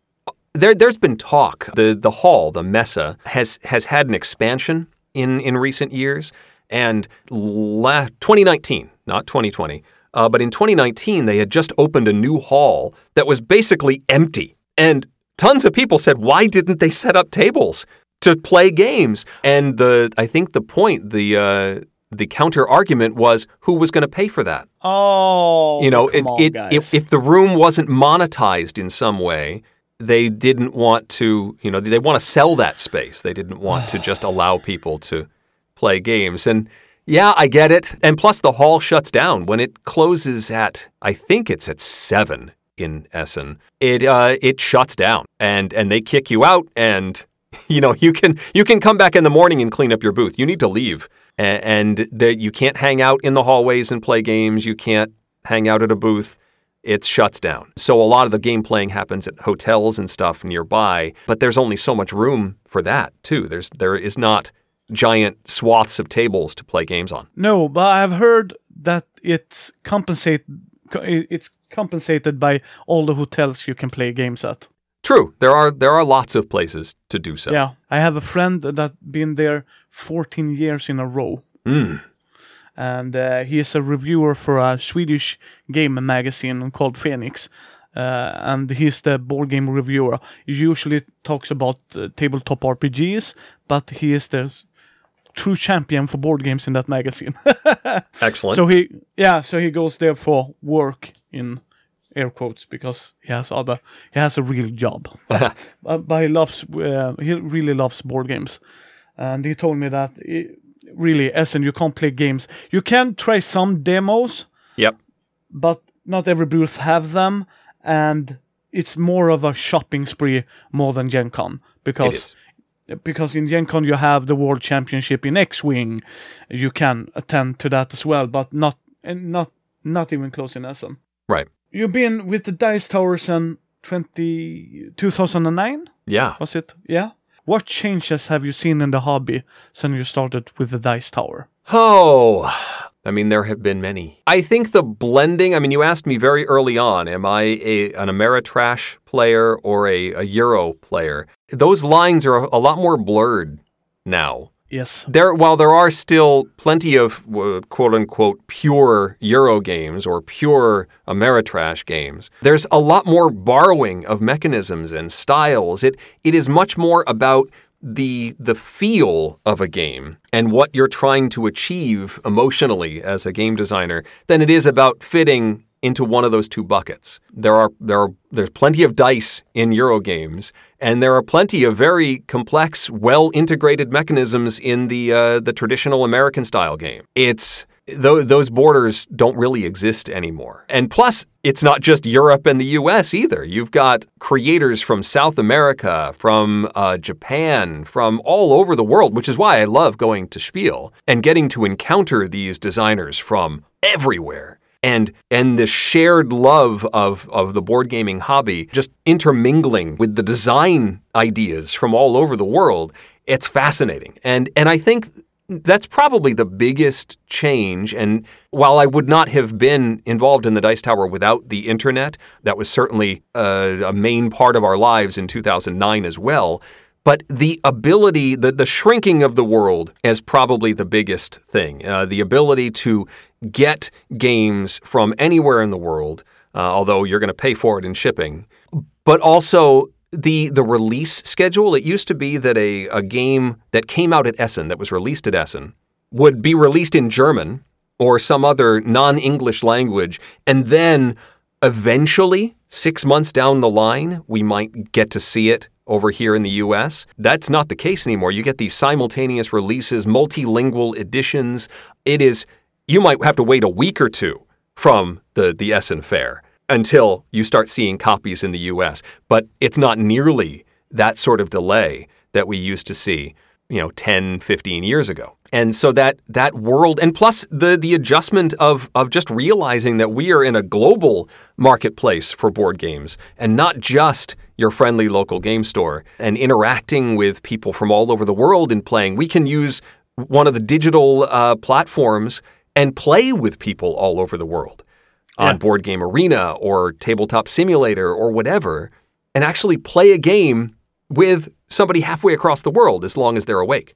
There, 0.54 0.76
there's 0.76 1.00
been 1.00 1.18
talk. 1.18 1.70
the 1.76 1.96
The 1.96 2.12
hall, 2.12 2.52
the 2.52 2.62
Messe, 2.62 3.16
has 3.26 3.60
has 3.64 3.86
had 3.86 4.08
an 4.08 4.14
expansion 4.14 4.88
in 5.14 5.40
in 5.40 5.58
recent 5.58 5.92
years, 5.94 6.32
and 6.70 7.08
la- 7.32 8.08
2019, 8.20 8.92
not 9.08 9.26
2020, 9.26 9.84
uh, 10.14 10.30
but 10.30 10.42
in 10.42 10.52
2019 10.52 11.26
they 11.26 11.38
had 11.38 11.50
just 11.50 11.74
opened 11.78 12.08
a 12.08 12.14
new 12.14 12.40
hall 12.40 12.94
that 13.16 13.26
was 13.26 13.42
basically 13.42 14.04
empty, 14.10 14.56
and 14.78 15.08
tons 15.38 15.66
of 15.66 15.74
people 15.74 15.98
said, 15.98 16.18
"Why 16.20 16.46
didn't 16.46 16.80
they 16.80 16.92
set 16.92 17.16
up 17.16 17.32
tables?" 17.32 17.88
To 18.22 18.36
play 18.36 18.72
games, 18.72 19.26
and 19.44 19.78
the 19.78 20.12
I 20.18 20.28
think 20.28 20.54
the 20.54 20.62
point, 20.62 21.10
the 21.10 21.38
uh, 21.38 21.80
the 22.12 22.28
counter 22.28 22.68
argument 22.68 23.16
was 23.16 23.48
who 23.62 23.76
was 23.76 23.92
going 23.92 24.04
to 24.04 24.08
pay 24.08 24.28
for 24.28 24.44
that 24.44 24.68
Oh, 24.84 25.82
you 25.84 25.92
know, 25.92 26.08
it, 26.08 26.26
on, 26.26 26.42
it, 26.42 26.56
if, 26.74 26.94
if 26.94 27.10
the 27.10 27.20
room 27.20 27.54
wasn't 27.54 27.88
monetized 27.88 28.80
in 28.80 28.90
some 28.90 29.20
way, 29.20 29.62
they 30.00 30.28
didn't 30.28 30.74
want 30.74 31.08
to, 31.10 31.56
you 31.62 31.70
know, 31.70 31.80
they 31.80 32.00
want 32.00 32.20
to 32.20 32.26
sell 32.26 32.56
that 32.56 32.80
space. 32.80 33.22
They 33.22 33.34
didn't 33.34 33.60
want 33.60 33.88
to 33.90 34.00
just 34.00 34.24
allow 34.32 34.58
people 34.58 34.98
to 35.00 35.28
play 35.76 36.00
games. 36.00 36.48
And 36.48 36.68
yeah, 37.06 37.34
I 37.38 37.48
get 37.48 37.72
it. 37.72 37.94
And 38.02 38.18
plus, 38.18 38.42
the 38.42 38.54
hall 38.54 38.80
shuts 38.80 39.12
down 39.12 39.46
when 39.46 39.60
it 39.60 39.84
closes 39.84 40.50
at, 40.50 40.90
I 41.02 41.14
think 41.14 41.52
it's 41.52 41.70
at 41.70 41.80
seven 41.80 42.52
in 42.76 43.08
Essen. 43.14 43.60
It 43.80 44.04
uh, 44.04 44.38
it 44.42 44.60
shuts 44.60 44.96
down, 44.96 45.26
and 45.40 45.74
and 45.74 45.92
they 45.92 46.02
kick 46.02 46.32
you 46.32 46.44
out, 46.44 46.68
and 46.76 47.24
you 47.68 47.82
know 47.82 47.94
you 48.00 48.14
can 48.14 48.40
you 48.54 48.64
can 48.64 48.80
come 48.80 48.98
back 48.98 49.16
in 49.16 49.24
the 49.24 49.30
morning 49.30 49.62
and 49.62 49.72
clean 49.72 49.92
up 49.92 50.04
your 50.04 50.12
booth. 50.12 50.38
You 50.40 50.46
need 50.46 50.60
to 50.62 50.68
leave, 50.68 51.10
A- 51.38 51.66
and 51.66 52.08
there, 52.12 52.32
you 52.32 52.52
can't 52.52 52.78
hang 52.78 53.02
out 53.02 53.20
in 53.24 53.34
the 53.34 53.44
hallways 53.44 53.92
and 53.92 54.02
play 54.02 54.22
games. 54.22 54.66
You 54.66 54.76
can't 54.76 55.14
hang 55.46 55.68
out 55.68 55.82
at 55.82 55.92
a 55.92 55.96
booth. 55.96 56.38
It 56.84 57.04
shuts 57.06 57.40
down. 57.40 57.72
So 57.78 58.02
a 58.02 58.04
lot 58.04 58.26
of 58.26 58.32
the 58.32 58.40
game 58.40 58.64
playing 58.64 58.90
happens 58.90 59.28
at 59.28 59.40
hotels 59.42 60.00
and 60.00 60.10
stuff 60.10 60.44
nearby, 60.44 61.14
but 61.28 61.40
there's 61.40 61.58
only 61.58 61.76
so 61.76 61.94
much 61.94 62.12
room 62.12 62.58
for 62.68 62.82
that 62.82 63.14
too. 63.24 63.48
There's 63.48 63.70
there 63.78 63.96
is 63.96 64.18
not 64.18 64.52
giant 64.92 65.48
swaths 65.48 66.00
of 66.00 66.10
tables 66.10 66.54
to 66.56 66.64
play 66.66 66.86
games 66.86 67.12
on. 67.12 67.28
no, 67.36 67.70
but 67.70 67.86
I've 67.86 68.14
heard 68.14 68.54
that 68.82 69.06
it's 69.24 69.72
compensate. 69.84 70.44
It's 70.94 71.50
compensated 71.70 72.40
by 72.40 72.62
all 72.88 73.06
the 73.06 73.14
hotels 73.16 73.68
you 73.68 73.76
can 73.76 73.90
play 73.90 74.12
games 74.12 74.44
at. 74.44 74.68
True, 75.04 75.34
there 75.40 75.52
are 75.52 75.72
there 75.72 75.92
are 75.92 76.04
lots 76.04 76.36
of 76.36 76.48
places 76.50 76.96
to 77.10 77.20
do 77.20 77.36
so. 77.38 77.52
Yeah, 77.52 77.70
I 77.90 78.00
have 78.00 78.16
a 78.16 78.22
friend 78.22 78.62
that 78.62 79.12
been 79.12 79.36
there 79.36 79.66
14 79.90 80.56
years 80.56 80.90
in 80.90 81.00
a 81.00 81.08
row. 81.08 81.44
And 82.78 83.16
uh, 83.16 83.44
he 83.44 83.60
is 83.60 83.76
a 83.76 83.82
reviewer 83.82 84.34
for 84.36 84.58
a 84.58 84.80
Swedish 84.80 85.38
game 85.72 86.04
magazine 86.06 86.72
called 86.72 86.98
Fenix. 86.98 87.50
Uh, 87.96 88.32
and 88.36 88.70
he's 88.70 89.02
the 89.02 89.20
board 89.20 89.50
game 89.50 89.70
reviewer. 89.70 90.18
He 90.46 90.54
usually 90.54 91.02
talks 91.24 91.52
about 91.52 91.78
uh, 91.96 92.08
tabletop 92.16 92.62
RPGs, 92.62 93.36
but 93.68 93.90
he 93.90 94.14
is 94.14 94.30
the 94.30 94.52
true 95.34 95.56
champion 95.56 96.08
for 96.08 96.18
board 96.18 96.44
games 96.44 96.68
in 96.68 96.74
that 96.74 96.88
magazine. 96.88 97.34
Excellent. 98.22 98.56
so 98.56 98.68
he, 98.68 98.90
yeah, 99.18 99.42
so 99.42 99.60
he 99.60 99.72
goes 99.72 99.98
there 99.98 100.16
for 100.16 100.56
work 100.62 101.12
in 101.32 101.60
air 102.16 102.30
quotes 102.30 102.66
because 102.66 103.14
he 103.22 103.32
has 103.32 103.52
other, 103.52 103.80
he 104.14 104.20
has 104.20 104.38
a 104.38 104.44
real 104.44 104.70
job. 104.70 105.08
but, 105.28 106.08
but 106.08 106.22
he 106.22 106.28
loves, 106.28 106.64
uh, 106.74 107.16
he 107.20 107.34
really 107.34 107.74
loves 107.74 108.02
board 108.02 108.28
games, 108.28 108.60
and 109.18 109.46
he 109.46 109.56
told 109.56 109.78
me 109.78 109.90
that 109.90 110.12
eh, 110.28 110.46
really, 110.94 111.34
Essen, 111.34 111.64
you 111.64 111.72
can't 111.72 111.96
play 111.96 112.12
games. 112.12 112.48
You 112.72 112.82
can 112.82 113.16
try 113.16 113.40
some 113.40 113.84
demos, 113.84 114.46
yep. 114.76 114.98
but 115.50 115.82
not 116.06 116.28
every 116.28 116.46
booth 116.46 116.78
have 116.78 117.14
them, 117.14 117.46
and 117.84 118.38
it's 118.72 118.98
more 118.98 119.30
of 119.30 119.44
a 119.44 119.54
shopping 119.54 120.06
spree 120.06 120.44
more 120.72 120.94
than 120.94 121.10
Gen 121.10 121.30
Con 121.30 121.62
because 121.84 122.36
because 123.04 123.36
in 123.36 123.48
Gen 123.48 123.66
Con 123.66 123.84
you 123.84 123.94
have 123.94 124.26
the 124.26 124.36
World 124.36 124.62
Championship 124.62 125.26
in 125.26 125.38
X-wing, 125.38 126.02
you 126.50 126.72
can 126.72 127.10
attend 127.16 127.60
to 127.60 127.70
that 127.70 127.94
as 127.94 128.06
well, 128.06 128.28
but 128.28 128.54
not 128.54 128.78
and 129.04 129.32
not 129.32 129.52
not 129.84 130.14
even 130.14 130.32
close 130.32 130.56
in 130.56 130.66
Essen. 130.66 130.98
Right. 131.28 131.48
You've 131.72 131.92
been 131.94 132.28
with 132.28 132.44
the 132.44 132.52
Dice 132.52 132.88
Tower 132.88 133.18
since 133.18 133.58
20, 133.84 134.92
2009, 134.98 135.86
Yeah. 136.06 136.36
was 136.40 136.56
it? 136.56 136.74
Yeah. 136.88 137.12
What 137.46 137.66
changes 137.66 138.28
have 138.28 138.46
you 138.46 138.52
seen 138.52 138.82
in 138.82 138.92
the 138.92 139.00
hobby 139.02 139.44
since 139.74 139.96
you 139.98 140.04
started 140.04 140.52
with 140.58 140.70
the 140.70 140.80
Dice 140.80 141.10
Tower? 141.10 141.48
Oh, 141.74 142.54
I 143.06 143.12
mean, 143.12 143.30
there 143.30 143.44
have 143.46 143.64
been 143.64 143.82
many. 143.82 144.22
I 144.28 144.42
think 144.42 144.72
the 144.72 144.84
blending, 144.84 145.56
I 145.56 145.60
mean, 145.60 145.72
you 145.72 145.82
asked 145.82 146.06
me 146.06 146.18
very 146.18 146.46
early 146.48 146.78
on, 146.78 147.08
am 147.08 147.26
I 147.26 147.42
a, 147.44 147.94
an 147.94 148.10
Ameritrash 148.10 148.98
player 149.06 149.56
or 149.58 149.88
a, 149.88 150.14
a 150.14 150.24
Euro 150.24 150.74
player? 150.74 151.28
Those 151.50 151.84
lines 151.84 152.26
are 152.26 152.36
a 152.44 152.58
lot 152.60 152.78
more 152.78 152.98
blurred 152.98 153.60
now. 154.06 154.52
Yes. 154.72 155.06
There, 155.08 155.34
while 155.34 155.58
there 155.58 155.74
are 155.74 155.92
still 155.92 156.46
plenty 156.56 156.96
of 156.96 157.24
uh, 157.36 157.60
quote 157.70 157.94
unquote 157.94 158.46
pure 158.48 159.18
Euro 159.20 159.60
games 159.60 160.08
or 160.08 160.22
pure 160.22 160.88
Ameritrash 161.08 161.86
games, 161.86 162.32
there's 162.42 162.66
a 162.72 162.80
lot 162.80 163.06
more 163.06 163.30
borrowing 163.30 164.06
of 164.06 164.22
mechanisms 164.22 164.94
and 164.94 165.12
styles. 165.12 165.84
It 165.84 165.98
it 166.24 166.34
is 166.34 166.48
much 166.48 166.78
more 166.78 167.04
about 167.06 167.50
the 167.84 168.36
the 168.40 168.56
feel 168.56 169.40
of 169.46 169.60
a 169.60 169.68
game 169.68 170.18
and 170.32 170.52
what 170.52 170.70
you're 170.74 170.88
trying 170.88 171.30
to 171.30 171.48
achieve 171.48 172.20
emotionally 172.24 173.04
as 173.04 173.26
a 173.26 173.32
game 173.32 173.56
designer 173.56 174.04
than 174.28 174.42
it 174.42 174.50
is 174.50 174.66
about 174.66 175.04
fitting 175.04 175.64
into 175.82 176.04
one 176.04 176.24
of 176.24 176.32
those 176.32 176.48
two 176.48 176.64
buckets. 176.64 177.20
There 177.34 177.56
are 177.56 177.72
there 177.80 178.00
are 178.00 178.10
there's 178.32 178.50
plenty 178.50 178.84
of 178.84 178.96
dice 178.96 179.44
in 179.54 179.72
Euro 179.72 180.00
games, 180.00 180.54
and 180.80 181.02
there 181.02 181.16
are 181.16 181.24
plenty 181.24 181.64
of 181.64 181.76
very 181.76 182.20
complex, 182.28 182.90
well 182.90 183.32
integrated 183.34 183.92
mechanisms 183.92 184.60
in 184.60 184.88
the 184.88 185.14
uh, 185.14 185.40
the 185.40 185.54
traditional 185.54 186.04
American 186.04 186.44
style 186.44 186.78
game. 186.78 187.04
It's 187.16 187.66
tho- 187.88 188.24
those 188.24 188.50
borders 188.50 189.06
don't 189.08 189.38
really 189.38 189.66
exist 189.66 190.10
anymore. 190.10 190.66
And 190.70 190.90
plus, 190.90 191.26
it's 191.44 191.64
not 191.64 191.82
just 191.82 192.06
Europe 192.06 192.46
and 192.46 192.60
the 192.60 192.78
US 192.80 193.14
either. 193.14 193.44
You've 193.44 193.72
got 193.72 194.06
creators 194.20 194.82
from 194.82 195.04
South 195.04 195.38
America, 195.38 196.14
from 196.16 196.70
uh, 196.76 196.98
Japan, 196.98 197.84
from 197.84 198.22
all 198.24 198.54
over 198.54 198.76
the 198.76 198.84
world, 198.84 199.16
which 199.16 199.30
is 199.30 199.38
why 199.38 199.62
I 199.62 199.66
love 199.66 199.98
going 199.98 200.28
to 200.30 200.40
Spiel 200.40 200.94
and 201.08 201.24
getting 201.24 201.50
to 201.50 201.66
encounter 201.66 202.28
these 202.28 202.60
designers 202.60 203.18
from 203.18 203.66
everywhere. 203.82 204.60
And 204.84 205.12
and 205.30 205.60
the 205.60 205.68
shared 205.68 206.34
love 206.34 206.86
of, 206.92 207.30
of 207.30 207.54
the 207.54 207.62
board 207.62 207.90
gaming 207.90 208.20
hobby 208.20 208.68
just 208.72 208.90
intermingling 209.06 209.96
with 209.98 210.16
the 210.16 210.24
design 210.24 211.02
ideas 211.16 211.74
from 211.74 211.94
all 211.94 212.18
over 212.18 212.36
the 212.36 212.46
world, 212.46 212.92
it's 213.28 213.48
fascinating. 213.48 214.18
And 214.24 214.50
and 214.56 214.68
I 214.68 214.78
think 214.78 215.10
that's 215.52 215.86
probably 215.86 216.34
the 216.34 216.46
biggest 216.46 217.18
change. 217.28 217.94
And 217.94 218.26
while 218.52 218.80
I 218.80 218.86
would 218.86 219.10
not 219.10 219.30
have 219.30 219.58
been 219.58 220.02
involved 220.06 220.46
in 220.46 220.54
the 220.54 220.62
Dice 220.62 220.82
Tower 220.82 221.08
without 221.08 221.50
the 221.50 221.68
internet, 221.68 222.18
that 222.44 222.58
was 222.58 222.70
certainly 222.70 223.22
a, 223.36 223.82
a 223.88 223.94
main 223.94 224.30
part 224.30 224.56
of 224.56 224.64
our 224.64 224.78
lives 224.78 225.18
in 225.18 225.28
2009 225.28 226.06
as 226.06 226.18
well. 226.18 226.62
But 227.04 227.24
the 227.28 227.60
ability, 227.64 228.36
the, 228.36 228.52
the 228.52 228.66
shrinking 228.66 229.24
of 229.24 229.36
the 229.36 229.44
world 229.44 229.92
is 230.04 230.22
probably 230.22 230.72
the 230.74 230.86
biggest 230.86 231.36
thing. 231.48 231.86
Uh, 231.86 232.06
the 232.06 232.20
ability 232.20 232.70
to 232.70 233.08
get 233.52 233.90
games 234.18 234.80
from 234.84 235.16
anywhere 235.18 235.62
in 235.62 235.72
the 235.72 235.78
world, 235.78 236.24
uh, 236.54 236.60
although 236.60 237.04
you're 237.04 237.20
going 237.20 237.28
to 237.28 237.34
pay 237.34 237.56
for 237.56 237.80
it 237.80 237.86
in 237.86 237.96
shipping, 237.96 238.46
but 239.04 239.20
also 239.20 239.90
the 240.12 240.50
the 240.50 240.64
release 240.64 241.24
schedule. 241.24 241.74
It 241.74 241.84
used 241.84 242.08
to 242.10 242.14
be 242.14 242.38
that 242.38 242.58
a, 242.58 242.88
a 242.88 243.02
game 243.02 243.58
that 243.72 243.88
came 243.88 244.14
out 244.14 244.28
at 244.28 244.40
Essen, 244.40 244.68
that 244.68 244.78
was 244.78 244.92
released 244.92 245.26
at 245.26 245.34
Essen, 245.34 245.74
would 246.12 246.42
be 246.42 246.54
released 246.54 246.96
in 246.96 247.10
German 247.10 247.64
or 247.98 248.20
some 248.20 248.44
other 248.44 248.82
non 248.82 249.18
English 249.18 249.64
language, 249.64 250.20
and 250.46 250.68
then 250.68 251.16
eventually, 251.64 252.56
six 252.70 253.06
months 253.06 253.32
down 253.32 253.62
the 253.62 253.70
line, 253.70 254.24
we 254.28 254.44
might 254.44 254.92
get 254.92 255.10
to 255.12 255.20
see 255.20 255.50
it 255.50 255.68
over 255.88 256.10
here 256.10 256.36
in 256.36 256.44
the 256.44 256.50
US. 256.50 257.06
That's 257.18 257.50
not 257.50 257.70
the 257.70 257.76
case 257.76 258.08
anymore. 258.08 258.32
You 258.32 258.44
get 258.44 258.58
these 258.58 258.74
simultaneous 258.74 259.52
releases, 259.52 260.06
multilingual 260.06 260.96
editions. 260.98 261.70
It 262.06 262.22
is, 262.22 262.46
you 262.88 263.02
might 263.02 263.24
have 263.24 263.36
to 263.38 263.44
wait 263.44 263.64
a 263.64 263.70
week 263.70 264.00
or 264.00 264.10
two 264.10 264.46
from 264.76 265.22
the, 265.34 265.54
the 265.54 265.74
Essen 265.74 266.02
Fair 266.02 266.44
until 266.70 267.26
you 267.32 267.44
start 267.44 267.70
seeing 267.70 267.98
copies 267.98 268.44
in 268.44 268.52
the 268.52 268.60
US. 268.60 269.02
But 269.28 269.48
it's 269.60 269.78
not 269.78 269.98
nearly 269.98 270.66
that 270.90 271.18
sort 271.18 271.42
of 271.42 271.50
delay 271.50 272.08
that 272.34 272.48
we 272.48 272.58
used 272.58 272.88
to 272.88 272.94
see, 272.94 273.36
you 273.70 273.80
know, 273.80 273.92
10, 273.92 274.40
15 274.40 274.84
years 274.84 275.10
ago. 275.10 275.38
And 275.52 275.76
so 275.76 275.92
that 275.92 276.18
that 276.30 276.56
world 276.56 277.00
and 277.02 277.14
plus 277.14 277.46
the 277.52 277.78
the 277.78 277.94
adjustment 277.94 278.54
of 278.56 278.90
of 278.96 279.10
just 279.10 279.30
realizing 279.30 279.98
that 279.98 280.12
we 280.12 280.32
are 280.32 280.44
in 280.44 280.56
a 280.56 280.62
global 280.64 281.28
marketplace 281.58 282.32
for 282.32 282.50
board 282.50 282.78
games 282.78 283.18
and 283.38 283.56
not 283.56 283.80
just 283.80 284.36
your 284.58 284.72
friendly 284.72 285.10
local 285.10 285.40
game 285.40 285.64
store 285.64 286.04
and 286.20 286.38
interacting 286.38 287.16
with 287.16 287.44
people 287.44 287.74
from 287.74 287.92
all 287.92 288.12
over 288.12 288.24
the 288.24 288.34
world 288.34 288.72
and 288.72 288.86
playing. 288.86 289.16
We 289.16 289.28
can 289.28 289.46
use 289.46 289.82
one 290.16 290.48
of 290.48 290.54
the 290.54 290.60
digital 290.60 291.24
uh, 291.30 291.56
platforms 291.56 292.42
and 292.76 292.96
play 292.96 293.34
with 293.34 293.60
people 293.60 293.94
all 293.96 294.20
over 294.20 294.38
the 294.38 294.46
world 294.46 294.84
on 295.38 295.48
Yeah. 295.48 295.58
Board 295.58 295.84
Game 295.84 296.04
Arena 296.04 296.54
or 296.60 296.94
Tabletop 296.94 297.48
Simulator 297.48 298.14
or 298.14 298.32
whatever, 298.32 298.92
and 299.34 299.44
actually 299.44 299.78
play 299.78 300.12
a 300.12 300.18
game 300.18 300.76
with 301.10 301.50
somebody 301.70 302.02
halfway 302.02 302.34
across 302.34 302.62
the 302.62 302.72
world 302.72 303.04
as 303.04 303.18
long 303.18 303.36
as 303.38 303.46
they're 303.46 303.60
awake. 303.60 303.96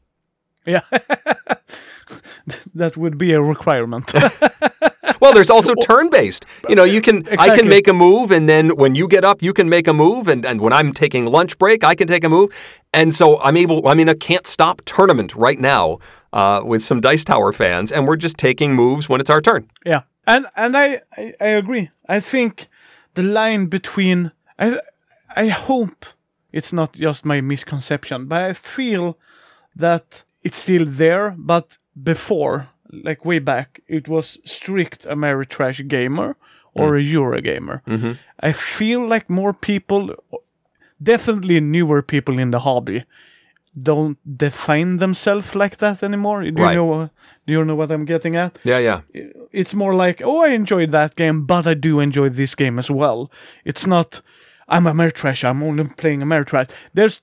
Yeah. 0.66 0.82
that 2.76 2.98
would 2.98 3.18
be 3.18 3.34
a 3.34 3.42
requirement. 3.42 4.12
Well, 5.22 5.34
there's 5.34 5.50
also 5.50 5.74
turn-based. 5.82 6.46
You 6.70 6.76
know, 6.76 6.84
you 6.84 7.02
can 7.02 7.28
I 7.40 7.58
can 7.58 7.68
make 7.68 7.88
a 7.88 7.94
move, 7.94 8.32
and 8.32 8.48
then 8.48 8.76
when 8.76 8.96
you 8.96 9.08
get 9.08 9.24
up, 9.24 9.42
you 9.42 9.54
can 9.54 9.70
make 9.70 9.88
a 9.88 9.94
move, 9.94 10.28
and, 10.28 10.46
and 10.46 10.62
when 10.62 10.74
I'm 10.74 10.94
taking 10.94 11.26
lunch 11.26 11.58
break, 11.58 11.84
I 11.84 11.96
can 11.96 12.08
take 12.08 12.24
a 12.24 12.30
move, 12.30 12.54
and 12.94 13.14
so 13.14 13.40
I'm 13.42 13.58
able. 13.58 13.88
I'm 13.88 14.00
in 14.00 14.10
a 14.10 14.16
can't 14.16 14.46
stop 14.46 14.82
tournament 14.86 15.34
right 15.36 15.60
now 15.60 16.00
uh, 16.34 16.62
with 16.64 16.84
some 16.84 17.02
Dice 17.02 17.24
Tower 17.24 17.54
fans, 17.54 17.92
and 17.92 18.08
we're 18.08 18.18
just 18.18 18.38
taking 18.38 18.76
moves 18.76 19.10
when 19.10 19.22
it's 19.22 19.30
our 19.30 19.42
turn. 19.42 19.70
Yeah, 19.86 20.02
and 20.28 20.46
and 20.56 20.76
I, 20.78 21.02
I 21.18 21.34
I 21.40 21.48
agree. 21.48 21.92
I 22.08 22.20
think 22.20 22.68
the 23.14 23.24
line 23.24 23.68
between 23.68 24.32
I 24.60 24.80
I 25.36 25.48
hope 25.48 26.06
it's 26.52 26.74
not 26.74 26.94
just 26.94 27.26
my 27.26 27.42
misconception, 27.42 28.28
but 28.28 28.42
I 28.42 28.54
feel 28.54 29.18
that 29.76 30.25
it's 30.46 30.58
still 30.58 30.86
there. 30.86 31.36
But 31.38 31.78
before, 32.02 32.70
like 32.90 33.26
way 33.26 33.40
back, 33.40 33.82
it 33.88 34.08
was 34.08 34.40
strict 34.46 35.06
Ameritrash 35.06 35.86
gamer 35.88 36.38
or 36.74 36.92
mm. 36.92 37.00
a 37.00 37.04
Eurogamer. 37.16 37.82
Mm-hmm. 37.86 38.14
I 38.40 38.52
feel 38.54 39.06
like 39.08 39.30
more 39.30 39.54
people, 39.54 40.16
definitely 41.02 41.60
newer 41.60 42.02
people 42.02 42.40
in 42.40 42.52
the 42.52 42.60
hobby, 42.60 43.04
don't 43.82 44.18
define 44.38 44.98
themselves 44.98 45.54
like 45.56 45.78
that 45.78 46.02
anymore. 46.02 46.44
Do 46.44 46.48
you 46.48 46.54
know? 46.54 47.10
Do 47.46 47.54
you 47.54 47.66
know 47.66 47.76
what 47.76 47.92
I'm 47.92 48.06
getting 48.06 48.36
at? 48.38 48.58
Yeah, 48.64 48.80
yeah, 48.80 49.02
it's 49.52 49.74
more 49.74 49.94
like, 49.94 50.22
oh, 50.24 50.44
I 50.44 50.50
enjoyed 50.50 50.92
that 50.92 51.16
game, 51.16 51.46
but 51.46 51.68
I 51.68 51.74
do 51.74 52.00
enjoy 52.00 52.30
this 52.30 52.56
game 52.56 52.80
as 52.80 52.90
well. 52.90 53.30
It's 53.66 53.86
not, 53.86 54.22
I'm 54.68 54.86
Ameritrash, 54.86 55.44
I'm 55.44 55.62
only 55.62 55.84
playing 55.98 56.22
Ameritrash. 56.22 56.70
There's, 56.94 57.22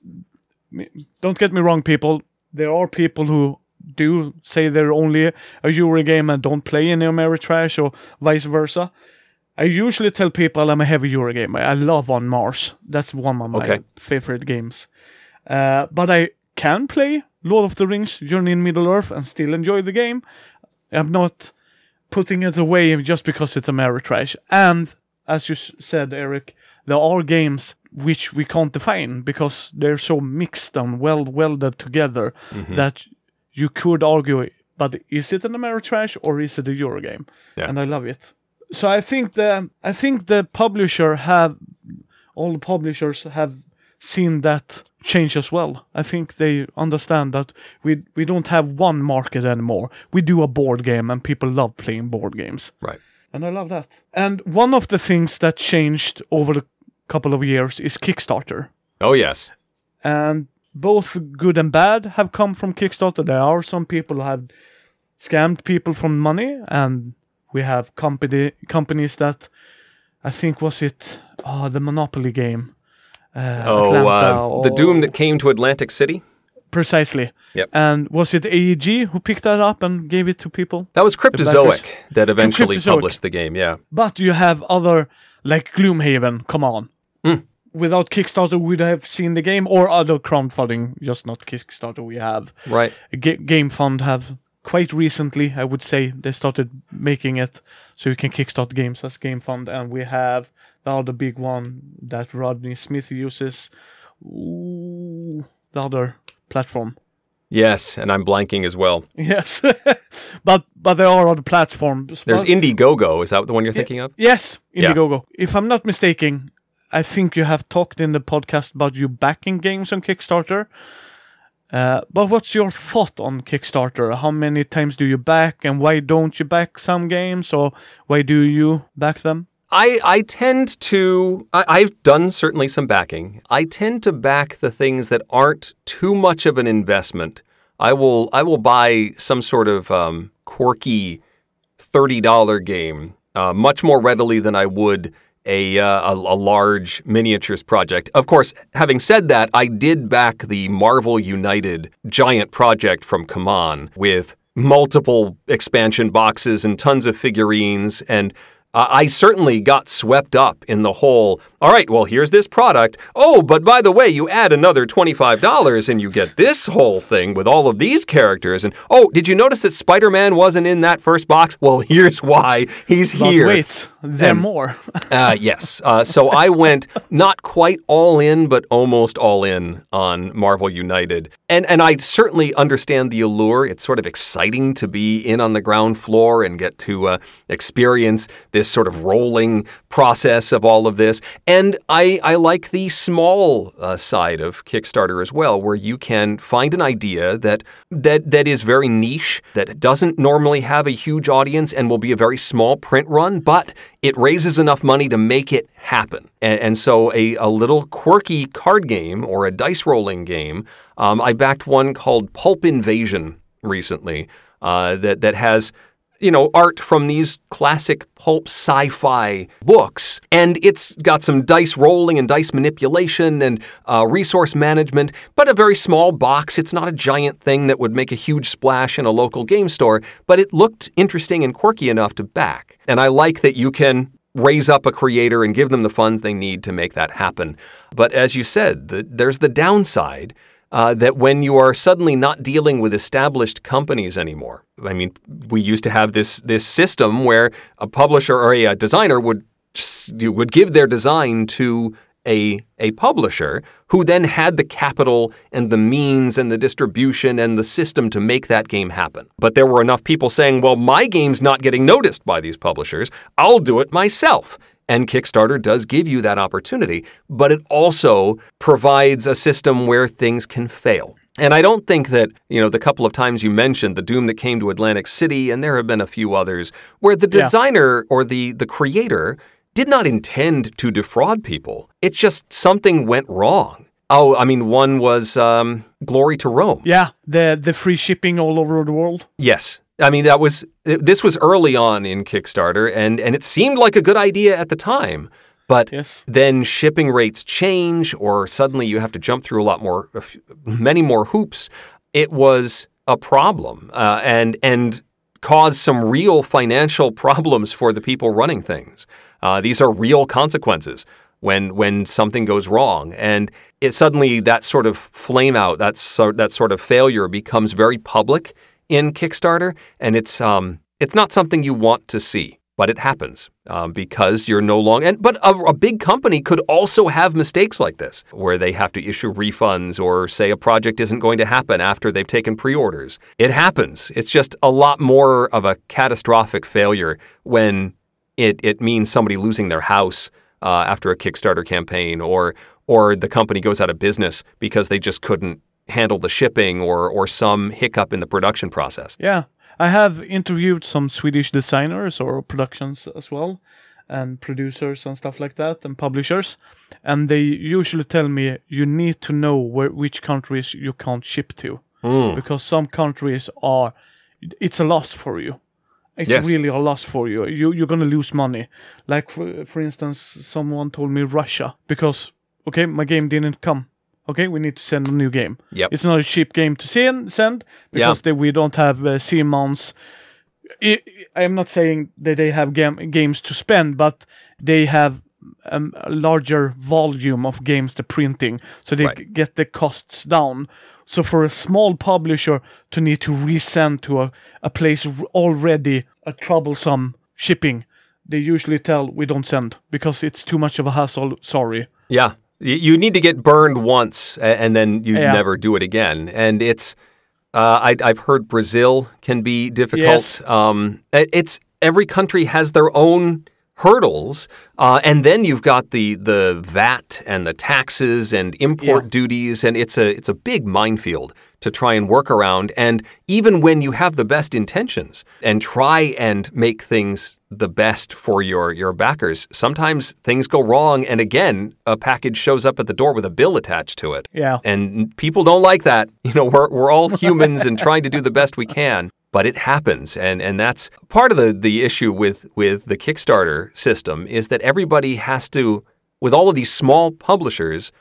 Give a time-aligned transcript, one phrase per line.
[1.21, 2.23] don't get me wrong, people.
[2.53, 3.59] There are people who
[3.97, 5.33] do say they're only
[5.63, 8.93] a Euro game and don't play any Ameritrash or vice versa.
[9.59, 11.61] I usually tell people I'm a heavy Euro gamer.
[11.61, 12.75] I love On Mars.
[12.89, 13.81] That's one of my Okay.
[13.97, 14.87] favorite games.
[15.47, 19.53] Uh, but I can play Lord of the Rings, Journey in Middle Earth, and still
[19.55, 20.23] enjoy the game.
[20.93, 21.53] I'm not
[22.11, 24.37] putting it away just because it's Ameritrash.
[24.51, 24.95] And
[25.27, 26.55] as you s- said, Eric,
[26.87, 32.33] there are games which we can't define because they're so mixed and well welded together
[32.51, 32.75] mm-hmm.
[32.75, 33.07] that
[33.53, 37.27] you could argue, but is it an Ameritrash or is it a Eurogame?
[37.57, 37.69] Yeah.
[37.69, 38.33] And I love it.
[38.73, 41.57] So I think the I think the publisher have
[42.35, 43.55] all the publishers have
[43.99, 45.87] seen that change as well.
[45.95, 49.91] I think they understand that we we don't have one market anymore.
[50.13, 52.73] We do a board game and people love playing board games.
[52.81, 53.01] right.
[53.35, 54.03] And I love that.
[54.13, 56.67] And one of the things that changed over the
[57.09, 58.69] couple of years is Kickstarter.
[59.01, 59.51] Oh, yes.
[60.05, 63.25] And both good and bad have come from Kickstarter.
[63.25, 64.45] There are some people who have
[65.19, 67.15] scammed people from money, and
[67.53, 69.49] we have company companies that
[70.25, 72.75] I think was it oh, the Monopoly game.
[73.35, 76.23] Uh, Oh, uh, the Doom that came to Atlantic City?
[76.73, 77.31] precisely.
[77.55, 77.69] Yep.
[77.73, 80.89] And was it AEG who picked that up and gave it to people?
[80.95, 82.95] That was Cryptozoic that eventually Cryptozoic.
[82.95, 83.77] published the game, yeah.
[83.93, 85.09] But you have other
[85.45, 86.47] like Gloomhaven.
[86.47, 86.89] Come on.
[87.25, 87.41] Hmm.
[87.75, 91.01] Without Kickstarter, we'd have seen the game or other crowdfunding.
[91.01, 92.05] Just not Kickstarter.
[92.05, 92.93] We have Right.
[93.19, 95.55] Ga- Gamefound have quite recently.
[95.57, 97.61] I would say they started making it
[97.97, 100.51] so you can kickstart games as Gamefound, and we have
[100.85, 103.71] the other big one that Rodney Smith uses.
[104.25, 106.17] Ooh, the other
[106.49, 106.97] platform.
[107.55, 109.05] Yes, and I'm blanking as well.
[109.15, 109.61] Yes,
[110.45, 112.25] but but there are other platforms.
[112.25, 113.23] There's Indiegogo.
[113.23, 114.13] Is that the one you're thinking of?
[114.17, 114.95] Yes, Yeah.
[114.95, 115.25] Indiegogo.
[115.39, 116.51] If I'm not mistaken,
[116.93, 120.67] I think you have talked in the podcast about you backing games on Kickstarter.
[121.73, 124.15] Uh, but what's your thought on Kickstarter?
[124.15, 127.73] How many times do you back, and why don't you back some games, or
[128.07, 129.47] why do you back them?
[129.73, 133.41] I, I tend to, I, I've done certainly some backing.
[133.49, 137.43] I tend to back the things that aren't too much of an investment.
[137.81, 141.23] I will, I will buy some sort of um, quirky
[141.79, 145.15] $30 game uh, much more readily than I would
[145.47, 148.11] a, uh, a, a large miniatures project.
[148.15, 153.89] Of course, having said that, I did back the Marvel United giant project from CMON
[153.97, 158.35] with multiple expansion boxes and tons of figurines and
[158.75, 161.43] I certainly got swept up in the whole.
[161.63, 162.99] All right, well, here's this product.
[163.15, 167.35] Oh, but by the way, you add another $25 and you get this whole thing
[167.35, 168.65] with all of these characters.
[168.65, 171.57] And oh, did you notice that Spider Man wasn't in that first box?
[171.61, 173.47] Well, here's why he's But here.
[173.47, 174.77] wait, there more.
[175.13, 175.83] Uh, yes.
[175.85, 181.29] Uh, so I went not quite all in, but almost all in on Marvel United.
[181.51, 183.67] And, and I certainly understand the allure.
[183.67, 187.19] It's sort of exciting to be in on the ground floor and get to uh,
[187.51, 191.21] experience this sort of rolling process of all of this.
[191.47, 191.52] And
[191.89, 196.73] I, I like the small uh, side of Kickstarter as well, where you can find
[196.75, 201.73] an idea that, that, that is very niche, that doesn't normally have a huge audience
[201.73, 205.53] and will be a very small print run, but it raises enough money to make
[205.53, 206.29] it happen.
[206.41, 210.65] And, and so a, a little quirky card game or a dice rolling game,
[210.97, 214.29] um, I backed one called Pulp Invasion recently
[214.61, 215.73] uh, that, that has
[216.23, 222.19] you know, art from these classic pulp sci-fi books, and it's got some dice rolling
[222.19, 226.59] and dice manipulation and uh, resource management, but a very small box.
[226.59, 229.69] It's not a giant thing that would make a huge splash in a local game
[229.69, 232.79] store, but it looked interesting and quirky enough to back.
[232.87, 236.23] And I like that you can raise up a creator and give them the funds
[236.23, 237.57] they need to make that happen.
[237.95, 240.35] But as you said, the, there's the downside
[240.73, 244.65] uh, that when you are suddenly not dealing with established companies anymore.
[244.83, 245.13] I mean,
[245.49, 249.45] we used to have this this system where a publisher or a, a designer would
[250.21, 251.95] would give their design to
[252.27, 257.59] a a publisher who then had the capital and the means and the distribution and
[257.59, 259.27] the system to make that game happen.
[259.39, 263.11] But there were enough people saying, "Well, my game's not getting noticed by these publishers.
[263.37, 264.59] I'll do it myself."
[264.93, 267.05] And Kickstarter does give you that opportunity,
[267.41, 268.15] but it also
[268.59, 271.17] provides a system where things can fail.
[271.39, 274.27] And I don't think that, you know, the couple of times you mentioned the Doom
[274.27, 276.67] that came to Atlantic City, and there have been a few others,
[277.01, 277.43] where the Yeah.
[277.45, 279.39] designer or the, the creator
[279.79, 281.89] did not intend to defraud people.
[282.03, 283.87] It's just something went wrong.
[284.11, 286.83] Oh, I mean, one was um, Glory to Rome.
[286.85, 289.21] yeah, the the free shipping all over the world.
[289.39, 289.81] Yes.
[290.01, 293.97] I mean, that was this was early on in Kickstarter, and and it seemed like
[293.97, 295.29] a good idea at the time.
[295.69, 296.25] But Yes.
[296.27, 300.09] then shipping rates change, or suddenly you have to jump through a lot more,
[300.67, 301.71] many more hoops.
[302.13, 305.03] It was a problem, uh, and and
[305.41, 309.07] caused some real financial problems for the people running things.
[309.43, 311.07] Uh, these are real consequences
[311.41, 316.37] when when something goes wrong, and it suddenly that sort of flame out, that sort
[316.37, 318.53] that sort of failure becomes very public
[318.93, 323.51] in Kickstarter, and it's um it's not something you want to see, but it happens
[323.67, 325.07] um, because you're no longer.
[325.07, 328.93] And but a, a big company could also have mistakes like this, where they have
[328.93, 333.19] to issue refunds or say a project isn't going to happen after they've taken pre-orders.
[333.39, 334.13] It happens.
[334.15, 337.95] It's just a lot more of a catastrophic failure when
[338.37, 340.31] it it means somebody losing their house
[340.61, 342.55] uh, after a Kickstarter campaign, or
[342.87, 347.09] or the company goes out of business because they just couldn't handle the shipping or
[347.11, 349.17] or some hiccup in the production process.
[349.21, 349.45] Yeah,
[349.79, 353.61] I have interviewed some Swedish designers or productions as well,
[354.09, 356.57] and producers and stuff like that, and publishers,
[357.03, 361.53] and they usually tell me you need to know where which countries you can't ship
[361.55, 362.35] to, mm.
[362.35, 363.93] because some countries are,
[364.61, 365.61] it's a loss for you.
[366.17, 366.47] It's Yes.
[366.47, 367.47] really a loss for you.
[367.47, 368.69] You you're gonna lose money.
[369.07, 372.33] Like for for instance, someone told me Russia because
[372.67, 373.87] okay, my game didn't come.
[374.29, 375.59] Okay, we need to send a new game.
[375.73, 375.89] Yep.
[375.93, 379.93] It's not a cheap game to send, send because they, we don't have uh, CMONs.
[380.83, 381.01] I,
[381.37, 384.25] am not saying that they have gam- games to spend, but
[384.63, 385.23] they have
[385.71, 389.33] um, a larger volume of games they're printing, so they Right.
[389.33, 390.69] get the costs down.
[391.05, 392.61] So for a small publisher
[392.93, 395.05] to need to resend to a, a place
[395.35, 397.85] already a troublesome shipping,
[398.25, 401.37] they usually tell we don't send because it's too much of a hassle.
[401.41, 401.89] Sorry.
[402.09, 402.35] Yeah.
[402.63, 405.33] You need to get burned once and then you Yeah.
[405.33, 406.29] never do it again.
[406.29, 406.95] And it's,
[407.55, 410.07] uh, I, I've heard Brazil can be difficult.
[410.07, 410.43] Yes.
[410.47, 413.45] Um, it's every country has their own
[413.77, 414.49] hurdles,
[414.79, 419.09] uh, and then you've got the the VAT and the taxes and import Yeah.
[419.11, 421.33] duties, and it's a it's a big minefield
[421.63, 422.73] to try and work around.
[422.77, 428.13] And even when you have the best intentions and try and make things the best
[428.13, 432.87] for your your backers, sometimes things go wrong, and again, a package shows up at
[432.87, 434.29] the door with a bill attached to it.
[434.33, 434.59] Yeah.
[434.65, 436.09] And people don't like that.
[436.25, 439.45] You know, we're, we're all humans and trying to do the best we can, but
[439.45, 440.17] it happens.
[440.17, 444.63] And, and that's part of the, the issue with, with the Kickstarter system is that
[444.63, 445.85] everybody has to,
[446.21, 447.93] with all of these small publishers,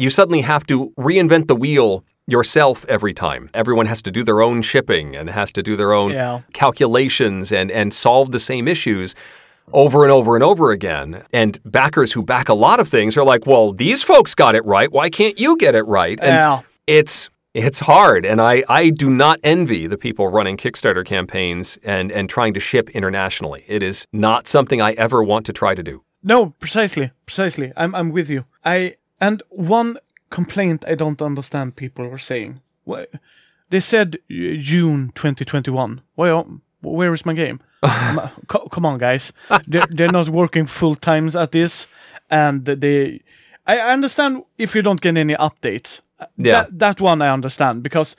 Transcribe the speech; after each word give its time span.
you 0.00 0.10
suddenly 0.10 0.40
have 0.40 0.66
to 0.66 0.90
reinvent 0.98 1.46
the 1.46 1.54
wheel 1.54 2.04
yourself 2.30 2.84
every 2.88 3.12
time. 3.12 3.48
Everyone 3.54 3.86
has 3.86 4.00
to 4.02 4.10
do 4.10 4.22
their 4.24 4.40
own 4.40 4.62
shipping 4.62 5.16
and 5.16 5.28
has 5.30 5.52
to 5.52 5.62
do 5.62 5.76
their 5.76 5.92
own 5.92 6.12
Yeah. 6.12 6.40
calculations 6.52 7.52
and, 7.52 7.70
and 7.70 7.92
solve 7.92 8.32
the 8.32 8.38
same 8.38 8.66
issues 8.68 9.14
over 9.72 10.02
and 10.04 10.12
over 10.12 10.34
and 10.34 10.42
over 10.44 10.70
again. 10.72 11.22
And 11.32 11.58
backers 11.64 12.12
who 12.12 12.22
back 12.22 12.48
a 12.48 12.54
lot 12.54 12.80
of 12.80 12.88
things 12.88 13.16
are 13.16 13.24
like, 13.24 13.46
well, 13.46 13.72
these 13.72 14.02
folks 14.02 14.34
got 14.34 14.54
it 14.54 14.64
right. 14.64 14.90
Why 14.90 15.10
can't 15.10 15.38
you 15.38 15.56
get 15.56 15.74
it 15.74 15.84
right? 15.86 16.18
And 16.20 16.34
Yeah. 16.34 16.60
it's 16.86 17.30
it's 17.52 17.80
hard. 17.80 18.24
And 18.24 18.40
I, 18.40 18.62
I 18.68 18.90
do 18.90 19.10
not 19.10 19.40
envy 19.42 19.88
the 19.88 19.98
people 19.98 20.28
running 20.28 20.56
Kickstarter 20.56 21.04
campaigns 21.04 21.78
and, 21.82 22.12
and 22.12 22.30
trying 22.30 22.54
to 22.54 22.60
ship 22.60 22.90
internationally. 22.90 23.64
It 23.66 23.82
is 23.82 24.06
not 24.12 24.46
something 24.46 24.80
I 24.80 24.92
ever 24.92 25.20
want 25.24 25.46
to 25.46 25.52
try 25.52 25.74
to 25.74 25.82
do. 25.82 26.04
No, 26.22 26.50
precisely, 26.60 27.10
precisely. 27.26 27.72
I'm 27.76 27.92
I'm 27.94 28.10
with 28.12 28.30
you. 28.30 28.44
I 28.64 28.94
and 29.20 29.42
one 29.50 29.96
complaint 30.30 30.84
I 30.86 30.94
don't 30.94 31.20
understand 31.22 31.76
people 31.76 32.04
are 32.06 32.18
saying. 32.18 32.60
They 33.70 33.80
said 33.80 34.18
June 34.28 35.12
2021. 35.14 36.00
Well, 36.16 36.60
where 36.82 37.14
is 37.14 37.26
my 37.26 37.34
game? 37.34 37.60
Come 38.48 38.84
on, 38.86 38.98
guys. 38.98 39.32
They're, 39.66 39.86
they're 39.88 40.12
not 40.12 40.28
working 40.28 40.66
full 40.66 40.96
times 40.96 41.36
at 41.36 41.52
this, 41.52 41.88
and 42.30 42.64
they. 42.64 43.20
I 43.66 43.78
understand 43.78 44.42
if 44.58 44.74
you 44.74 44.82
don't 44.82 45.00
get 45.00 45.16
any 45.16 45.34
updates. 45.34 46.00
Uh, 46.18 46.26
Yeah. 46.36 46.62
That, 46.62 46.78
that 46.78 47.00
one 47.00 47.22
I 47.22 47.30
understand 47.32 47.82
because 47.82 48.16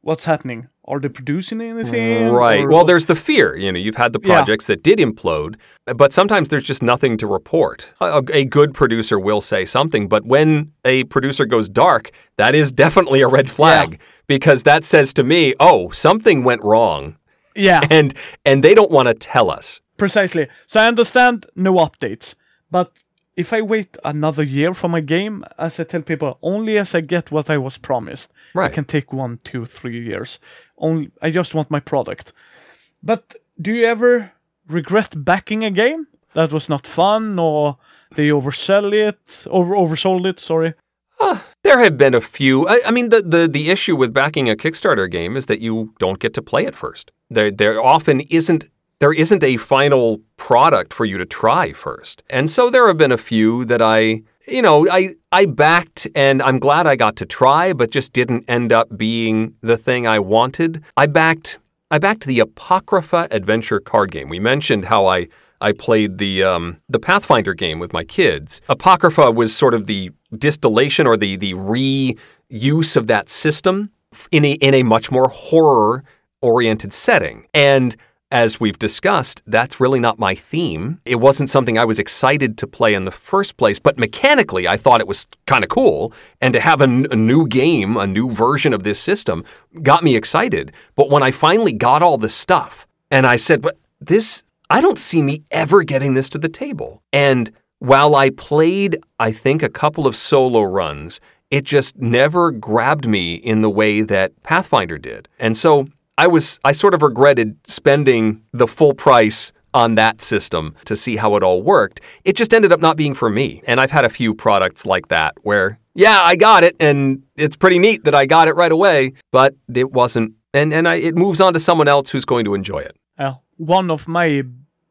what's 0.00 0.24
happening? 0.24 0.68
Are 0.88 1.00
they 1.00 1.08
producing 1.08 1.60
anything? 1.60 2.32
Right. 2.32 2.60
or- 2.64 2.68
Well, 2.70 2.84
there's 2.84 3.06
the 3.06 3.16
fear. 3.16 3.56
You 3.56 3.72
know, 3.72 3.78
you've 3.78 3.96
had 3.96 4.12
the 4.12 4.20
Yeah. 4.22 4.34
projects 4.34 4.66
that 4.68 4.82
did 4.82 4.98
implode, 4.98 5.56
but 5.96 6.12
sometimes 6.12 6.48
there's 6.48 6.64
just 6.64 6.82
nothing 6.82 7.16
to 7.18 7.26
report. 7.26 7.92
A, 8.00 8.22
a 8.32 8.44
good 8.44 8.72
producer 8.72 9.18
will 9.18 9.40
say 9.40 9.64
something, 9.64 10.08
but 10.08 10.24
when 10.24 10.72
a 10.84 11.04
producer 11.04 11.44
goes 11.46 11.68
dark, 11.68 12.10
that 12.36 12.54
is 12.54 12.70
definitely 12.72 13.20
a 13.20 13.28
red 13.28 13.50
flag 13.50 13.98
because 14.28 14.62
that 14.62 14.84
says 14.84 15.12
to 15.14 15.22
me, 15.24 15.54
"Oh, 15.58 15.90
something 15.90 16.44
went 16.44 16.62
wrong." 16.62 17.16
yeah. 17.54 17.80
And 17.90 18.14
and 18.44 18.62
they 18.62 18.74
don't 18.74 18.90
want 18.90 19.08
to 19.08 19.14
tell 19.14 19.50
us. 19.50 19.80
Precisely. 19.96 20.46
So 20.66 20.78
I 20.80 20.86
understand 20.88 21.46
no 21.56 21.74
updates, 21.76 22.34
but 22.70 22.92
if 23.36 23.52
I 23.52 23.60
wait 23.62 23.96
another 24.04 24.42
year 24.42 24.72
for 24.74 24.88
my 24.88 25.00
game, 25.00 25.44
as 25.58 25.78
I 25.80 25.84
tell 25.84 26.02
people, 26.02 26.38
only 26.42 26.78
as 26.78 26.94
I 26.94 27.00
get 27.02 27.30
what 27.30 27.50
I 27.50 27.58
was 27.58 27.76
promised, 27.78 28.30
Right. 28.54 28.70
it 28.70 28.74
can 28.74 28.84
take 28.84 29.12
one, 29.12 29.38
two, 29.44 29.66
three 29.66 29.98
years. 30.10 30.40
Only 30.78 31.10
I 31.22 31.30
just 31.30 31.54
want 31.54 31.70
my 31.70 31.80
product. 31.80 32.32
But 33.02 33.36
do 33.60 33.72
you 33.72 33.84
ever 33.84 34.32
regret 34.68 35.24
backing 35.24 35.64
a 35.64 35.70
game 35.70 36.06
that 36.34 36.52
was 36.52 36.68
not 36.68 36.86
fun, 36.86 37.38
or 37.38 37.78
they 38.14 38.28
oversell 38.28 38.92
it, 38.92 39.46
over 39.50 39.74
oversold 39.74 40.26
it? 40.26 40.40
Sorry. 40.40 40.74
Uh, 41.18 41.38
there 41.64 41.78
have 41.80 41.96
been 41.96 42.14
a 42.14 42.20
few. 42.20 42.68
I, 42.68 42.80
I 42.86 42.90
mean, 42.90 43.08
the, 43.08 43.22
the 43.22 43.48
the 43.48 43.70
issue 43.70 43.96
with 43.96 44.12
backing 44.12 44.50
a 44.50 44.56
Kickstarter 44.56 45.10
game 45.10 45.36
is 45.36 45.46
that 45.46 45.60
you 45.60 45.94
don't 45.98 46.18
get 46.18 46.34
to 46.34 46.42
play 46.42 46.66
it 46.66 46.74
first. 46.74 47.10
There 47.30 47.50
there 47.50 47.82
often 47.82 48.20
isn't 48.20 48.66
there 48.98 49.12
isn't 49.12 49.44
a 49.44 49.56
final 49.56 50.20
product 50.36 50.92
for 50.94 51.04
you 51.04 51.18
to 51.18 51.26
try 51.26 51.72
first. 51.72 52.22
And 52.30 52.48
so 52.48 52.70
there 52.70 52.86
have 52.86 52.96
been 52.96 53.12
a 53.12 53.18
few 53.18 53.64
that 53.66 53.82
I 53.82 54.22
you 54.48 54.62
know, 54.62 54.88
I 54.88 55.14
I 55.32 55.46
backed 55.46 56.06
and 56.14 56.42
I'm 56.42 56.58
glad 56.58 56.86
I 56.86 56.96
got 56.96 57.16
to 57.16 57.26
try, 57.26 57.72
but 57.72 57.90
just 57.90 58.12
didn't 58.12 58.44
end 58.48 58.72
up 58.72 58.96
being 58.96 59.54
the 59.60 59.76
thing 59.76 60.06
I 60.06 60.18
wanted. 60.18 60.82
I 60.96 61.06
backed 61.06 61.58
I 61.90 61.98
backed 61.98 62.24
the 62.26 62.40
Apocrypha 62.40 63.28
adventure 63.30 63.80
card 63.80 64.10
game. 64.10 64.28
We 64.28 64.40
mentioned 64.40 64.86
how 64.86 65.06
I 65.06 65.28
I 65.60 65.72
played 65.72 66.18
the 66.18 66.44
um, 66.44 66.80
the 66.88 66.98
Pathfinder 66.98 67.54
game 67.54 67.78
with 67.78 67.92
my 67.92 68.04
kids. 68.04 68.60
Apocrypha 68.68 69.30
was 69.30 69.54
sort 69.54 69.74
of 69.74 69.86
the 69.86 70.10
distillation 70.36 71.06
or 71.06 71.16
the 71.16 71.36
the 71.36 71.54
reuse 71.54 72.96
of 72.96 73.06
that 73.06 73.28
system 73.28 73.90
in 74.30 74.44
a 74.44 74.52
in 74.52 74.74
a 74.74 74.82
much 74.82 75.10
more 75.10 75.28
horror 75.28 76.04
oriented 76.42 76.92
setting. 76.92 77.46
And 77.54 77.96
as 78.30 78.58
we've 78.58 78.78
discussed, 78.78 79.42
that's 79.46 79.78
really 79.78 80.00
not 80.00 80.18
my 80.18 80.34
theme. 80.34 81.00
It 81.04 81.16
wasn't 81.16 81.48
something 81.48 81.78
I 81.78 81.84
was 81.84 81.98
excited 81.98 82.58
to 82.58 82.66
play 82.66 82.94
in 82.94 83.04
the 83.04 83.10
first 83.10 83.56
place, 83.56 83.78
but 83.78 83.98
mechanically, 83.98 84.66
I 84.66 84.76
thought 84.76 85.00
it 85.00 85.06
was 85.06 85.26
kind 85.46 85.62
of 85.62 85.70
cool. 85.70 86.12
And 86.40 86.52
to 86.52 86.60
have 86.60 86.80
a, 86.80 86.84
n- 86.84 87.06
a 87.10 87.16
new 87.16 87.46
game, 87.46 87.96
a 87.96 88.06
new 88.06 88.30
version 88.30 88.72
of 88.72 88.82
this 88.82 88.98
system, 88.98 89.44
got 89.82 90.02
me 90.02 90.16
excited. 90.16 90.72
But 90.96 91.08
when 91.08 91.22
I 91.22 91.30
finally 91.30 91.72
got 91.72 92.02
all 92.02 92.18
the 92.18 92.28
stuff, 92.28 92.86
and 93.10 93.26
I 93.26 93.36
said, 93.36 93.62
but 93.62 93.76
this, 94.00 94.42
I 94.70 94.80
don't 94.80 94.98
see 94.98 95.22
me 95.22 95.42
ever 95.52 95.84
getting 95.84 96.14
this 96.14 96.28
to 96.30 96.38
the 96.38 96.48
table. 96.48 97.02
And 97.12 97.52
while 97.78 98.16
I 98.16 98.30
played, 98.30 98.98
I 99.20 99.30
think, 99.30 99.62
a 99.62 99.68
couple 99.68 100.06
of 100.06 100.16
solo 100.16 100.62
runs, 100.62 101.20
it 101.50 101.64
just 101.64 101.96
never 101.98 102.50
grabbed 102.50 103.06
me 103.06 103.34
in 103.34 103.62
the 103.62 103.70
way 103.70 104.00
that 104.00 104.42
Pathfinder 104.42 104.98
did. 104.98 105.28
And 105.38 105.56
so 105.56 105.86
I 106.18 106.26
was 106.26 106.58
I 106.64 106.72
sort 106.72 106.94
of 106.94 107.02
regretted 107.02 107.56
spending 107.66 108.42
the 108.52 108.66
full 108.66 108.94
price 108.94 109.52
on 109.74 109.94
that 109.96 110.22
system 110.22 110.74
to 110.86 110.96
see 110.96 111.16
how 111.16 111.36
it 111.36 111.42
all 111.42 111.62
worked. 111.62 112.00
It 112.24 112.34
just 112.36 112.54
ended 112.54 112.72
up 112.72 112.80
not 112.80 112.96
being 112.96 113.12
for 113.14 113.28
me. 113.28 113.62
And 113.66 113.78
I've 113.80 113.90
had 113.90 114.04
a 114.06 114.08
few 114.08 114.34
products 114.34 114.86
like 114.86 115.08
that 115.08 115.34
where 115.42 115.78
yeah, 115.94 116.20
I 116.24 116.36
got 116.36 116.64
it 116.64 116.76
and 116.80 117.22
it's 117.36 117.56
pretty 117.56 117.78
neat 117.78 118.04
that 118.04 118.14
I 118.14 118.26
got 118.26 118.48
it 118.48 118.54
right 118.54 118.72
away, 118.72 119.12
but 119.32 119.54
it 119.74 119.92
wasn't 119.92 120.32
and 120.54 120.72
and 120.72 120.88
I, 120.88 120.94
it 120.96 121.14
moves 121.14 121.40
on 121.40 121.52
to 121.52 121.58
someone 121.58 121.88
else 121.88 122.10
who's 122.10 122.24
going 122.24 122.44
to 122.46 122.54
enjoy 122.54 122.78
it. 122.80 122.96
Uh, 123.18 123.34
one 123.58 123.90
of 123.90 124.08
my 124.08 124.42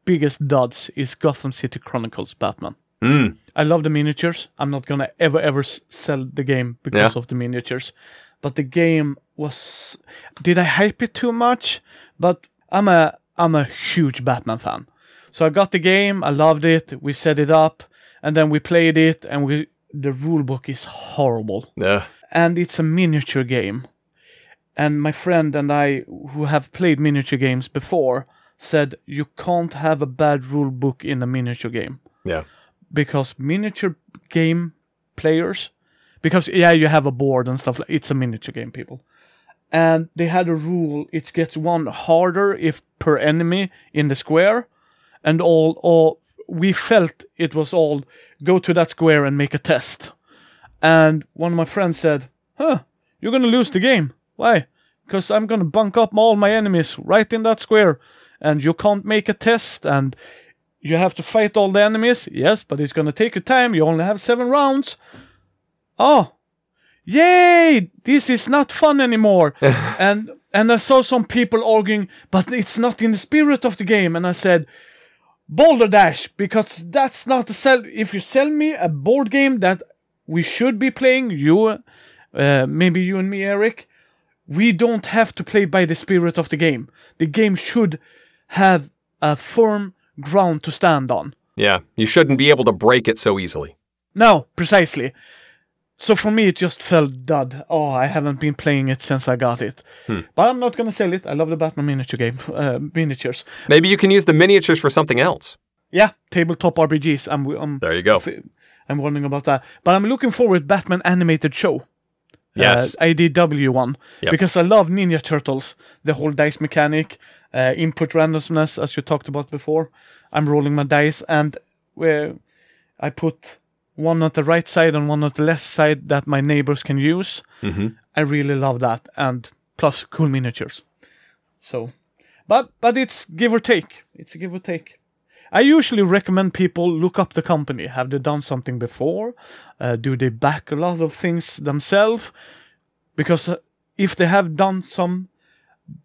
biggest 0.04 0.46
duds 0.46 0.90
is 0.94 1.14
Gotham 1.16 1.50
City 1.52 1.80
Chronicles 1.80 2.34
Batman. 2.34 2.76
Mm. 3.02 3.36
I 3.56 3.62
love 3.64 3.82
the 3.82 3.90
miniatures. 3.90 4.48
I'm 4.58 4.70
not 4.70 4.86
gonna 4.86 5.08
ever 5.18 5.40
ever 5.40 5.62
sell 5.64 6.24
the 6.32 6.44
game 6.44 6.78
because 6.82 7.14
Yeah. 7.14 7.18
of 7.20 7.26
the 7.26 7.34
miniatures. 7.34 7.92
But 8.42 8.54
the 8.54 8.62
game 8.62 9.16
was. 9.36 9.98
Did 10.42 10.58
I 10.58 10.64
hype 10.64 11.02
it 11.02 11.14
too 11.14 11.32
much? 11.32 11.80
But 12.18 12.46
I'm 12.70 12.88
a 12.88 13.16
I'm 13.36 13.54
a 13.54 13.64
huge 13.64 14.24
Batman 14.24 14.58
fan. 14.58 14.86
So 15.30 15.44
I 15.46 15.50
got 15.50 15.70
the 15.70 15.78
game. 15.78 16.24
I 16.24 16.30
loved 16.30 16.64
it. 16.64 16.94
We 17.02 17.12
set 17.12 17.38
it 17.38 17.50
up, 17.50 17.82
and 18.22 18.34
then 18.36 18.50
we 18.50 18.58
played 18.60 18.96
it. 18.98 19.24
And 19.28 19.44
we 19.44 19.66
the 19.92 20.12
rule 20.12 20.42
book 20.42 20.68
is 20.68 20.84
horrible 20.84 21.72
Yeah. 21.76 22.04
and 22.32 22.58
it's 22.58 22.78
a 22.78 22.82
miniature 22.82 23.44
game. 23.44 23.86
and 24.78 25.00
my 25.00 25.12
friend 25.12 25.56
and 25.56 25.72
I, 25.72 26.00
who 26.32 26.44
have 26.44 26.70
played 26.72 27.00
miniature 27.00 27.38
games 27.38 27.66
before, 27.68 28.26
said 28.58 28.94
you 29.06 29.24
can't 29.36 29.72
have 29.74 30.02
a 30.02 30.06
bad 30.06 30.44
rule 30.44 30.70
book 30.70 31.02
in 31.04 31.22
a 31.22 31.26
miniature 31.26 31.70
game 31.70 31.98
Yeah. 32.24 32.42
because 32.92 33.34
miniature 33.38 33.94
game 34.28 34.72
players, 35.16 35.70
because 36.20 36.48
yeah, 36.48 36.72
you 36.72 36.88
have 36.88 37.06
a 37.06 37.10
board 37.10 37.48
and 37.48 37.58
stuff. 37.60 37.78
like 37.78 37.88
It's 37.90 38.10
a 38.10 38.14
miniature 38.14 38.52
game, 38.52 38.70
people, 38.70 39.00
and 39.72 40.08
they 40.16 40.26
had 40.26 40.48
a 40.48 40.54
rule: 40.54 41.06
it 41.12 41.32
gets 41.32 41.56
one 41.56 41.86
harder 41.86 42.54
if 42.54 42.82
per 42.98 43.16
enemy 43.18 43.70
in 43.92 44.08
the 44.08 44.14
square, 44.14 44.68
and 45.24 45.40
all. 45.40 45.78
All 45.82 46.20
we 46.48 46.72
felt 46.72 47.24
it 47.36 47.56
was 47.56 47.74
all 47.74 48.04
go 48.44 48.60
to 48.60 48.72
that 48.72 48.90
square 48.90 49.24
and 49.24 49.36
make 49.36 49.52
a 49.52 49.58
test. 49.58 50.12
And 50.80 51.24
one 51.32 51.52
of 51.52 51.56
my 51.56 51.64
friends 51.64 51.98
said, 51.98 52.28
"Huh, 52.56 52.80
you're 53.20 53.32
gonna 53.32 53.48
lose 53.48 53.70
the 53.70 53.80
game. 53.80 54.12
Why? 54.36 54.66
Because 55.04 55.30
I'm 55.30 55.46
gonna 55.46 55.64
bunk 55.64 55.96
up 55.96 56.12
all 56.16 56.36
my 56.36 56.52
enemies 56.52 56.98
right 56.98 57.32
in 57.32 57.42
that 57.42 57.60
square, 57.60 57.98
and 58.40 58.62
you 58.62 58.74
can't 58.74 59.04
make 59.04 59.28
a 59.28 59.34
test, 59.34 59.84
and 59.84 60.14
you 60.80 60.96
have 60.96 61.14
to 61.14 61.22
fight 61.22 61.56
all 61.56 61.72
the 61.72 61.82
enemies. 61.82 62.28
Yes, 62.30 62.62
but 62.62 62.80
it's 62.80 62.92
gonna 62.92 63.12
take 63.12 63.34
you 63.34 63.40
time. 63.40 63.74
You 63.74 63.84
only 63.84 64.04
have 64.04 64.20
seven 64.20 64.48
rounds. 64.48 64.96
Oh, 65.98 66.35
yay! 67.06 67.90
This 68.04 68.28
is 68.28 68.48
not 68.48 68.70
fun 68.70 69.00
anymore. 69.00 69.54
and 69.98 70.30
and 70.52 70.72
I 70.72 70.76
saw 70.76 71.02
some 71.02 71.24
people 71.24 71.64
arguing, 71.64 72.08
but 72.30 72.52
it's 72.52 72.78
not 72.78 73.02
in 73.02 73.12
the 73.12 73.18
spirit 73.18 73.64
of 73.64 73.76
the 73.76 73.84
game. 73.84 74.16
And 74.16 74.26
I 74.26 74.32
said, 74.32 74.66
Boulder 75.48 75.86
Dash, 75.86 76.28
because 76.28 76.82
that's 76.90 77.26
not 77.26 77.46
the 77.46 77.54
sell. 77.54 77.82
If 77.84 78.12
you 78.12 78.20
sell 78.20 78.50
me 78.50 78.74
a 78.74 78.88
board 78.88 79.30
game 79.30 79.60
that 79.60 79.82
we 80.26 80.42
should 80.42 80.78
be 80.78 80.90
playing, 80.90 81.30
you, 81.30 81.78
uh, 82.34 82.66
maybe 82.66 83.02
you 83.02 83.18
and 83.18 83.30
me, 83.30 83.44
Eric, 83.44 83.88
we 84.46 84.72
don't 84.72 85.06
have 85.06 85.34
to 85.34 85.44
play 85.44 85.66
by 85.66 85.84
the 85.84 85.94
spirit 85.94 86.38
of 86.38 86.48
the 86.48 86.56
game. 86.56 86.88
The 87.18 87.26
game 87.26 87.54
should 87.54 87.98
have 88.48 88.90
a 89.20 89.36
firm 89.36 89.94
ground 90.20 90.62
to 90.64 90.72
stand 90.72 91.10
on. 91.10 91.34
Yeah. 91.54 91.80
You 91.96 92.06
shouldn't 92.06 92.38
be 92.38 92.50
able 92.50 92.64
to 92.64 92.72
break 92.72 93.08
it 93.08 93.18
so 93.18 93.38
easily. 93.38 93.76
No, 94.14 94.46
precisely. 94.56 95.12
So 95.98 96.14
for 96.14 96.30
me, 96.30 96.48
it 96.48 96.56
just 96.56 96.82
felt 96.82 97.24
dud. 97.24 97.64
Oh, 97.70 97.88
I 97.88 98.06
haven't 98.06 98.38
been 98.38 98.54
playing 98.54 98.88
it 98.88 99.00
since 99.02 99.28
I 99.28 99.36
got 99.36 99.62
it. 99.62 99.82
But 100.06 100.48
I'm 100.48 100.58
not 100.58 100.76
gonna 100.76 100.92
sell 100.92 101.12
it. 101.12 101.26
I 101.26 101.32
love 101.32 101.48
the 101.48 101.56
Batman 101.56 101.86
miniature 101.86 102.18
game, 102.18 102.38
uh, 102.54 102.78
miniatures. 102.94 103.44
Maybe 103.68 103.88
you 103.88 103.96
can 103.96 104.10
use 104.10 104.26
the 104.26 104.32
miniatures 104.34 104.78
for 104.80 104.90
something 104.90 105.20
else. 105.20 105.56
Yeah, 105.90 106.10
tabletop 106.30 106.76
RPGs. 106.76 107.28
I'm, 107.30 107.46
I'm, 107.46 107.78
There 107.78 107.94
you 107.94 108.02
go. 108.02 108.20
I'm 108.88 108.98
wondering 108.98 109.24
about 109.24 109.44
that. 109.44 109.64
But 109.84 109.94
I'm 109.94 110.04
looking 110.04 110.30
forward 110.30 110.66
Batman 110.66 111.00
animated 111.04 111.54
show. 111.54 111.86
Yes. 112.54 112.94
Uh, 112.98 113.04
IDW 113.04 113.70
one. 113.70 113.96
Yep. 114.22 114.30
Because 114.30 114.56
I 114.56 114.62
love 114.62 114.88
Ninja 114.88 115.22
Turtles, 115.22 115.74
the 116.04 116.14
whole 116.14 116.32
dice 116.32 116.60
mechanic, 116.60 117.18
uh, 117.52 117.74
input 117.76 118.10
randomness, 118.10 118.82
as 118.82 118.96
you 118.96 119.02
talked 119.02 119.28
about 119.28 119.50
before. 119.50 119.90
I'm 120.32 120.48
rolling 120.48 120.74
my 120.74 120.84
dice 120.84 121.22
and 121.28 121.56
where 121.94 122.34
I 122.98 123.10
put 123.10 123.58
one 123.96 124.22
on 124.22 124.30
the 124.34 124.44
right 124.44 124.68
side 124.68 124.94
and 124.94 125.08
one 125.08 125.24
on 125.24 125.32
the 125.34 125.42
left 125.42 125.64
side 125.64 126.08
that 126.08 126.26
my 126.26 126.40
neighbors 126.40 126.82
can 126.82 126.98
use. 126.98 127.42
Mm-hmm. 127.62 127.88
I 128.14 128.20
really 128.20 128.54
love 128.54 128.80
that, 128.80 129.08
and 129.16 129.50
plus 129.76 130.04
cool 130.04 130.28
miniatures. 130.28 130.82
So, 131.60 131.90
but 132.46 132.70
but 132.80 132.96
it's 132.96 133.24
give 133.24 133.52
or 133.52 133.60
take. 133.60 134.04
It's 134.14 134.34
a 134.34 134.38
give 134.38 134.54
or 134.54 134.60
take. 134.60 134.98
I 135.52 135.60
usually 135.60 136.02
recommend 136.02 136.54
people 136.54 136.92
look 136.92 137.18
up 137.18 137.32
the 137.32 137.42
company. 137.42 137.86
Have 137.86 138.10
they 138.10 138.18
done 138.18 138.42
something 138.42 138.78
before? 138.78 139.34
Uh, 139.80 139.96
do 139.96 140.16
they 140.16 140.28
back 140.28 140.70
a 140.70 140.76
lot 140.76 141.00
of 141.00 141.14
things 141.14 141.56
themselves? 141.56 142.32
Because 143.14 143.48
uh, 143.48 143.56
if 143.96 144.16
they 144.16 144.26
have 144.26 144.56
done 144.56 144.82
some, 144.82 145.28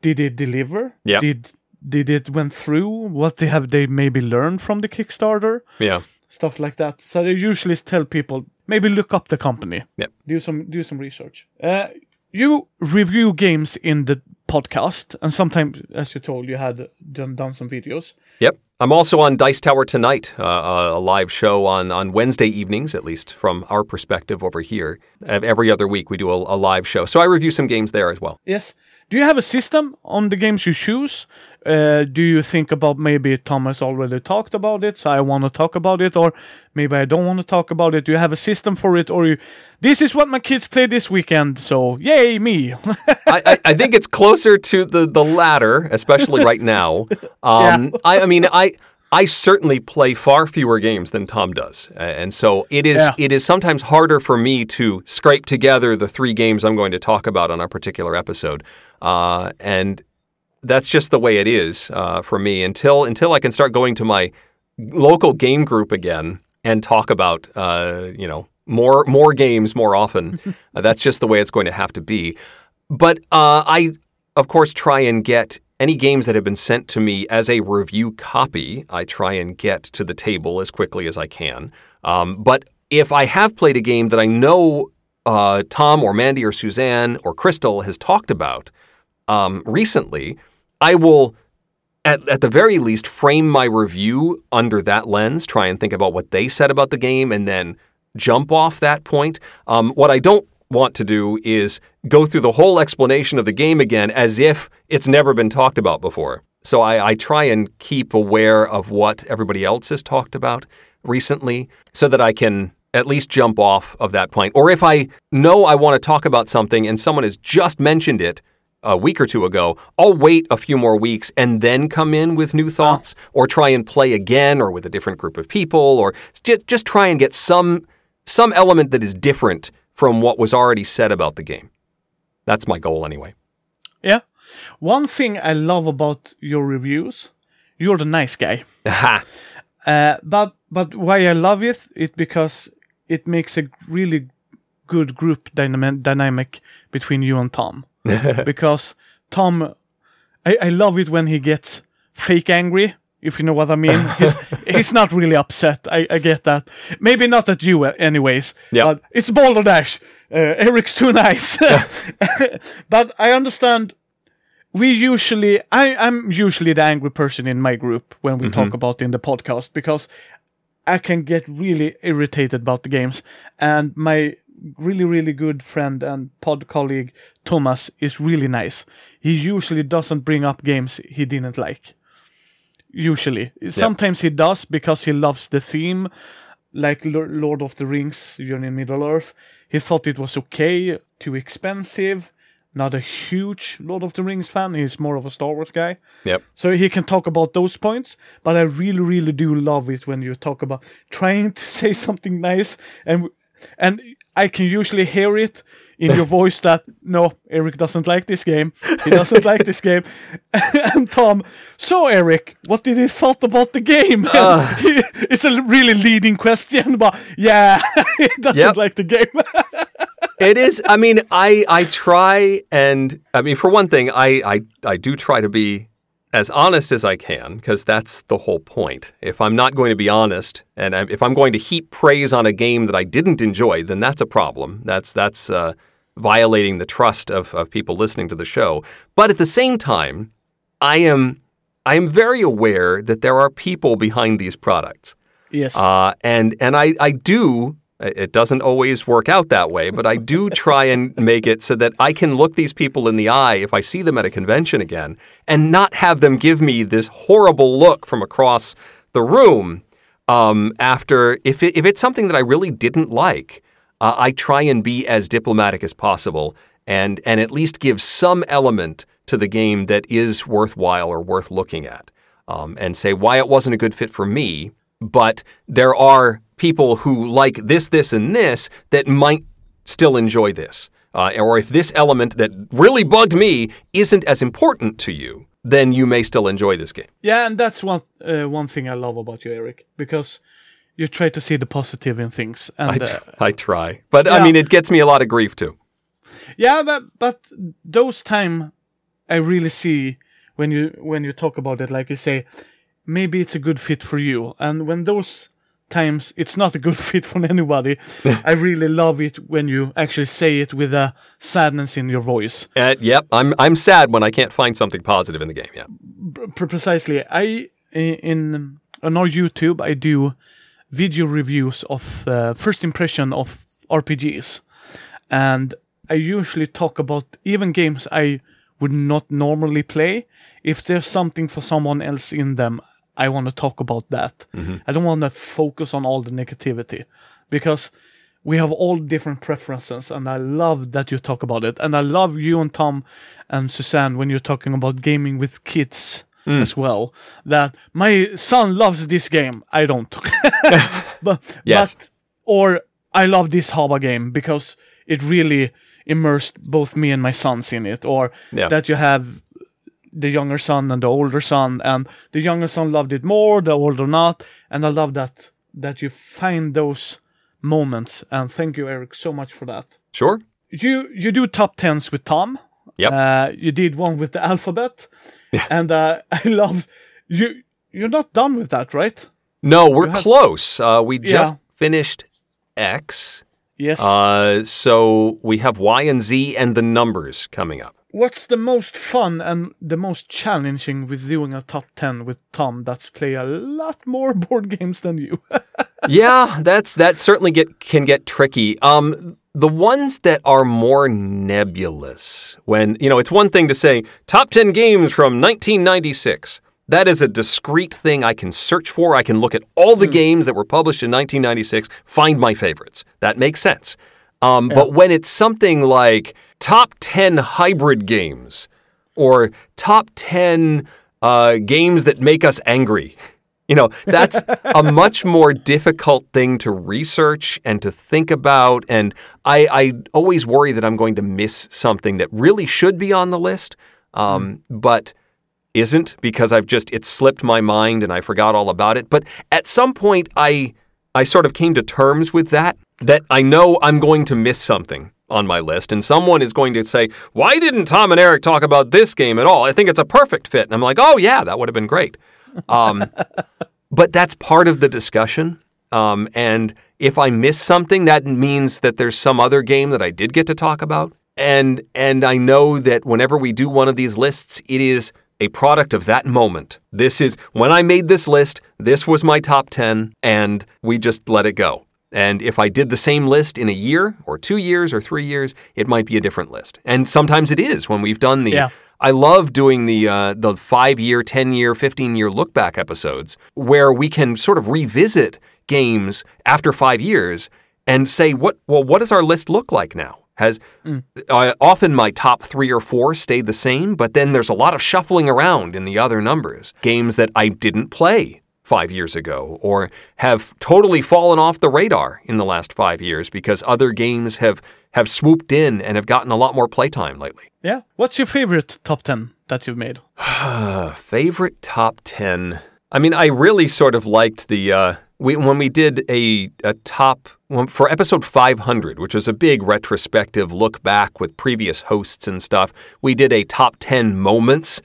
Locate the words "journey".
188.37-188.67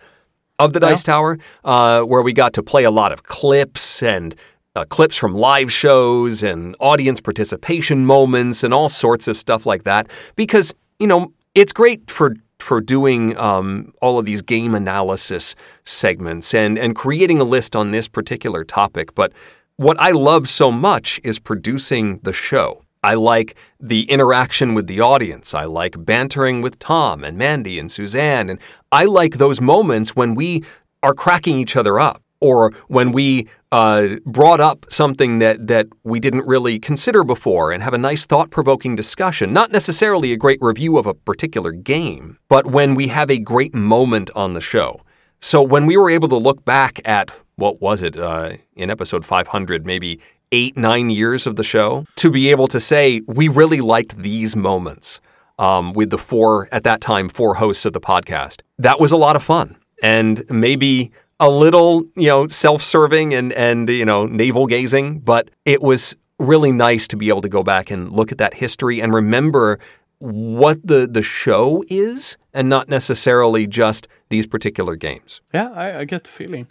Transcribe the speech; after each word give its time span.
of 0.58 0.72
the 0.72 0.80
Dice 0.80 1.02
Tower, 1.02 1.38
uh, 1.64 2.02
where 2.02 2.22
we 2.22 2.32
got 2.32 2.52
to 2.54 2.62
play 2.62 2.84
a 2.84 2.90
lot 2.90 3.12
of 3.12 3.22
clips 3.24 4.02
and 4.02 4.34
uh, 4.74 4.84
clips 4.84 5.16
from 5.16 5.34
live 5.34 5.72
shows 5.72 6.42
and 6.42 6.76
audience 6.80 7.20
participation 7.20 8.04
moments 8.06 8.62
and 8.62 8.74
all 8.74 8.88
sorts 8.88 9.28
of 9.28 9.36
stuff 9.36 9.66
like 9.66 9.84
that. 9.84 10.10
Because 10.36 10.74
you 10.98 11.06
know 11.06 11.32
it's 11.54 11.72
great 11.72 12.10
for 12.10 12.36
for 12.58 12.80
doing 12.80 13.36
um, 13.38 13.92
all 14.00 14.18
of 14.18 14.26
these 14.26 14.42
game 14.42 14.74
analysis 14.74 15.54
segments 15.84 16.54
and 16.54 16.78
and 16.78 16.96
creating 16.96 17.40
a 17.40 17.44
list 17.44 17.76
on 17.76 17.90
this 17.90 18.08
particular 18.08 18.64
topic, 18.64 19.14
but 19.14 19.32
what 19.76 19.98
I 20.00 20.12
love 20.12 20.48
so 20.48 20.72
much 20.72 21.20
is 21.22 21.38
producing 21.38 22.18
the 22.22 22.32
show. 22.32 22.82
I 23.06 23.14
like 23.14 23.56
the 23.78 24.02
interaction 24.10 24.74
with 24.74 24.88
the 24.88 25.00
audience. 25.00 25.54
I 25.54 25.64
like 25.64 25.94
bantering 25.96 26.60
with 26.60 26.80
Tom 26.80 27.22
and 27.22 27.38
Mandy 27.38 27.78
and 27.78 27.88
Suzanne. 27.90 28.50
And 28.50 28.58
I 28.90 29.04
like 29.04 29.34
those 29.34 29.60
moments 29.60 30.16
when 30.16 30.34
we 30.34 30.64
are 31.04 31.14
cracking 31.14 31.56
each 31.56 31.76
other 31.76 32.00
up 32.00 32.20
or 32.40 32.72
when 32.88 33.12
we 33.12 33.48
uh, 33.70 34.16
brought 34.24 34.58
up 34.58 34.86
something 34.88 35.38
that, 35.38 35.68
that 35.68 35.86
we 36.02 36.18
didn't 36.18 36.48
really 36.48 36.80
consider 36.80 37.22
before 37.22 37.70
and 37.70 37.80
have 37.80 37.94
a 37.94 37.98
nice 37.98 38.26
thought 38.26 38.50
provoking 38.50 38.96
discussion. 38.96 39.52
Not 39.52 39.70
necessarily 39.70 40.32
a 40.32 40.36
great 40.36 40.58
review 40.60 40.98
of 40.98 41.06
a 41.06 41.14
particular 41.14 41.70
game, 41.70 42.38
but 42.48 42.66
when 42.66 42.96
we 42.96 43.06
have 43.06 43.30
a 43.30 43.38
great 43.38 43.72
moment 43.72 44.32
on 44.34 44.54
the 44.54 44.60
show. 44.60 45.00
So 45.40 45.62
when 45.62 45.86
we 45.86 45.96
were 45.96 46.10
able 46.10 46.28
to 46.30 46.36
look 46.36 46.64
back 46.64 47.00
at 47.04 47.30
what 47.54 47.80
was 47.80 48.02
it 48.02 48.16
uh, 48.16 48.56
in 48.74 48.90
episode 48.90 49.24
500, 49.24 49.86
maybe 49.86 50.20
eight, 50.52 50.76
nine 50.76 51.10
years 51.10 51.46
of 51.46 51.56
the 51.56 51.64
show, 51.64 52.04
to 52.16 52.30
be 52.30 52.50
able 52.50 52.68
to 52.68 52.80
say 52.80 53.22
we 53.26 53.48
really 53.48 53.80
liked 53.80 54.18
these 54.18 54.56
moments 54.56 55.20
um, 55.58 55.92
with 55.92 56.10
the 56.10 56.18
four, 56.18 56.68
at 56.72 56.84
that 56.84 57.00
time, 57.00 57.28
four 57.28 57.54
hosts 57.54 57.84
of 57.86 57.92
the 57.92 58.00
podcast. 58.00 58.60
That 58.78 59.00
was 59.00 59.12
a 59.12 59.16
lot 59.16 59.36
of 59.36 59.42
fun. 59.42 59.76
And 60.02 60.44
maybe 60.50 61.10
a 61.40 61.50
little, 61.50 62.04
you 62.14 62.28
know, 62.28 62.46
self-serving 62.46 63.34
and 63.34 63.52
and 63.52 63.88
you 63.88 64.04
know, 64.04 64.26
navel 64.26 64.66
gazing, 64.66 65.20
but 65.20 65.50
it 65.64 65.82
was 65.82 66.16
really 66.38 66.72
nice 66.72 67.08
to 67.08 67.16
be 67.16 67.28
able 67.28 67.40
to 67.42 67.48
go 67.48 67.62
back 67.62 67.90
and 67.90 68.12
look 68.12 68.32
at 68.32 68.38
that 68.38 68.54
history 68.54 69.00
and 69.00 69.14
remember 69.14 69.78
what 70.18 70.78
the 70.86 71.06
the 71.06 71.22
show 71.22 71.84
is 71.88 72.36
and 72.52 72.68
not 72.68 72.88
necessarily 72.88 73.66
just 73.66 74.08
these 74.28 74.46
particular 74.46 74.96
games. 74.96 75.40
Yeah, 75.52 75.70
I, 75.70 76.00
I 76.00 76.04
get 76.04 76.24
the 76.24 76.30
feeling. 76.30 76.68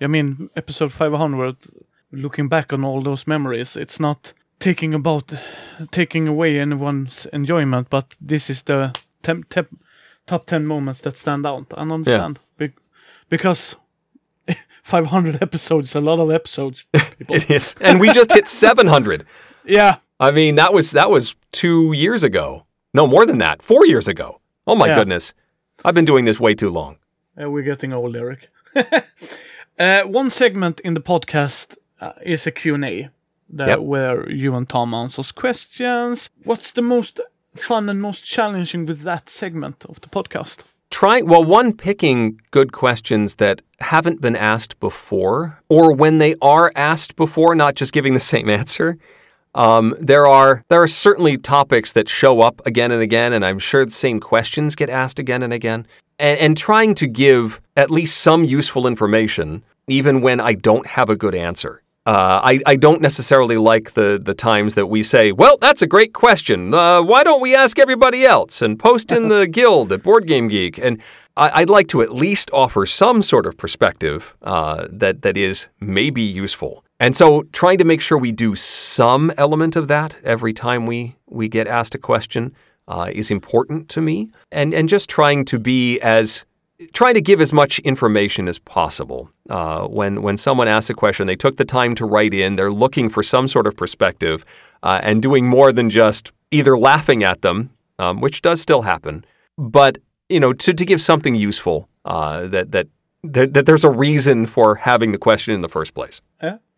I 0.00 0.06
mean, 0.06 0.48
episode 0.56 0.92
500, 0.92 1.56
looking 2.12 2.48
back 2.48 2.72
on 2.72 2.84
all 2.84 3.02
those 3.02 3.26
memories, 3.26 3.76
it's 3.76 4.00
not 4.00 4.32
taking 4.60 4.94
about 4.94 5.32
taking 5.90 6.28
away 6.28 6.58
anyone's 6.60 7.26
enjoyment, 7.32 7.88
but 7.90 8.16
this 8.20 8.50
is 8.50 8.62
the 8.62 8.92
temp, 9.22 9.48
temp, 9.48 9.68
top 10.26 10.46
10 10.46 10.66
moments 10.66 11.00
that 11.02 11.16
stand 11.16 11.46
out. 11.46 11.66
I 11.76 11.82
understand. 11.82 12.38
Be- 12.56 12.72
because 13.28 13.76
500 14.82 15.42
episodes, 15.42 15.94
a 15.94 16.00
lot 16.00 16.18
of 16.20 16.30
episodes. 16.30 16.84
People. 17.18 17.36
It 17.36 17.50
is. 17.50 17.74
And 17.80 18.00
we 18.00 18.10
just 18.12 18.32
hit 18.32 18.48
700. 18.66 19.24
yeah, 19.64 19.96
I 20.20 20.30
mean, 20.32 20.56
that 20.56 20.72
was 20.72 20.90
that 20.92 21.10
was 21.10 21.36
2 21.52 21.92
years 21.92 22.24
ago. 22.24 22.64
No, 22.94 23.06
more 23.06 23.26
than 23.26 23.38
that. 23.38 23.62
4 23.62 23.86
years 23.86 24.08
ago. 24.08 24.40
Oh 24.66 24.74
my 24.74 24.86
Yeah. 24.88 24.96
goodness. 24.96 25.34
I've 25.84 25.94
been 25.94 26.04
doing 26.06 26.24
this 26.24 26.40
way 26.40 26.54
too 26.54 26.70
long. 26.70 26.96
Uh, 27.40 27.48
we're 27.50 27.62
getting 27.62 27.92
old, 27.92 28.16
Eric. 28.16 28.48
uh, 29.78 30.02
one 30.02 30.30
segment 30.30 30.80
in 30.80 30.94
the 30.94 31.00
podcast 31.00 31.76
uh, 32.00 32.12
is 32.22 32.46
a 32.46 32.50
Q&A 32.50 33.08
that, 33.50 33.68
Yep. 33.68 33.78
where 33.80 34.30
you 34.30 34.54
and 34.54 34.68
Tom 34.68 34.94
answers 34.94 35.32
questions. 35.32 36.30
What's 36.44 36.72
the 36.72 36.82
most 36.82 37.20
fun 37.54 37.88
and 37.88 38.00
most 38.00 38.24
challenging 38.24 38.86
with 38.86 39.00
that 39.02 39.28
segment 39.30 39.84
of 39.88 40.00
the 40.00 40.08
podcast? 40.08 40.58
trying 40.90 41.26
well 41.26 41.44
one 41.44 41.74
picking 41.74 42.40
good 42.50 42.72
questions 42.72 43.34
that 43.34 43.60
haven't 43.80 44.22
been 44.22 44.34
asked 44.36 44.80
before 44.80 45.60
or 45.68 45.92
when 45.92 46.16
they 46.16 46.34
are 46.40 46.72
asked 46.74 47.14
before 47.14 47.54
not 47.54 47.74
just 47.74 47.92
giving 47.92 48.14
the 48.14 48.20
same 48.34 48.48
answer 48.48 48.96
um, 49.54 49.94
there 50.00 50.26
are 50.26 50.64
there 50.68 50.80
are 50.82 50.86
certainly 50.86 51.36
topics 51.36 51.92
that 51.92 52.08
show 52.08 52.40
up 52.40 52.62
again 52.66 52.90
and 52.90 53.02
again 53.02 53.34
and 53.34 53.44
i'm 53.44 53.58
sure 53.58 53.84
the 53.84 53.90
same 53.90 54.18
questions 54.18 54.74
get 54.74 54.88
asked 54.88 55.18
again 55.18 55.42
and 55.42 55.52
again 55.52 55.86
and, 56.18 56.38
and 56.40 56.56
trying 56.56 56.94
to 56.94 57.06
give 57.06 57.60
at 57.76 57.90
least 57.90 58.16
some 58.16 58.42
useful 58.44 58.86
information 58.86 59.62
even 59.88 60.22
when 60.22 60.40
i 60.40 60.54
don't 60.54 60.86
have 60.86 61.10
a 61.10 61.16
good 61.16 61.34
answer 61.34 61.82
uh, 62.08 62.40
I, 62.42 62.60
I 62.64 62.76
don't 62.76 63.02
necessarily 63.02 63.58
like 63.58 63.92
the, 63.92 64.18
the 64.22 64.32
times 64.32 64.76
that 64.76 64.86
we 64.86 65.02
say, 65.02 65.30
well, 65.30 65.58
that's 65.60 65.82
a 65.82 65.86
great 65.86 66.14
question. 66.14 66.72
Uh, 66.72 67.02
why 67.02 67.22
don't 67.22 67.42
we 67.42 67.54
ask 67.54 67.78
everybody 67.78 68.24
else 68.24 68.62
and 68.62 68.78
post 68.78 69.12
in 69.12 69.28
the 69.28 69.46
guild 69.52 69.92
at 69.92 70.04
Board 70.04 70.26
Game 70.26 70.48
Geek? 70.48 70.78
And 70.78 71.02
I, 71.36 71.50
I'd 71.60 71.68
like 71.68 71.86
to 71.88 72.00
at 72.00 72.14
least 72.14 72.50
offer 72.50 72.86
some 72.86 73.20
sort 73.20 73.44
of 73.44 73.58
perspective 73.58 74.38
uh, 74.40 74.88
that, 74.90 75.20
that 75.20 75.36
is 75.36 75.68
maybe 75.80 76.22
useful. 76.22 76.82
And 76.98 77.14
so 77.14 77.42
trying 77.52 77.76
to 77.76 77.84
make 77.84 78.00
sure 78.00 78.16
we 78.16 78.32
do 78.32 78.54
some 78.54 79.30
element 79.36 79.76
of 79.76 79.88
that 79.88 80.18
every 80.24 80.54
time 80.54 80.86
we, 80.86 81.16
we 81.26 81.46
get 81.46 81.66
asked 81.66 81.94
a 81.94 81.98
question 81.98 82.54
uh, 82.88 83.10
is 83.12 83.30
important 83.30 83.90
to 83.90 84.00
me. 84.00 84.30
And, 84.50 84.72
and 84.72 84.88
just 84.88 85.10
trying 85.10 85.44
to 85.44 85.58
be 85.58 86.00
as 86.00 86.46
trying 86.92 87.14
to 87.14 87.20
give 87.20 87.40
as 87.40 87.52
much 87.52 87.78
information 87.80 88.48
as 88.48 88.58
possible. 88.58 89.30
Uh, 89.48 89.86
when 89.86 90.22
when 90.22 90.36
someone 90.36 90.68
asks 90.68 90.90
a 90.90 90.94
question, 90.94 91.26
they 91.26 91.36
took 91.36 91.56
the 91.56 91.64
time 91.64 91.94
to 91.96 92.06
write 92.06 92.34
in. 92.34 92.56
They're 92.56 92.72
looking 92.72 93.08
for 93.08 93.22
some 93.22 93.48
sort 93.48 93.66
of 93.66 93.76
perspective, 93.76 94.44
uh, 94.82 95.00
and 95.02 95.22
doing 95.22 95.46
more 95.46 95.72
than 95.72 95.90
just 95.90 96.32
either 96.50 96.78
laughing 96.78 97.24
at 97.24 97.42
them, 97.42 97.70
um, 97.98 98.20
which 98.20 98.42
does 98.42 98.60
still 98.60 98.82
happen, 98.82 99.24
but 99.56 99.98
you 100.28 100.40
know, 100.40 100.52
to, 100.52 100.74
to 100.74 100.84
give 100.84 101.00
something 101.00 101.34
useful 101.34 101.88
uh, 102.04 102.46
that, 102.48 102.72
that 102.72 102.86
that 103.24 103.54
that 103.54 103.66
there's 103.66 103.84
a 103.84 103.90
reason 103.90 104.46
for 104.46 104.76
having 104.76 105.12
the 105.12 105.18
question 105.18 105.54
in 105.54 105.60
the 105.62 105.68
first 105.68 105.94
place. 105.94 106.20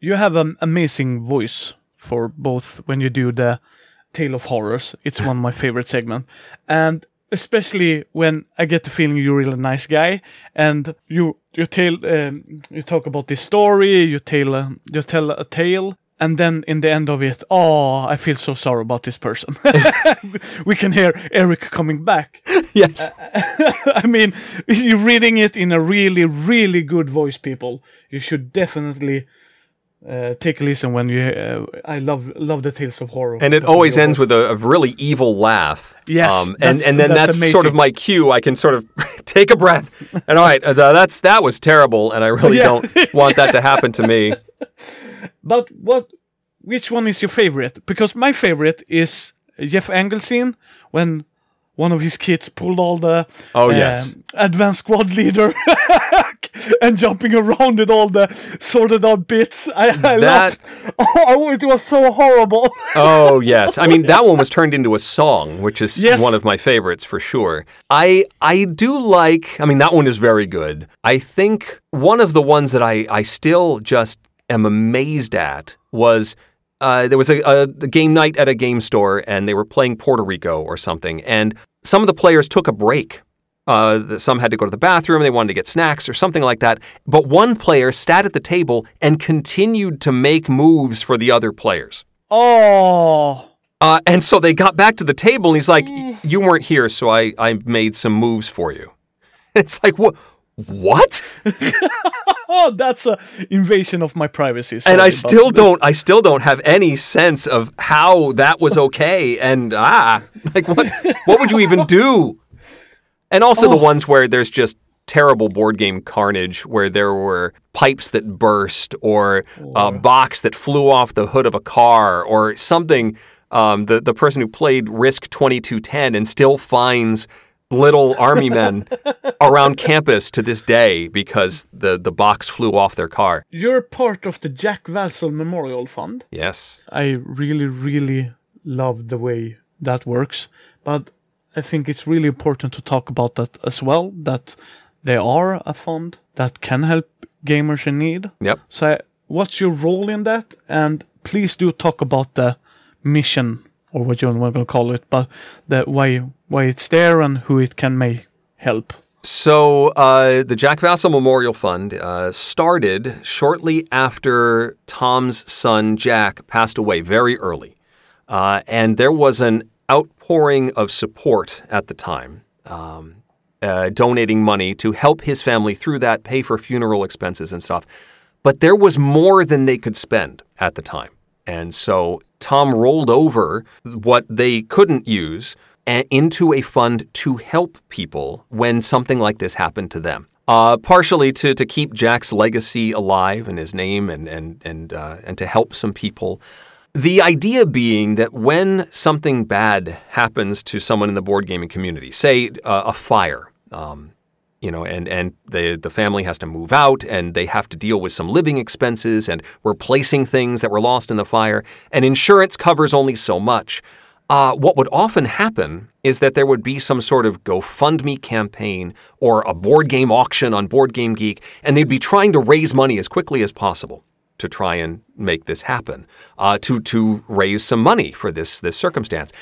You 0.01 0.15
have 0.15 0.35
an 0.35 0.57
amazing 0.61 1.21
voice 1.23 1.75
for 1.95 2.29
both 2.29 2.81
when 2.87 3.01
you 3.01 3.11
do 3.11 3.33
the 3.33 3.61
Tale 4.13 4.35
of 4.35 4.45
Horrors. 4.47 4.97
It's 5.05 5.21
one 5.21 5.37
of 5.37 5.43
my 5.43 5.53
favorite 5.53 5.89
segments. 5.89 6.27
And 6.67 7.05
especially 7.32 8.05
when 8.12 8.44
I 8.59 8.66
get 8.66 8.85
the 8.85 8.90
feeling 8.90 9.16
you're 9.16 9.40
a 9.40 9.44
really 9.44 9.57
nice 9.57 9.86
guy 9.86 10.20
and 10.55 10.94
you 11.09 11.36
you 11.55 11.66
tell 11.66 11.94
um, 12.07 12.62
you 12.70 12.82
talk 12.82 13.07
about 13.07 13.27
this 13.27 13.40
story, 13.40 14.02
you 14.02 14.19
tell 14.19 14.55
uh, 14.55 14.70
you 14.93 15.02
tell 15.02 15.31
a 15.31 15.44
tale 15.44 15.97
and 16.20 16.36
then 16.36 16.65
in 16.69 16.82
the 16.82 16.90
end 16.90 17.09
of 17.09 17.23
it, 17.23 17.43
oh, 17.51 18.05
I 18.07 18.16
feel 18.16 18.36
so 18.36 18.55
sorry 18.55 18.82
about 18.82 19.05
this 19.05 19.16
person. 19.16 19.57
we 20.66 20.77
can 20.77 20.93
hear 20.93 21.19
Eric 21.32 21.61
coming 21.61 22.05
back. 22.05 22.43
yes. 22.74 23.11
I 23.86 24.07
mean, 24.07 24.35
you're 24.69 24.98
reading 24.98 25.39
it 25.39 25.57
in 25.57 25.73
a 25.73 25.81
really, 25.81 26.27
really 26.27 26.82
good 26.82 27.09
voice, 27.09 27.39
people. 27.39 27.82
You 28.11 28.20
should 28.20 28.52
definitely 28.52 29.27
uh, 30.09 30.35
take 30.41 30.61
a 30.61 30.65
listen 30.65 30.93
when 30.93 31.09
you. 31.09 31.21
Uh, 31.21 31.67
I 31.85 31.99
love 31.99 32.33
love 32.37 32.63
the 32.63 32.73
tales 32.73 33.01
of 33.01 33.11
horror, 33.11 33.39
And 33.41 33.53
it 33.55 33.65
always 33.65 33.99
ends 33.99 34.19
with 34.19 34.33
a, 34.33 34.51
a 34.51 34.55
really 34.57 34.95
evil 34.99 35.37
laugh. 35.37 35.95
Um, 35.95 36.01
Yes, 36.07 36.49
and 36.61 36.83
and 36.83 36.99
then 36.99 37.11
that's 37.11 37.37
that's, 37.37 37.53
sort 37.53 37.67
of 37.67 37.75
my 37.75 37.91
cue. 37.93 38.33
I 38.33 38.41
can 38.41 38.57
sort 38.57 38.75
of 38.75 38.85
take 39.25 39.51
a 39.53 39.57
breath. 39.57 39.91
And 40.27 40.39
all 40.39 40.45
right, 40.45 40.63
uh, 40.65 40.73
that's 40.73 41.21
that 41.21 41.43
was 41.43 41.61
terrible, 41.61 42.13
and 42.13 42.25
I 42.25 42.29
really 42.29 42.57
Yeah. 42.57 42.65
don't 42.81 43.15
want 43.15 43.37
that 43.37 43.53
to 43.53 43.61
happen 43.61 43.93
to 43.93 44.07
me. 44.07 44.33
But 45.43 45.69
what? 45.71 46.11
Which 46.63 46.91
one 46.91 47.09
is 47.09 47.23
your 47.23 47.29
favorite? 47.31 47.85
Because 47.87 48.15
my 48.15 48.33
favorite 48.33 48.83
is 48.89 49.33
Geoff 49.59 49.89
Engelstein 49.89 50.55
when 50.93 51.25
one 51.85 51.93
of 51.97 52.01
his 52.01 52.16
kids 52.16 52.48
pulled 52.48 52.78
all 52.78 52.98
the 52.98 53.27
Oh, 53.55 53.70
yes. 53.70 54.15
advanced 54.35 54.81
squad 54.81 55.09
leader 55.20 55.48
and 56.82 56.97
jumping 56.98 57.35
around 57.35 57.78
with 57.78 57.90
all 57.90 58.09
the 58.09 58.27
sorted 58.61 59.05
out 59.05 59.27
bits. 59.27 59.69
I, 59.74 59.89
I 59.89 60.19
That-. 60.20 60.59
Oh, 61.32 61.51
it 61.52 61.62
was 61.65 61.82
so 61.82 62.12
horrible. 62.12 62.70
Oh 62.97 63.40
yes, 63.40 63.78
I 63.78 63.86
mean 63.86 64.02
that 64.07 64.24
one 64.24 64.36
was 64.39 64.51
turned 64.51 64.74
into 64.74 64.94
a 64.94 64.98
song, 64.98 65.62
which 65.62 65.81
is 65.81 66.02
Yes. 66.02 66.20
one 66.20 66.35
of 66.35 66.44
my 66.44 66.57
favorites 66.57 67.05
for 67.05 67.20
sure. 67.20 67.65
I 67.89 68.24
I 68.43 68.65
do 68.65 68.98
like. 68.98 69.61
I 69.61 69.65
mean 69.65 69.78
that 69.78 69.93
one 69.94 70.07
is 70.09 70.19
very 70.19 70.47
good. 70.47 70.86
I 71.05 71.19
think 71.19 71.81
one 71.90 72.20
of 72.20 72.32
the 72.32 72.43
ones 72.43 72.73
that 72.73 72.82
I 72.82 73.07
I 73.20 73.23
still 73.23 73.78
just 73.81 74.19
am 74.48 74.66
amazed 74.66 75.35
at 75.35 75.77
was. 75.93 76.36
Uh, 76.82 77.07
there 77.09 77.19
was 77.19 77.28
a, 77.28 77.40
a, 77.43 77.62
a 77.65 77.89
game 77.98 78.15
night 78.15 78.39
at 78.39 78.48
a 78.48 78.55
game 78.55 78.81
store, 78.81 79.23
and 79.27 79.47
they 79.47 79.52
were 79.52 79.66
playing 79.66 79.94
Puerto 79.98 80.24
Rico 80.24 80.62
or 80.62 80.78
something. 80.78 81.20
And 81.24 81.55
some 81.82 82.02
of 82.02 82.07
the 82.07 82.15
players 82.15 82.48
took 82.48 82.69
a 82.69 82.73
break. 82.73 83.23
Uh, 83.66 84.19
some 84.19 84.39
had 84.40 84.51
to 84.51 84.57
go 84.57 84.65
to 84.65 84.70
the 84.70 84.77
bathroom. 84.77 85.23
They 85.23 85.31
wanted 85.31 85.48
to 85.48 85.55
get 85.55 85.69
snacks 85.69 86.09
or 86.09 86.15
something 86.15 86.43
like 86.43 86.61
that. 86.61 86.81
But 87.07 87.27
one 87.27 87.55
player 87.55 87.93
sat 87.93 88.24
at 88.27 88.32
the 88.32 88.40
table 88.40 88.85
and 89.01 89.20
continued 89.20 90.01
to 90.01 90.12
make 90.12 90.48
moves 90.48 91.02
for 91.02 91.16
the 91.16 91.31
other 91.31 91.52
players. 91.52 92.05
oh. 92.31 93.47
Uh, 93.82 93.98
and 94.07 94.23
so 94.23 94.39
they 94.39 94.52
got 94.52 94.77
back 94.77 94.97
to 94.97 95.05
the 95.05 95.15
table, 95.15 95.48
and 95.51 95.57
he's 95.57 95.69
like, 95.69 95.86
"You 96.23 96.40
weren't 96.40 96.65
here, 96.66 96.86
so 96.90 97.09
I, 97.09 97.32
I 97.39 97.55
made 97.65 97.97
some 97.97 98.12
moves 98.12 98.47
for 98.48 98.73
you." 98.73 98.93
It's 99.55 99.82
like, 99.82 99.98
what? 99.98 100.15
What? 100.57 101.23
Oh, 102.53 102.73
that's 102.73 103.07
a 103.07 103.17
invasion 103.49 104.03
of 104.03 104.17
my 104.17 104.27
privacy. 104.27 104.81
and 104.85 105.01
I 105.01 105.11
still 105.11 105.51
don't, 105.51 105.83
I 105.85 105.93
still 105.93 106.21
don't 106.21 106.43
have 106.43 106.61
any 106.65 106.97
sense 106.97 107.47
of 107.47 107.73
how 107.79 108.33
that 108.33 108.61
was 108.61 108.77
okay. 108.77 109.39
And 109.39 109.73
ah, 109.73 110.25
like 110.53 110.67
what? 110.67 110.89
What 111.27 111.39
would 111.39 111.53
you 111.53 111.61
even 111.61 111.87
do? 111.87 112.41
And 113.31 113.45
also 113.45 113.71
the 113.71 113.77
ones 113.77 114.09
where 114.09 114.27
there's 114.27 114.51
just 114.51 114.77
terrible 115.07 115.49
board 115.49 115.79
game 115.79 116.01
carnage, 116.01 116.67
where 116.67 116.91
there 116.91 117.15
were 117.15 117.55
pipes 117.73 118.11
that 118.11 118.27
burst, 118.37 118.97
or 119.01 119.45
a 119.77 119.93
box 119.93 120.41
that 120.41 120.57
flew 120.57 120.91
off 120.91 121.15
the 121.15 121.29
hood 121.29 121.47
of 121.47 121.55
a 121.55 121.61
car, 121.61 122.25
or 122.25 122.57
something. 122.57 123.17
Um, 123.53 123.87
the 123.87 124.01
the 124.01 124.13
person 124.13 124.43
who 124.43 124.49
played 124.49 124.89
Risk 124.89 125.31
twenty 125.31 125.61
two 125.61 125.79
ten 125.79 126.17
and 126.17 126.27
still 126.27 126.59
finds 126.59 127.29
little 127.71 128.15
army 128.19 128.51
men 128.51 128.87
around 129.41 129.77
campus 129.77 130.31
to 130.33 130.43
this 130.43 130.63
day 130.63 131.09
because 131.09 131.67
the 131.73 131.99
the 131.99 132.13
box 132.13 132.49
flew 132.49 132.77
off 132.77 132.95
their 132.95 133.09
car. 133.09 133.45
You're 133.51 133.83
part 133.83 134.27
of 134.27 134.41
the 134.41 134.49
Jack 134.49 134.85
Vasel 134.85 135.33
Memorial 135.33 135.87
Fund. 135.87 136.25
Yes. 136.31 136.81
I 136.91 137.21
really, 137.25 137.67
really 137.67 138.33
love 138.65 139.09
the 139.09 139.19
way 139.19 139.59
that 139.81 140.07
works. 140.07 140.49
But 140.85 141.11
I 141.57 141.61
think 141.63 141.89
it's 141.89 142.07
really 142.07 142.29
important 142.29 142.73
to 142.75 142.83
talk 142.83 143.11
about 143.11 143.35
that 143.35 143.59
as 143.65 143.83
well. 143.83 144.13
That 144.15 144.57
they 145.03 145.17
are 145.17 145.63
a 145.65 145.75
fund 145.75 146.19
that 146.35 146.61
can 146.61 146.83
help 146.83 147.09
gamers 147.45 147.87
in 147.87 147.99
need. 147.99 148.31
Yep. 148.41 148.61
So, 148.69 148.99
what's 149.27 149.61
your 149.61 149.71
role 149.71 150.09
in 150.09 150.25
that? 150.25 150.55
And 150.69 151.05
please 151.25 151.57
do 151.57 151.73
talk 151.73 152.01
about 152.01 152.35
the 152.35 152.57
mission 153.03 153.65
or 153.93 154.05
what 154.05 154.23
you're 154.23 154.33
going 154.33 154.53
to 154.53 154.65
call 154.65 154.93
it, 154.93 155.05
but 155.11 155.29
the 155.69 155.83
why 155.83 156.23
why 156.51 156.65
it's 156.65 156.89
there 156.89 157.23
and 157.23 157.39
who 157.39 157.59
it 157.59 157.77
can 157.77 157.97
may 157.97 158.27
help. 158.57 158.93
So 159.23 159.89
uh, 159.89 160.43
the 160.43 160.57
Jack 160.57 160.81
Vasel 160.81 161.11
Memorial 161.11 161.55
Fund 161.55 161.95
uh, 161.95 162.33
started 162.33 163.21
shortly 163.23 163.87
after 163.93 164.77
Tom's 164.87 165.51
son 165.51 165.97
Jack 165.97 166.47
passed 166.49 166.77
away, 166.77 167.03
very 167.03 167.39
early, 167.39 167.77
uh, 168.29 168.63
and 168.67 168.97
there 168.97 169.13
was 169.13 169.41
an 169.41 169.63
outpouring 169.91 170.73
of 170.73 170.91
support 170.91 171.63
at 171.71 171.87
the 171.87 171.95
time. 171.95 172.43
Um, 172.67 173.17
uh, 173.63 173.91
donating 173.91 174.43
money 174.43 174.75
to 174.75 174.93
help 174.93 175.21
his 175.21 175.43
family 175.43 175.75
through 175.75 175.99
that, 175.99 176.25
pay 176.25 176.41
for 176.41 176.57
funeral 176.57 177.05
expenses 177.05 177.53
and 177.53 177.63
stuff. 177.63 177.85
But 178.43 178.61
there 178.61 178.75
was 178.75 178.99
more 178.99 179.45
than 179.45 179.67
they 179.67 179.77
could 179.77 179.99
spend 179.99 180.41
at 180.59 180.77
the 180.77 180.83
time. 180.83 181.11
And 181.47 181.75
so 181.75 182.23
Tom 182.39 182.75
rolled 182.75 183.11
over 183.11 183.67
what 183.85 184.25
they 184.31 184.63
couldn't 184.63 185.07
use 185.07 185.57
into 186.11 186.53
a 186.53 186.61
fund 186.61 187.09
to 187.15 187.37
help 187.37 187.79
people 187.89 188.45
when 188.49 188.81
something 188.81 189.19
like 189.19 189.39
this 189.39 189.55
happened 189.55 189.91
to 189.93 190.01
them. 190.01 190.27
Uh, 190.49 190.77
partially 190.77 191.31
to, 191.31 191.55
to 191.55 191.65
keep 191.65 191.95
Jack's 191.95 192.33
legacy 192.33 192.91
alive 192.93 193.47
and 193.47 193.59
his 193.59 193.73
name 193.73 194.11
and, 194.11 194.27
and, 194.27 194.61
and, 194.65 194.93
uh, 194.93 195.19
and 195.25 195.39
to 195.39 195.47
help 195.47 195.75
some 195.75 195.93
people. 195.93 196.41
The 196.93 197.23
idea 197.23 197.67
being 197.67 198.17
that 198.17 198.33
when 198.33 198.91
something 198.91 199.45
bad 199.45 199.97
happens 200.09 200.65
to 200.65 200.81
someone 200.81 201.09
in 201.09 201.15
the 201.15 201.23
board 201.23 201.47
gaming 201.47 201.69
community, 201.69 202.11
say 202.11 202.51
uh, 202.65 202.83
a 202.87 202.93
fire, 202.93 203.53
um, 203.71 204.12
you 204.61 204.71
know, 204.71 204.85
and 204.85 205.09
and 205.09 205.33
the 205.51 205.77
the 205.77 205.89
family 205.89 206.23
has 206.25 206.37
to 206.39 206.47
move 206.47 206.73
out, 206.73 207.05
and 207.05 207.35
they 207.35 207.47
have 207.47 207.69
to 207.71 207.77
deal 207.77 208.01
with 208.01 208.12
some 208.12 208.29
living 208.29 208.59
expenses 208.59 209.29
and 209.29 209.43
replacing 209.65 210.27
things 210.27 210.61
that 210.61 210.71
were 210.71 210.81
lost 210.81 211.11
in 211.11 211.17
the 211.17 211.25
fire, 211.25 211.65
and 211.93 212.05
insurance 212.05 212.57
covers 212.57 212.93
only 212.93 213.15
so 213.15 213.41
much. 213.41 213.83
Uh, 214.31 214.55
what 214.55 214.77
would 214.77 214.89
often 214.93 215.24
happen 215.24 215.89
is 216.05 216.20
that 216.20 216.35
there 216.35 216.47
would 216.47 216.62
be 216.62 216.78
some 216.78 217.01
sort 217.01 217.27
of 217.27 217.43
GoFundMe 217.43 218.23
campaign 218.23 218.94
or 219.19 219.43
a 219.43 219.52
board 219.52 219.89
game 219.89 220.12
auction 220.12 220.55
on 220.55 220.69
Board 220.69 220.94
Game 220.94 221.15
Geek, 221.15 221.43
and 221.65 221.77
they'd 221.77 221.89
be 221.89 221.98
trying 221.98 222.32
to 222.35 222.39
raise 222.39 222.73
money 222.73 222.97
as 223.01 223.09
quickly 223.09 223.43
as 223.43 223.51
possible 223.51 224.05
to 224.39 224.48
try 224.48 224.77
and 224.77 225.02
make 225.16 225.47
this 225.47 225.62
happen, 225.62 226.07
uh, 226.39 226.59
to 226.62 226.78
to 226.78 227.24
raise 227.27 227.65
some 227.65 227.82
money 227.82 228.12
for 228.12 228.31
this 228.31 228.61
this 228.61 228.77
circumstance. 228.77 229.32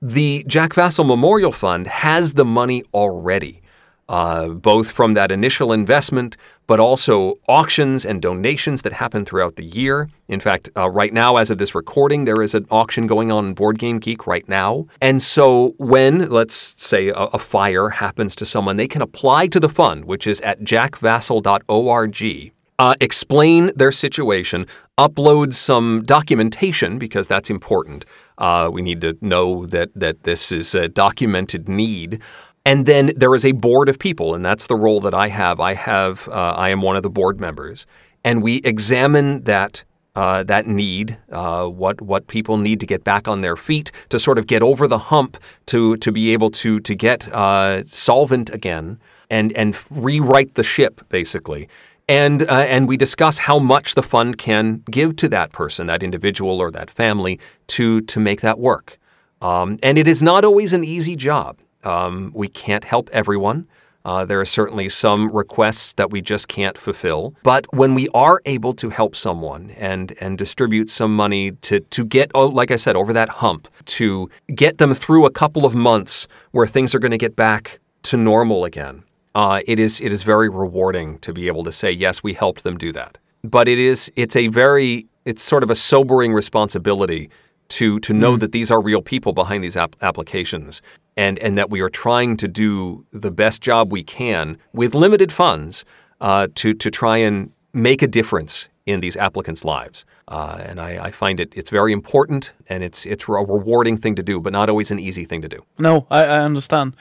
The 0.00 0.44
Jack 0.46 0.72
Vasel 0.72 1.06
Memorial 1.06 1.52
Fund 1.52 1.86
has 1.86 2.32
the 2.32 2.44
money 2.46 2.84
already, 2.94 3.60
uh, 4.08 4.48
both 4.48 4.90
from 4.90 5.14
that 5.14 5.30
initial 5.30 5.72
investment, 5.72 6.36
but 6.66 6.80
also 6.80 7.34
auctions 7.48 8.04
and 8.04 8.22
donations 8.22 8.82
that 8.82 8.92
happen 8.92 9.24
throughout 9.24 9.56
the 9.56 9.64
year. 9.64 10.08
In 10.28 10.40
fact, 10.40 10.68
uh, 10.76 10.88
right 10.88 11.12
now, 11.12 11.36
as 11.36 11.50
of 11.50 11.58
this 11.58 11.74
recording, 11.74 12.24
there 12.24 12.42
is 12.42 12.54
an 12.54 12.66
auction 12.70 13.06
going 13.06 13.30
on 13.30 13.48
in 13.48 13.54
Board 13.54 13.78
Game 13.78 13.98
Geek 13.98 14.26
right 14.26 14.48
now. 14.48 14.86
And 15.00 15.20
so, 15.22 15.74
when, 15.78 16.28
let's 16.28 16.54
say, 16.54 17.08
a, 17.08 17.14
a 17.14 17.38
fire 17.38 17.90
happens 17.90 18.34
to 18.36 18.46
someone, 18.46 18.76
they 18.76 18.88
can 18.88 19.02
apply 19.02 19.48
to 19.48 19.60
the 19.60 19.68
fund, 19.68 20.04
which 20.04 20.26
is 20.26 20.40
at 20.42 20.60
jackvasel.org 20.60 22.52
uh, 22.78 22.94
explain 23.00 23.72
their 23.74 23.90
situation, 23.90 24.66
upload 24.98 25.52
some 25.52 26.02
documentation 26.04 26.98
because 26.98 27.26
that's 27.26 27.50
important. 27.50 28.04
Uh, 28.38 28.70
we 28.72 28.82
need 28.82 29.00
to 29.00 29.18
know 29.20 29.66
that 29.66 29.90
that 29.96 30.22
this 30.22 30.52
is 30.52 30.74
a 30.74 30.88
documented 30.88 31.68
need. 31.68 32.22
And 32.68 32.84
then 32.84 33.12
there 33.16 33.34
is 33.34 33.46
a 33.46 33.52
board 33.52 33.88
of 33.88 33.98
people, 33.98 34.34
and 34.34 34.44
that's 34.44 34.66
the 34.66 34.76
role 34.76 35.00
that 35.00 35.14
I 35.14 35.28
have. 35.28 35.58
I 35.58 35.72
have 35.72 36.28
uh, 36.28 36.52
I 36.54 36.68
am 36.68 36.82
one 36.82 36.96
of 36.96 37.02
the 37.02 37.08
board 37.08 37.40
members, 37.40 37.86
and 38.24 38.42
we 38.42 38.56
examine 38.56 39.44
that 39.44 39.84
uh, 40.14 40.42
that 40.42 40.66
need, 40.66 41.16
uh, 41.32 41.66
what 41.66 42.02
what 42.02 42.26
people 42.26 42.58
need 42.58 42.78
to 42.80 42.86
get 42.86 43.04
back 43.04 43.26
on 43.26 43.40
their 43.40 43.56
feet, 43.56 43.90
to 44.10 44.18
sort 44.18 44.36
of 44.36 44.46
get 44.46 44.62
over 44.62 44.86
the 44.86 44.98
hump, 44.98 45.38
to 45.64 45.96
to 45.96 46.12
be 46.12 46.34
able 46.34 46.50
to 46.50 46.78
to 46.80 46.94
get 46.94 47.26
uh, 47.32 47.84
solvent 47.86 48.50
again, 48.50 48.98
and 49.30 49.50
and 49.54 49.74
rewrite 49.88 50.54
the 50.54 50.62
ship 50.62 51.00
basically. 51.08 51.70
And 52.06 52.42
uh, 52.42 52.66
and 52.68 52.86
we 52.86 52.98
discuss 52.98 53.38
how 53.38 53.58
much 53.58 53.94
the 53.94 54.02
fund 54.02 54.36
can 54.36 54.82
give 54.90 55.16
to 55.16 55.28
that 55.30 55.52
person, 55.52 55.86
that 55.86 56.02
individual, 56.02 56.60
or 56.60 56.70
that 56.72 56.90
family 56.90 57.40
to 57.68 58.02
to 58.02 58.20
make 58.20 58.42
that 58.42 58.58
work. 58.58 58.98
Um, 59.40 59.78
and 59.82 59.96
it 59.96 60.06
is 60.06 60.22
not 60.22 60.44
always 60.44 60.74
an 60.74 60.84
easy 60.84 61.16
job. 61.16 61.56
Um, 61.88 62.32
we 62.34 62.48
can't 62.48 62.84
help 62.84 63.08
everyone. 63.12 63.66
Uh, 64.04 64.24
there 64.24 64.40
are 64.40 64.44
certainly 64.60 64.88
some 64.88 65.30
requests 65.34 65.94
that 65.94 66.10
we 66.10 66.20
just 66.20 66.48
can't 66.48 66.78
fulfill. 66.78 67.34
But 67.42 67.66
when 67.74 67.94
we 67.94 68.08
are 68.14 68.40
able 68.46 68.72
to 68.74 68.90
help 68.90 69.16
someone 69.16 69.70
and 69.76 70.14
and 70.20 70.38
distribute 70.38 70.88
some 70.90 71.14
money 71.16 71.52
to 71.68 71.80
to 71.80 72.04
get, 72.04 72.30
oh, 72.34 72.46
like 72.46 72.70
I 72.70 72.76
said, 72.76 72.94
over 72.94 73.12
that 73.12 73.28
hump, 73.28 73.68
to 73.98 74.30
get 74.54 74.78
them 74.78 74.94
through 74.94 75.26
a 75.26 75.30
couple 75.30 75.64
of 75.64 75.74
months 75.74 76.28
where 76.52 76.66
things 76.66 76.94
are 76.94 77.00
going 77.00 77.18
to 77.18 77.24
get 77.26 77.36
back 77.36 77.80
to 78.02 78.16
normal 78.16 78.64
again, 78.64 79.02
uh, 79.34 79.60
it 79.66 79.78
is 79.78 80.00
it 80.00 80.12
is 80.12 80.22
very 80.22 80.48
rewarding 80.48 81.18
to 81.20 81.32
be 81.32 81.46
able 81.48 81.64
to 81.64 81.72
say 81.72 81.90
yes, 81.90 82.22
we 82.22 82.34
helped 82.34 82.62
them 82.62 82.76
do 82.78 82.92
that. 82.92 83.18
But 83.42 83.66
it 83.68 83.78
is 83.78 84.10
it's 84.14 84.36
a 84.36 84.48
very 84.48 85.06
it's 85.24 85.42
sort 85.42 85.62
of 85.62 85.70
a 85.70 85.74
sobering 85.74 86.32
responsibility 86.34 87.30
to 87.68 88.00
to 88.00 88.12
know 88.12 88.36
that 88.36 88.52
these 88.52 88.70
are 88.70 88.80
real 88.80 89.02
people 89.02 89.32
behind 89.32 89.62
these 89.62 89.76
app- 89.76 89.96
applications 90.00 90.82
and 91.18 91.38
and 91.40 91.58
that 91.58 91.68
we 91.68 91.80
are 91.80 91.90
trying 91.90 92.36
to 92.36 92.48
do 92.48 93.04
the 93.10 93.30
best 93.30 93.60
job 93.60 93.92
we 93.92 94.02
can 94.02 94.56
with 94.72 94.94
limited 94.94 95.30
funds 95.32 95.84
uh, 96.20 96.46
to 96.54 96.72
to 96.74 96.90
try 96.90 97.18
and 97.18 97.50
make 97.72 98.00
a 98.02 98.06
difference 98.06 98.68
in 98.86 99.00
these 99.00 99.16
applicants' 99.16 99.64
lives. 99.64 100.06
Uh, 100.28 100.64
and 100.68 100.80
I, 100.80 101.08
I 101.08 101.10
find 101.10 101.40
it 101.40 101.52
it's 101.56 101.70
very 101.70 101.92
important 101.92 102.52
and 102.68 102.82
it's 102.82 103.04
it's 103.04 103.28
a 103.28 103.32
rewarding 103.32 103.98
thing 103.98 104.14
to 104.16 104.22
do, 104.22 104.40
but 104.40 104.52
not 104.52 104.68
always 104.68 104.90
an 104.90 104.98
easy 104.98 105.24
thing 105.24 105.42
to 105.42 105.48
do. 105.48 105.64
No, 105.78 106.06
I, 106.10 106.24
I 106.24 106.44
understand. 106.44 106.94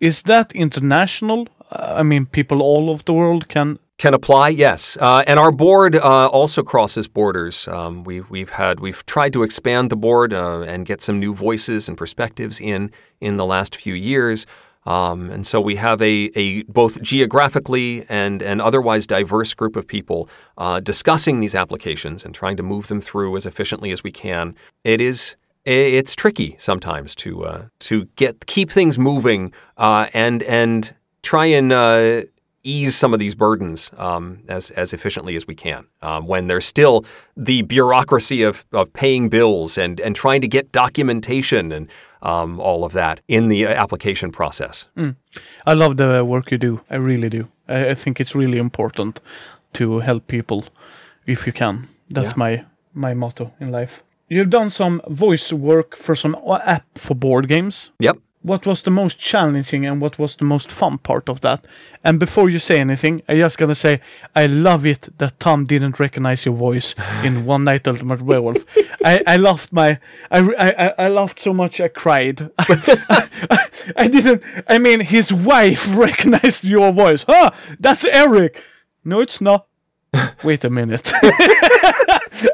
Is 0.00 0.22
that 0.22 0.52
international? 0.52 1.46
Uh, 1.70 2.00
I 2.00 2.02
mean, 2.02 2.26
people 2.26 2.60
all 2.60 2.90
over 2.90 3.02
the 3.04 3.12
world 3.12 3.48
can 3.48 3.78
can 3.98 4.12
apply, 4.12 4.48
yes. 4.48 4.98
Uh, 5.00 5.22
and 5.26 5.38
our 5.38 5.52
board 5.52 5.94
uh, 5.94 6.26
also 6.26 6.62
crosses 6.62 7.06
borders. 7.06 7.68
Um, 7.68 8.02
we, 8.04 8.22
we've 8.22 8.50
had 8.50 8.80
we've 8.80 9.06
tried 9.06 9.32
to 9.34 9.42
expand 9.42 9.90
the 9.90 9.96
board 9.96 10.32
uh, 10.32 10.62
and 10.62 10.84
get 10.84 11.00
some 11.00 11.20
new 11.20 11.34
voices 11.34 11.88
and 11.88 11.96
perspectives 11.96 12.60
in 12.60 12.90
in 13.20 13.36
the 13.36 13.46
last 13.46 13.76
few 13.76 13.94
years. 13.94 14.46
Um, 14.86 15.30
and 15.30 15.46
so 15.46 15.60
we 15.60 15.76
have 15.76 16.02
a, 16.02 16.30
a 16.34 16.62
both 16.64 17.00
geographically 17.00 18.04
and, 18.08 18.42
and 18.42 18.60
otherwise 18.60 19.06
diverse 19.06 19.54
group 19.54 19.76
of 19.76 19.86
people 19.86 20.28
uh, 20.58 20.80
discussing 20.80 21.40
these 21.40 21.54
applications 21.54 22.24
and 22.24 22.34
trying 22.34 22.56
to 22.58 22.62
move 22.62 22.88
them 22.88 23.00
through 23.00 23.34
as 23.36 23.46
efficiently 23.46 23.92
as 23.92 24.04
we 24.04 24.12
can. 24.12 24.54
It 24.82 25.00
is 25.00 25.36
it's 25.64 26.14
tricky 26.14 26.56
sometimes 26.58 27.14
to 27.14 27.44
uh, 27.44 27.64
to 27.78 28.04
get 28.16 28.44
keep 28.46 28.70
things 28.70 28.98
moving 28.98 29.52
uh, 29.78 30.08
and 30.12 30.42
and 30.42 30.94
try 31.22 31.46
and 31.46 31.72
ease 32.64 32.96
some 32.96 33.12
of 33.12 33.20
these 33.20 33.34
burdens 33.34 33.90
um, 33.98 34.40
as 34.48 34.70
as 34.70 34.92
efficiently 34.92 35.36
as 35.36 35.46
we 35.46 35.54
can. 35.54 35.86
Um, 36.02 36.26
when 36.26 36.48
there's 36.48 36.64
still 36.64 37.04
the 37.36 37.62
bureaucracy 37.62 38.42
of, 38.42 38.64
of 38.72 38.92
paying 38.92 39.28
bills 39.28 39.78
and 39.78 40.00
and 40.00 40.16
trying 40.16 40.40
to 40.40 40.48
get 40.48 40.72
documentation 40.72 41.72
and 41.72 41.88
um, 42.22 42.58
all 42.58 42.84
of 42.84 42.92
that 42.92 43.20
in 43.28 43.48
the 43.48 43.66
application 43.66 44.32
process. 44.32 44.88
Mm. 44.96 45.16
I 45.66 45.74
love 45.74 45.96
the 45.96 46.24
work 46.24 46.50
you 46.50 46.58
do. 46.58 46.80
I 46.90 46.96
really 46.96 47.28
do. 47.28 47.48
I, 47.68 47.90
I, 47.90 47.94
think 47.94 48.18
it's 48.18 48.34
really 48.34 48.58
important 48.58 49.20
to 49.74 50.00
help 50.00 50.26
people 50.26 50.64
if 51.26 51.46
you 51.46 51.52
can. 51.52 51.88
That's 52.08 52.30
yeah. 52.30 52.36
my 52.36 52.64
my 52.94 53.14
motto 53.14 53.52
in 53.60 53.70
life. 53.70 54.02
You've 54.28 54.50
done 54.50 54.70
some 54.70 55.02
voice 55.08 55.52
work 55.52 55.96
for 55.96 56.16
some 56.16 56.36
app 56.64 56.98
for 56.98 57.14
board 57.14 57.46
games. 57.46 57.90
Yep 58.00 58.16
what 58.44 58.66
was 58.66 58.82
the 58.82 58.90
most 58.90 59.18
challenging 59.18 59.86
and 59.86 60.02
what 60.02 60.18
was 60.18 60.36
the 60.36 60.44
most 60.44 60.70
fun 60.70 60.98
part 60.98 61.30
of 61.30 61.40
that? 61.40 61.64
And 62.04 62.20
before 62.20 62.50
you 62.50 62.58
say 62.58 62.78
anything, 62.78 63.22
I 63.26 63.36
just 63.36 63.56
gonna 63.56 63.74
say 63.74 64.02
I 64.36 64.46
love 64.46 64.84
it 64.84 65.08
that 65.16 65.40
Tom 65.40 65.64
didn't 65.64 65.98
recognize 65.98 66.44
your 66.44 66.54
voice 66.54 66.94
in 67.24 67.46
One 67.52 67.64
Night 67.64 67.88
Ultimate 67.88 68.20
Werewolf. 68.20 68.62
I, 69.02 69.22
I 69.26 69.38
laughed 69.38 69.72
my 69.72 69.98
I, 70.30 70.40
I 70.58 71.06
I 71.06 71.08
laughed 71.08 71.40
so 71.40 71.54
much 71.54 71.80
I 71.80 71.88
cried. 71.88 72.50
I, 72.58 72.66
I, 73.50 73.68
I, 73.96 74.08
didn't. 74.08 74.42
I 74.68 74.78
mean, 74.78 75.00
his 75.00 75.32
wife 75.32 75.86
recognized 75.96 76.64
your 76.64 76.92
voice. 76.92 77.24
Huh? 77.26 77.50
That's 77.80 78.04
Eric. 78.04 78.62
No, 79.04 79.20
it's 79.20 79.40
not. 79.40 79.66
Wait 80.44 80.64
a 80.64 80.70
minute. 80.70 81.10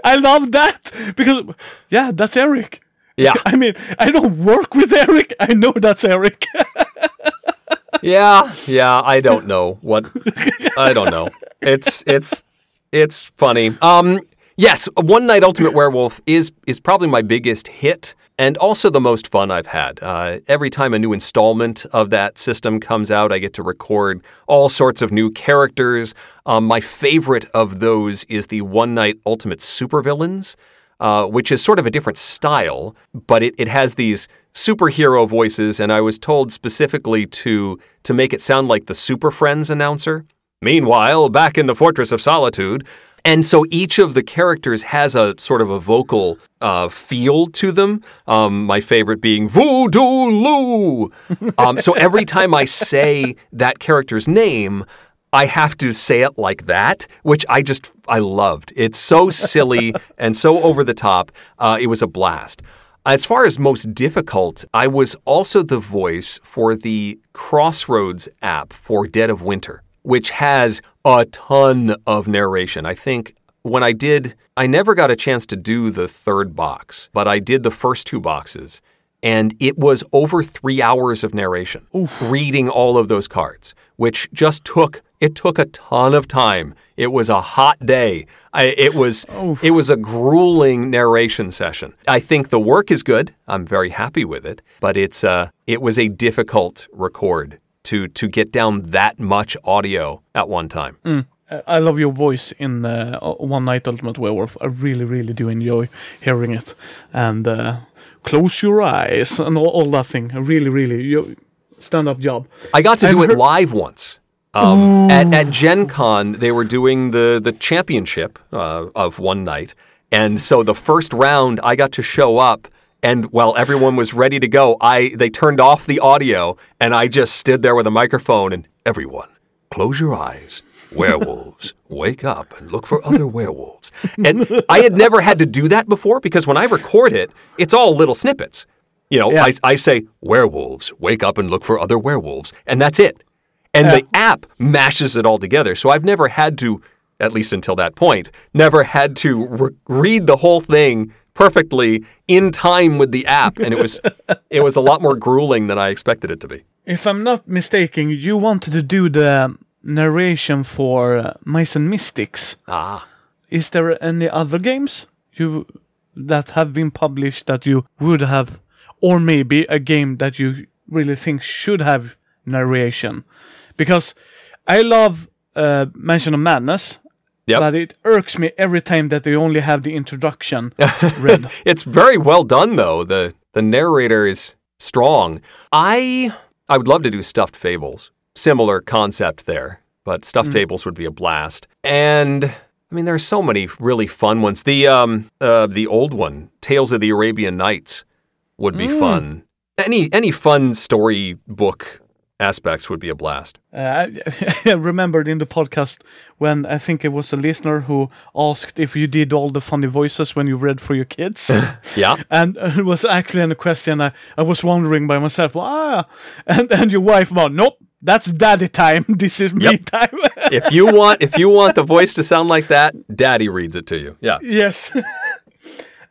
I 0.05 0.17
love 0.21 0.53
that 0.53 0.93
because 1.17 1.45
yeah, 1.91 2.13
that's 2.15 2.37
Eric. 2.37 2.81
Yeah. 3.21 3.35
I 3.47 3.57
mean, 3.57 3.75
I 3.99 4.11
don't 4.11 4.39
work 4.39 4.75
with 4.75 4.93
Eric. 4.93 5.35
I 5.39 5.55
know 5.55 5.73
that's 5.73 6.05
Eric. 6.05 6.47
yeah, 8.03 8.53
yeah, 8.67 9.03
I 9.05 9.21
don't 9.21 9.47
know 9.47 9.79
what 9.83 10.07
I 10.77 10.93
don't 10.93 11.11
know. 11.11 11.29
It's 11.61 12.03
it's 12.07 12.43
it's 12.93 13.25
funny. 13.25 13.77
Um 13.83 14.21
yes, 14.57 14.89
One 14.97 15.27
Night 15.27 15.43
Ultimate 15.43 15.75
Werewolf 15.75 16.21
is 16.27 16.53
is 16.67 16.81
probably 16.81 17.09
my 17.09 17.23
biggest 17.23 17.69
hit 17.69 18.15
and 18.39 18.57
also 18.57 18.89
the 18.89 19.01
most 19.01 19.29
fun 19.31 19.51
I've 19.51 19.67
had. 19.67 20.01
Uh, 20.01 20.39
every 20.49 20.71
time 20.71 20.95
a 20.95 20.99
new 20.99 21.13
installment 21.13 21.85
of 21.93 22.09
that 22.09 22.39
system 22.39 22.81
comes 22.81 23.11
out, 23.11 23.33
I 23.33 23.39
get 23.39 23.53
to 23.55 23.63
record 23.63 24.23
all 24.47 24.71
sorts 24.71 25.03
of 25.03 25.13
new 25.13 25.31
characters. 25.31 26.15
Um, 26.47 26.65
my 26.65 26.81
favorite 26.81 27.45
of 27.53 27.81
those 27.81 28.25
is 28.25 28.47
the 28.47 28.63
One 28.63 28.95
Night 28.95 29.19
Ultimate 29.27 29.59
Supervillains 29.59 30.57
uh, 31.01 31.27
which 31.27 31.51
is 31.51 31.63
sort 31.63 31.79
of 31.79 31.87
a 31.87 31.91
different 31.91 32.19
style, 32.19 32.95
but 33.27 33.43
it, 33.43 33.55
it 33.59 33.69
has 33.69 33.95
these 33.95 34.29
superhero 34.55 35.29
voices, 35.29 35.81
and 35.81 35.93
I 35.93 36.01
was 36.01 36.19
told 36.19 36.53
specifically 36.53 37.27
to 37.27 37.79
to 38.03 38.15
make 38.15 38.33
it 38.33 38.41
sound 38.41 38.69
like 38.69 38.87
the 38.87 38.95
Super 38.95 39.31
Friends 39.31 39.71
announcer. 39.71 40.25
Meanwhile, 40.63 41.31
back 41.31 41.57
in 41.57 41.67
the 41.67 41.75
Fortress 41.75 42.13
of 42.13 42.21
Solitude, 42.21 42.87
and 43.25 43.45
so 43.45 43.65
each 43.71 43.99
of 43.99 44.15
the 44.15 44.23
characters 44.23 44.83
has 44.85 45.15
a 45.15 45.35
sort 45.39 45.63
of 45.63 45.71
a 45.71 45.79
vocal 45.79 46.39
uh, 46.61 46.89
feel 46.89 47.47
to 47.47 47.73
them. 47.73 48.03
Um, 48.27 48.65
my 48.65 48.81
favorite 48.81 49.21
being 49.21 49.49
Voodoo 49.49 50.01
Lou. 50.01 51.13
Um, 51.59 51.79
so 51.79 51.93
every 51.93 52.25
time 52.25 52.55
I 52.55 52.65
say 52.65 53.37
that 53.53 53.79
character's 53.79 54.27
name, 54.29 54.85
I 55.33 55.47
have 55.47 55.77
to 55.79 55.93
say 55.93 56.23
it 56.23 56.39
like 56.39 56.67
that, 56.67 57.07
which 57.23 57.47
I 57.49 57.63
just 57.63 57.93
I 58.09 58.19
loved. 58.19 58.73
It's 58.77 58.99
so 58.99 59.31
silly 59.31 59.95
and 60.19 60.37
so 60.37 60.63
over 60.63 60.83
the 60.83 60.95
top. 60.95 61.31
Uh, 61.59 61.79
it 61.81 61.87
was 61.87 62.03
a 62.03 62.07
blast. 62.07 62.63
As 63.07 63.25
far 63.25 63.45
as 63.47 63.59
most 63.59 63.95
difficult, 63.95 64.65
I 64.75 64.87
was 64.87 65.17
also 65.25 65.63
the 65.63 65.79
voice 65.79 66.39
for 66.43 66.75
the 66.75 67.19
Crossroads 67.33 68.29
app 68.43 68.73
for 68.73 69.07
Dead 69.07 69.31
of 69.31 69.43
Winter, 69.43 69.83
which 70.03 70.31
has 70.31 70.83
a 71.05 71.25
ton 71.27 71.97
of 72.07 72.29
narration. 72.29 72.85
I 72.85 72.95
think 72.95 73.35
when 73.63 73.83
I 73.83 73.93
did, 73.93 74.35
I 74.57 74.67
never 74.67 74.95
got 74.95 75.11
a 75.11 75.17
chance 75.17 75.47
to 75.47 75.57
do 75.57 75.91
the 75.91 76.09
third 76.09 76.55
box, 76.55 77.09
but 77.13 77.27
I 77.27 77.39
did 77.39 77.63
the 77.63 77.71
first 77.71 78.07
two 78.07 78.21
boxes 78.21 78.83
and 79.23 79.55
it 79.61 79.79
was 79.79 80.03
over 80.13 80.43
three 80.43 80.81
hours 80.81 81.23
of 81.25 81.35
narration 81.35 81.87
Oof. 81.95 82.23
reading 82.23 82.71
all 82.71 82.97
of 82.97 83.09
those 83.09 83.29
cards 83.29 83.75
which 84.01 84.31
just 84.33 84.65
took 84.65 85.03
it 85.21 85.35
took 85.35 85.59
a 85.59 85.67
ton 85.67 86.15
of 86.15 86.27
time 86.27 86.75
it 86.97 87.13
was 87.13 87.29
a 87.29 87.41
hot 87.41 87.79
day 87.85 88.27
I, 88.53 88.65
it 88.65 88.95
was 88.95 89.27
it 89.63 89.71
was 89.71 89.91
a 89.91 89.97
grueling 89.97 90.91
narration 90.91 91.51
session 91.51 91.95
i 92.09 92.19
think 92.19 92.49
the 92.49 92.61
work 92.61 92.91
is 92.91 93.03
good 93.03 93.35
i'm 93.47 93.67
very 93.67 93.91
happy 93.91 94.25
with 94.25 94.45
it 94.45 94.63
but 94.81 94.97
it's 94.97 95.23
uh 95.23 95.51
it 95.67 95.81
was 95.81 95.99
a 95.99 96.09
difficult 96.09 96.89
record 96.93 97.61
to 97.85 98.09
to 98.09 98.29
get 98.29 98.51
down 98.51 98.83
that 98.83 99.19
much 99.21 99.57
audio 99.65 100.23
at 100.35 100.49
one 100.49 100.69
time 100.69 100.97
mm. 101.05 101.27
I 101.67 101.79
love 101.79 101.99
your 101.99 102.13
voice 102.13 102.53
in 102.53 102.87
uh, 102.87 103.19
One 103.19 103.65
Night 103.65 103.89
Ultimate 103.89 104.19
Werewolf. 104.19 104.57
I 104.61 104.67
really, 104.67 105.05
really 105.05 105.33
do 105.33 105.49
enjoy 105.49 105.89
hearing 106.21 106.53
it. 106.53 106.75
And 107.13 107.49
uh, 107.49 107.81
close 108.23 108.63
your 108.63 108.83
eyes 108.83 109.41
and 109.41 109.59
all, 109.59 109.67
all 109.67 109.85
that 109.87 110.07
thing. 110.07 110.29
Really, 110.29 110.69
really, 110.69 111.03
you, 111.03 111.37
stand 111.81 112.09
up 112.09 112.21
job. 112.21 112.47
I 112.73 112.83
got 112.83 112.99
to 112.99 113.09
I've 113.09 113.15
do 113.15 113.23
it 113.25 113.37
live 113.37 113.73
once. 113.73 114.20
Um, 114.53 115.11
at, 115.11 115.33
at 115.33 115.51
Gen 115.51 115.87
Con, 115.87 116.33
they 116.33 116.51
were 116.51 116.65
doing 116.65 117.13
the, 117.13 117.41
the 117.43 117.53
championship 117.53 118.39
uh, 118.53 118.87
of 118.95 119.19
one 119.19 119.45
night. 119.45 119.75
And 120.11 120.41
so 120.41 120.63
the 120.63 120.75
first 120.75 121.13
round, 121.13 121.61
I 121.63 121.77
got 121.77 121.93
to 121.93 122.03
show 122.03 122.39
up. 122.39 122.67
And 123.03 123.27
while 123.33 123.57
everyone 123.57 123.97
was 123.97 124.13
ready 124.13 124.41
to 124.41 124.49
go, 124.49 124.77
I 124.81 125.13
they 125.17 125.31
turned 125.31 125.59
off 125.59 125.87
the 125.87 126.01
audio, 126.01 126.59
and 126.79 126.95
I 126.95 127.09
just 127.09 127.37
stood 127.37 127.63
there 127.63 127.75
with 127.75 127.87
a 127.87 127.91
microphone. 127.91 128.53
And 128.53 128.69
everyone, 128.85 129.29
close 129.71 129.99
your 129.99 130.15
eyes 130.15 130.63
werewolves, 130.93 131.75
wake 131.89 132.25
up 132.25 132.59
and 132.59 132.71
look 132.71 132.87
for 132.87 133.05
other 133.07 133.27
werewolves. 133.27 133.93
And 134.25 134.63
I 134.69 134.81
had 134.81 134.97
never 134.97 135.21
had 135.21 135.39
to 135.39 135.47
do 135.47 135.69
that 135.69 135.89
before 135.89 136.21
because 136.21 136.47
when 136.47 136.57
I 136.57 136.65
record 136.65 137.13
it, 137.13 137.31
it's 137.59 137.75
all 137.75 137.95
little 137.95 138.15
snippets. 138.15 138.67
You 139.09 139.19
know, 139.19 139.33
yeah. 139.33 139.45
I, 139.45 139.53
I 139.65 139.75
say, 139.75 140.07
werewolves, 140.21 140.93
wake 140.99 141.23
up 141.23 141.37
and 141.37 141.51
look 141.51 141.65
for 141.65 141.81
other 141.81 141.99
werewolves, 141.99 142.53
and 142.67 142.81
that's 142.81 143.01
it. 143.01 143.25
And 143.73 143.87
yeah. 143.87 144.01
the 144.01 144.07
app 144.15 144.47
mashes 144.59 145.17
it 145.17 145.25
all 145.25 145.39
together. 145.39 145.75
So 145.75 145.91
I've 145.91 146.05
never 146.05 146.29
had 146.29 146.59
to, 146.59 146.81
at 147.21 147.33
least 147.33 147.53
until 147.53 147.77
that 147.77 147.95
point, 147.95 148.31
never 148.53 148.83
had 148.83 149.17
to 149.17 149.47
re- 149.47 149.71
read 149.89 150.27
the 150.27 150.37
whole 150.37 150.61
thing 150.61 151.15
perfectly 151.35 152.05
in 152.27 152.51
time 152.51 152.99
with 152.99 153.13
the 153.13 153.27
app. 153.27 153.59
And 153.59 153.73
it 153.73 153.81
was, 153.81 154.01
it 154.51 154.63
was 154.63 154.77
a 154.77 154.81
lot 154.81 155.01
more 155.01 155.17
grueling 155.17 155.69
than 155.69 155.79
I 155.79 155.89
expected 155.89 156.31
it 156.31 156.41
to 156.41 156.49
be. 156.49 156.65
If 156.85 157.07
I'm 157.07 157.23
not 157.23 157.47
mistaken, 157.47 158.11
you 158.11 158.37
wanted 158.37 158.73
to 158.73 158.83
do 158.83 159.09
the 159.09 159.57
narration 159.83 160.65
for 160.65 161.17
uh, 161.17 161.35
Mice 161.45 161.77
and 161.77 161.89
Mystics. 161.89 162.57
Ah. 162.67 163.07
Is 163.49 163.71
there 163.71 164.03
any 164.03 164.29
other 164.29 164.59
games 164.59 165.07
you 165.35 165.67
that 166.17 166.51
have 166.51 166.73
been 166.73 166.91
published 166.91 167.47
that 167.47 167.67
you 167.67 167.87
would 167.99 168.21
have, 168.21 168.61
or 169.01 169.21
maybe 169.21 169.65
a 169.69 169.79
game 169.79 170.17
that 170.19 170.39
you 170.39 170.67
really 170.89 171.17
think 171.17 171.43
should 171.43 171.81
have 171.81 172.17
narration? 172.45 173.25
Because 173.81 174.15
I 174.67 174.83
love 174.83 175.27
uh, 175.57 175.87
Mansion 175.95 176.35
of 176.35 176.41
Madness. 176.41 176.99
Yep. 177.47 177.61
But 177.61 177.75
it 177.75 177.95
irks 178.05 178.39
me 178.39 178.53
every 178.59 178.83
time 178.83 179.09
that 179.09 179.25
they 179.25 179.35
only 179.35 179.61
have 179.61 179.83
the 179.83 179.95
introduction 179.95 180.73
read. 181.21 181.47
it's 181.65 181.85
very 181.85 182.19
well 182.19 182.45
done 182.45 182.77
though. 182.77 183.05
The 183.05 183.35
the 183.53 183.63
narrator 183.63 184.27
is 184.27 184.55
strong. 184.79 185.41
I 185.73 186.31
I 186.69 186.77
would 186.77 186.87
love 186.87 187.03
to 187.05 187.11
do 187.11 187.23
stuffed 187.23 187.57
fables 187.57 188.13
similar 188.35 188.81
concept 188.81 189.47
there, 189.47 189.81
but 190.05 190.25
stuffed 190.25 190.51
mm. 190.51 190.61
fables 190.61 190.85
would 190.85 190.95
be 190.95 191.07
a 191.07 191.11
blast. 191.11 191.67
And 191.83 192.45
I 192.45 192.95
mean, 192.95 193.05
there 193.05 193.15
are 193.15 193.19
so 193.35 193.43
many 193.43 193.69
really 193.79 194.07
fun 194.07 194.43
ones. 194.43 194.63
The 194.63 194.87
um, 194.89 195.31
uh, 195.41 195.67
the 195.67 195.87
old 195.87 196.13
one, 196.13 196.51
Tales 196.61 196.93
of 196.93 197.01
the 197.01 197.11
Arabian 197.11 197.57
Nights, 197.57 198.05
would 198.59 198.77
be 198.77 198.89
mm. 198.89 198.99
fun. 198.99 199.45
Any 199.79 200.13
any 200.13 200.31
fun 200.31 200.75
story 200.75 201.39
book 201.47 202.00
aspects 202.41 202.89
would 202.91 202.99
be 203.01 203.09
a 203.11 203.15
blast. 203.15 203.59
Uh, 203.73 204.07
I 204.65 204.73
remembered 204.73 205.29
in 205.29 205.39
the 205.39 205.47
podcast 205.47 206.01
when 206.39 206.67
I 206.67 206.79
think 206.79 207.05
it 207.05 207.13
was 207.13 207.33
a 207.33 207.37
listener 207.37 207.81
who 207.81 208.11
asked 208.35 208.81
if 208.81 208.97
you 208.97 209.07
did 209.07 209.33
all 209.33 209.51
the 209.51 209.61
funny 209.61 209.87
voices 209.87 210.35
when 210.35 210.47
you 210.49 210.57
read 210.57 210.81
for 210.81 210.95
your 210.95 211.05
kids. 211.05 211.51
yeah. 211.97 212.17
And 212.31 212.57
it 212.57 212.85
was 212.85 213.05
actually 213.05 213.43
a 213.43 213.55
question 213.55 214.01
I, 214.01 214.13
I 214.37 214.43
was 214.43 214.65
wondering 214.65 215.07
by 215.07 215.19
myself, 215.19 215.55
ah, 215.55 216.07
and, 216.47 216.73
and 216.73 216.91
your 216.91 217.03
wife 217.03 217.31
about, 217.31 217.53
nope, 217.53 217.77
That's 218.03 218.33
daddy 218.33 218.69
time. 218.69 219.05
This 219.09 219.41
is 219.41 219.53
me 219.53 219.65
Yep. 219.65 219.85
time. 219.85 220.19
if 220.51 220.73
you 220.73 220.87
want 220.87 221.21
if 221.21 221.39
you 221.39 221.51
want 221.53 221.75
the 221.75 221.83
voice 221.85 222.15
to 222.15 222.23
sound 222.23 222.49
like 222.49 222.69
that, 222.69 222.95
daddy 223.15 223.49
reads 223.49 223.77
it 223.77 223.87
to 223.89 223.97
you. 223.99 224.17
Yeah. 224.21 224.39
yes. 224.43 224.91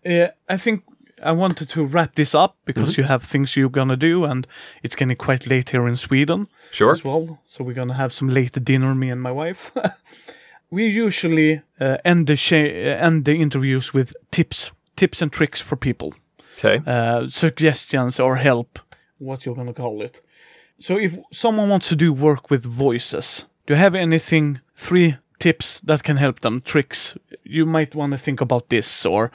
yeah, 0.06 0.31
I 0.47 0.57
think 0.57 0.84
I 1.23 1.31
wanted 1.31 1.69
to 1.69 1.85
wrap 1.85 2.15
this 2.15 2.33
up 2.35 2.55
because 2.65 2.91
Mm-hmm. 2.91 3.01
you 3.01 3.07
have 3.07 3.23
things 3.23 3.55
you're 3.55 3.69
gonna 3.69 3.97
do, 3.97 4.25
and 4.25 4.47
it's 4.83 4.95
getting 4.95 5.17
quite 5.17 5.47
late 5.47 5.69
here 5.71 5.87
in 5.87 5.97
Sweden 5.97 6.47
Sure. 6.71 6.91
as 6.91 7.03
well. 7.03 7.39
So 7.47 7.63
we're 7.63 7.75
gonna 7.75 7.93
have 7.95 8.13
some 8.13 8.29
late 8.33 8.63
dinner, 8.63 8.95
me 8.95 9.09
and 9.11 9.21
my 9.21 9.31
wife. 9.31 9.71
we 10.71 10.85
usually 10.87 11.61
uh, 11.79 11.97
end 12.05 12.27
the 12.27 12.35
sh- 12.35 12.53
uh, 12.53 13.05
end 13.05 13.25
the 13.25 13.35
interviews 13.35 13.93
with 13.93 14.13
tips, 14.31 14.71
tips 14.95 15.21
and 15.21 15.31
tricks 15.31 15.61
for 15.61 15.75
people. 15.77 16.13
Okay. 16.57 16.81
uh, 16.85 17.29
suggestions 17.29 18.19
or 18.19 18.35
help, 18.35 18.79
what 19.17 19.45
you're 19.45 19.55
gonna 19.55 19.73
call 19.73 20.01
it. 20.01 20.21
So 20.79 20.97
if 20.97 21.17
someone 21.31 21.69
wants 21.69 21.87
to 21.89 21.95
do 21.95 22.11
work 22.13 22.49
with 22.49 22.65
voices, 22.65 23.45
do 23.65 23.73
you 23.73 23.79
have 23.79 23.95
anything, 23.95 24.59
three 24.75 25.15
tips 25.39 25.79
that 25.85 26.03
can 26.03 26.17
help 26.17 26.39
them, 26.41 26.61
tricks? 26.61 27.17
You 27.43 27.65
might 27.65 27.95
want 27.95 28.11
to 28.13 28.17
think 28.19 28.41
about 28.41 28.69
this 28.69 29.05
or 29.05 29.31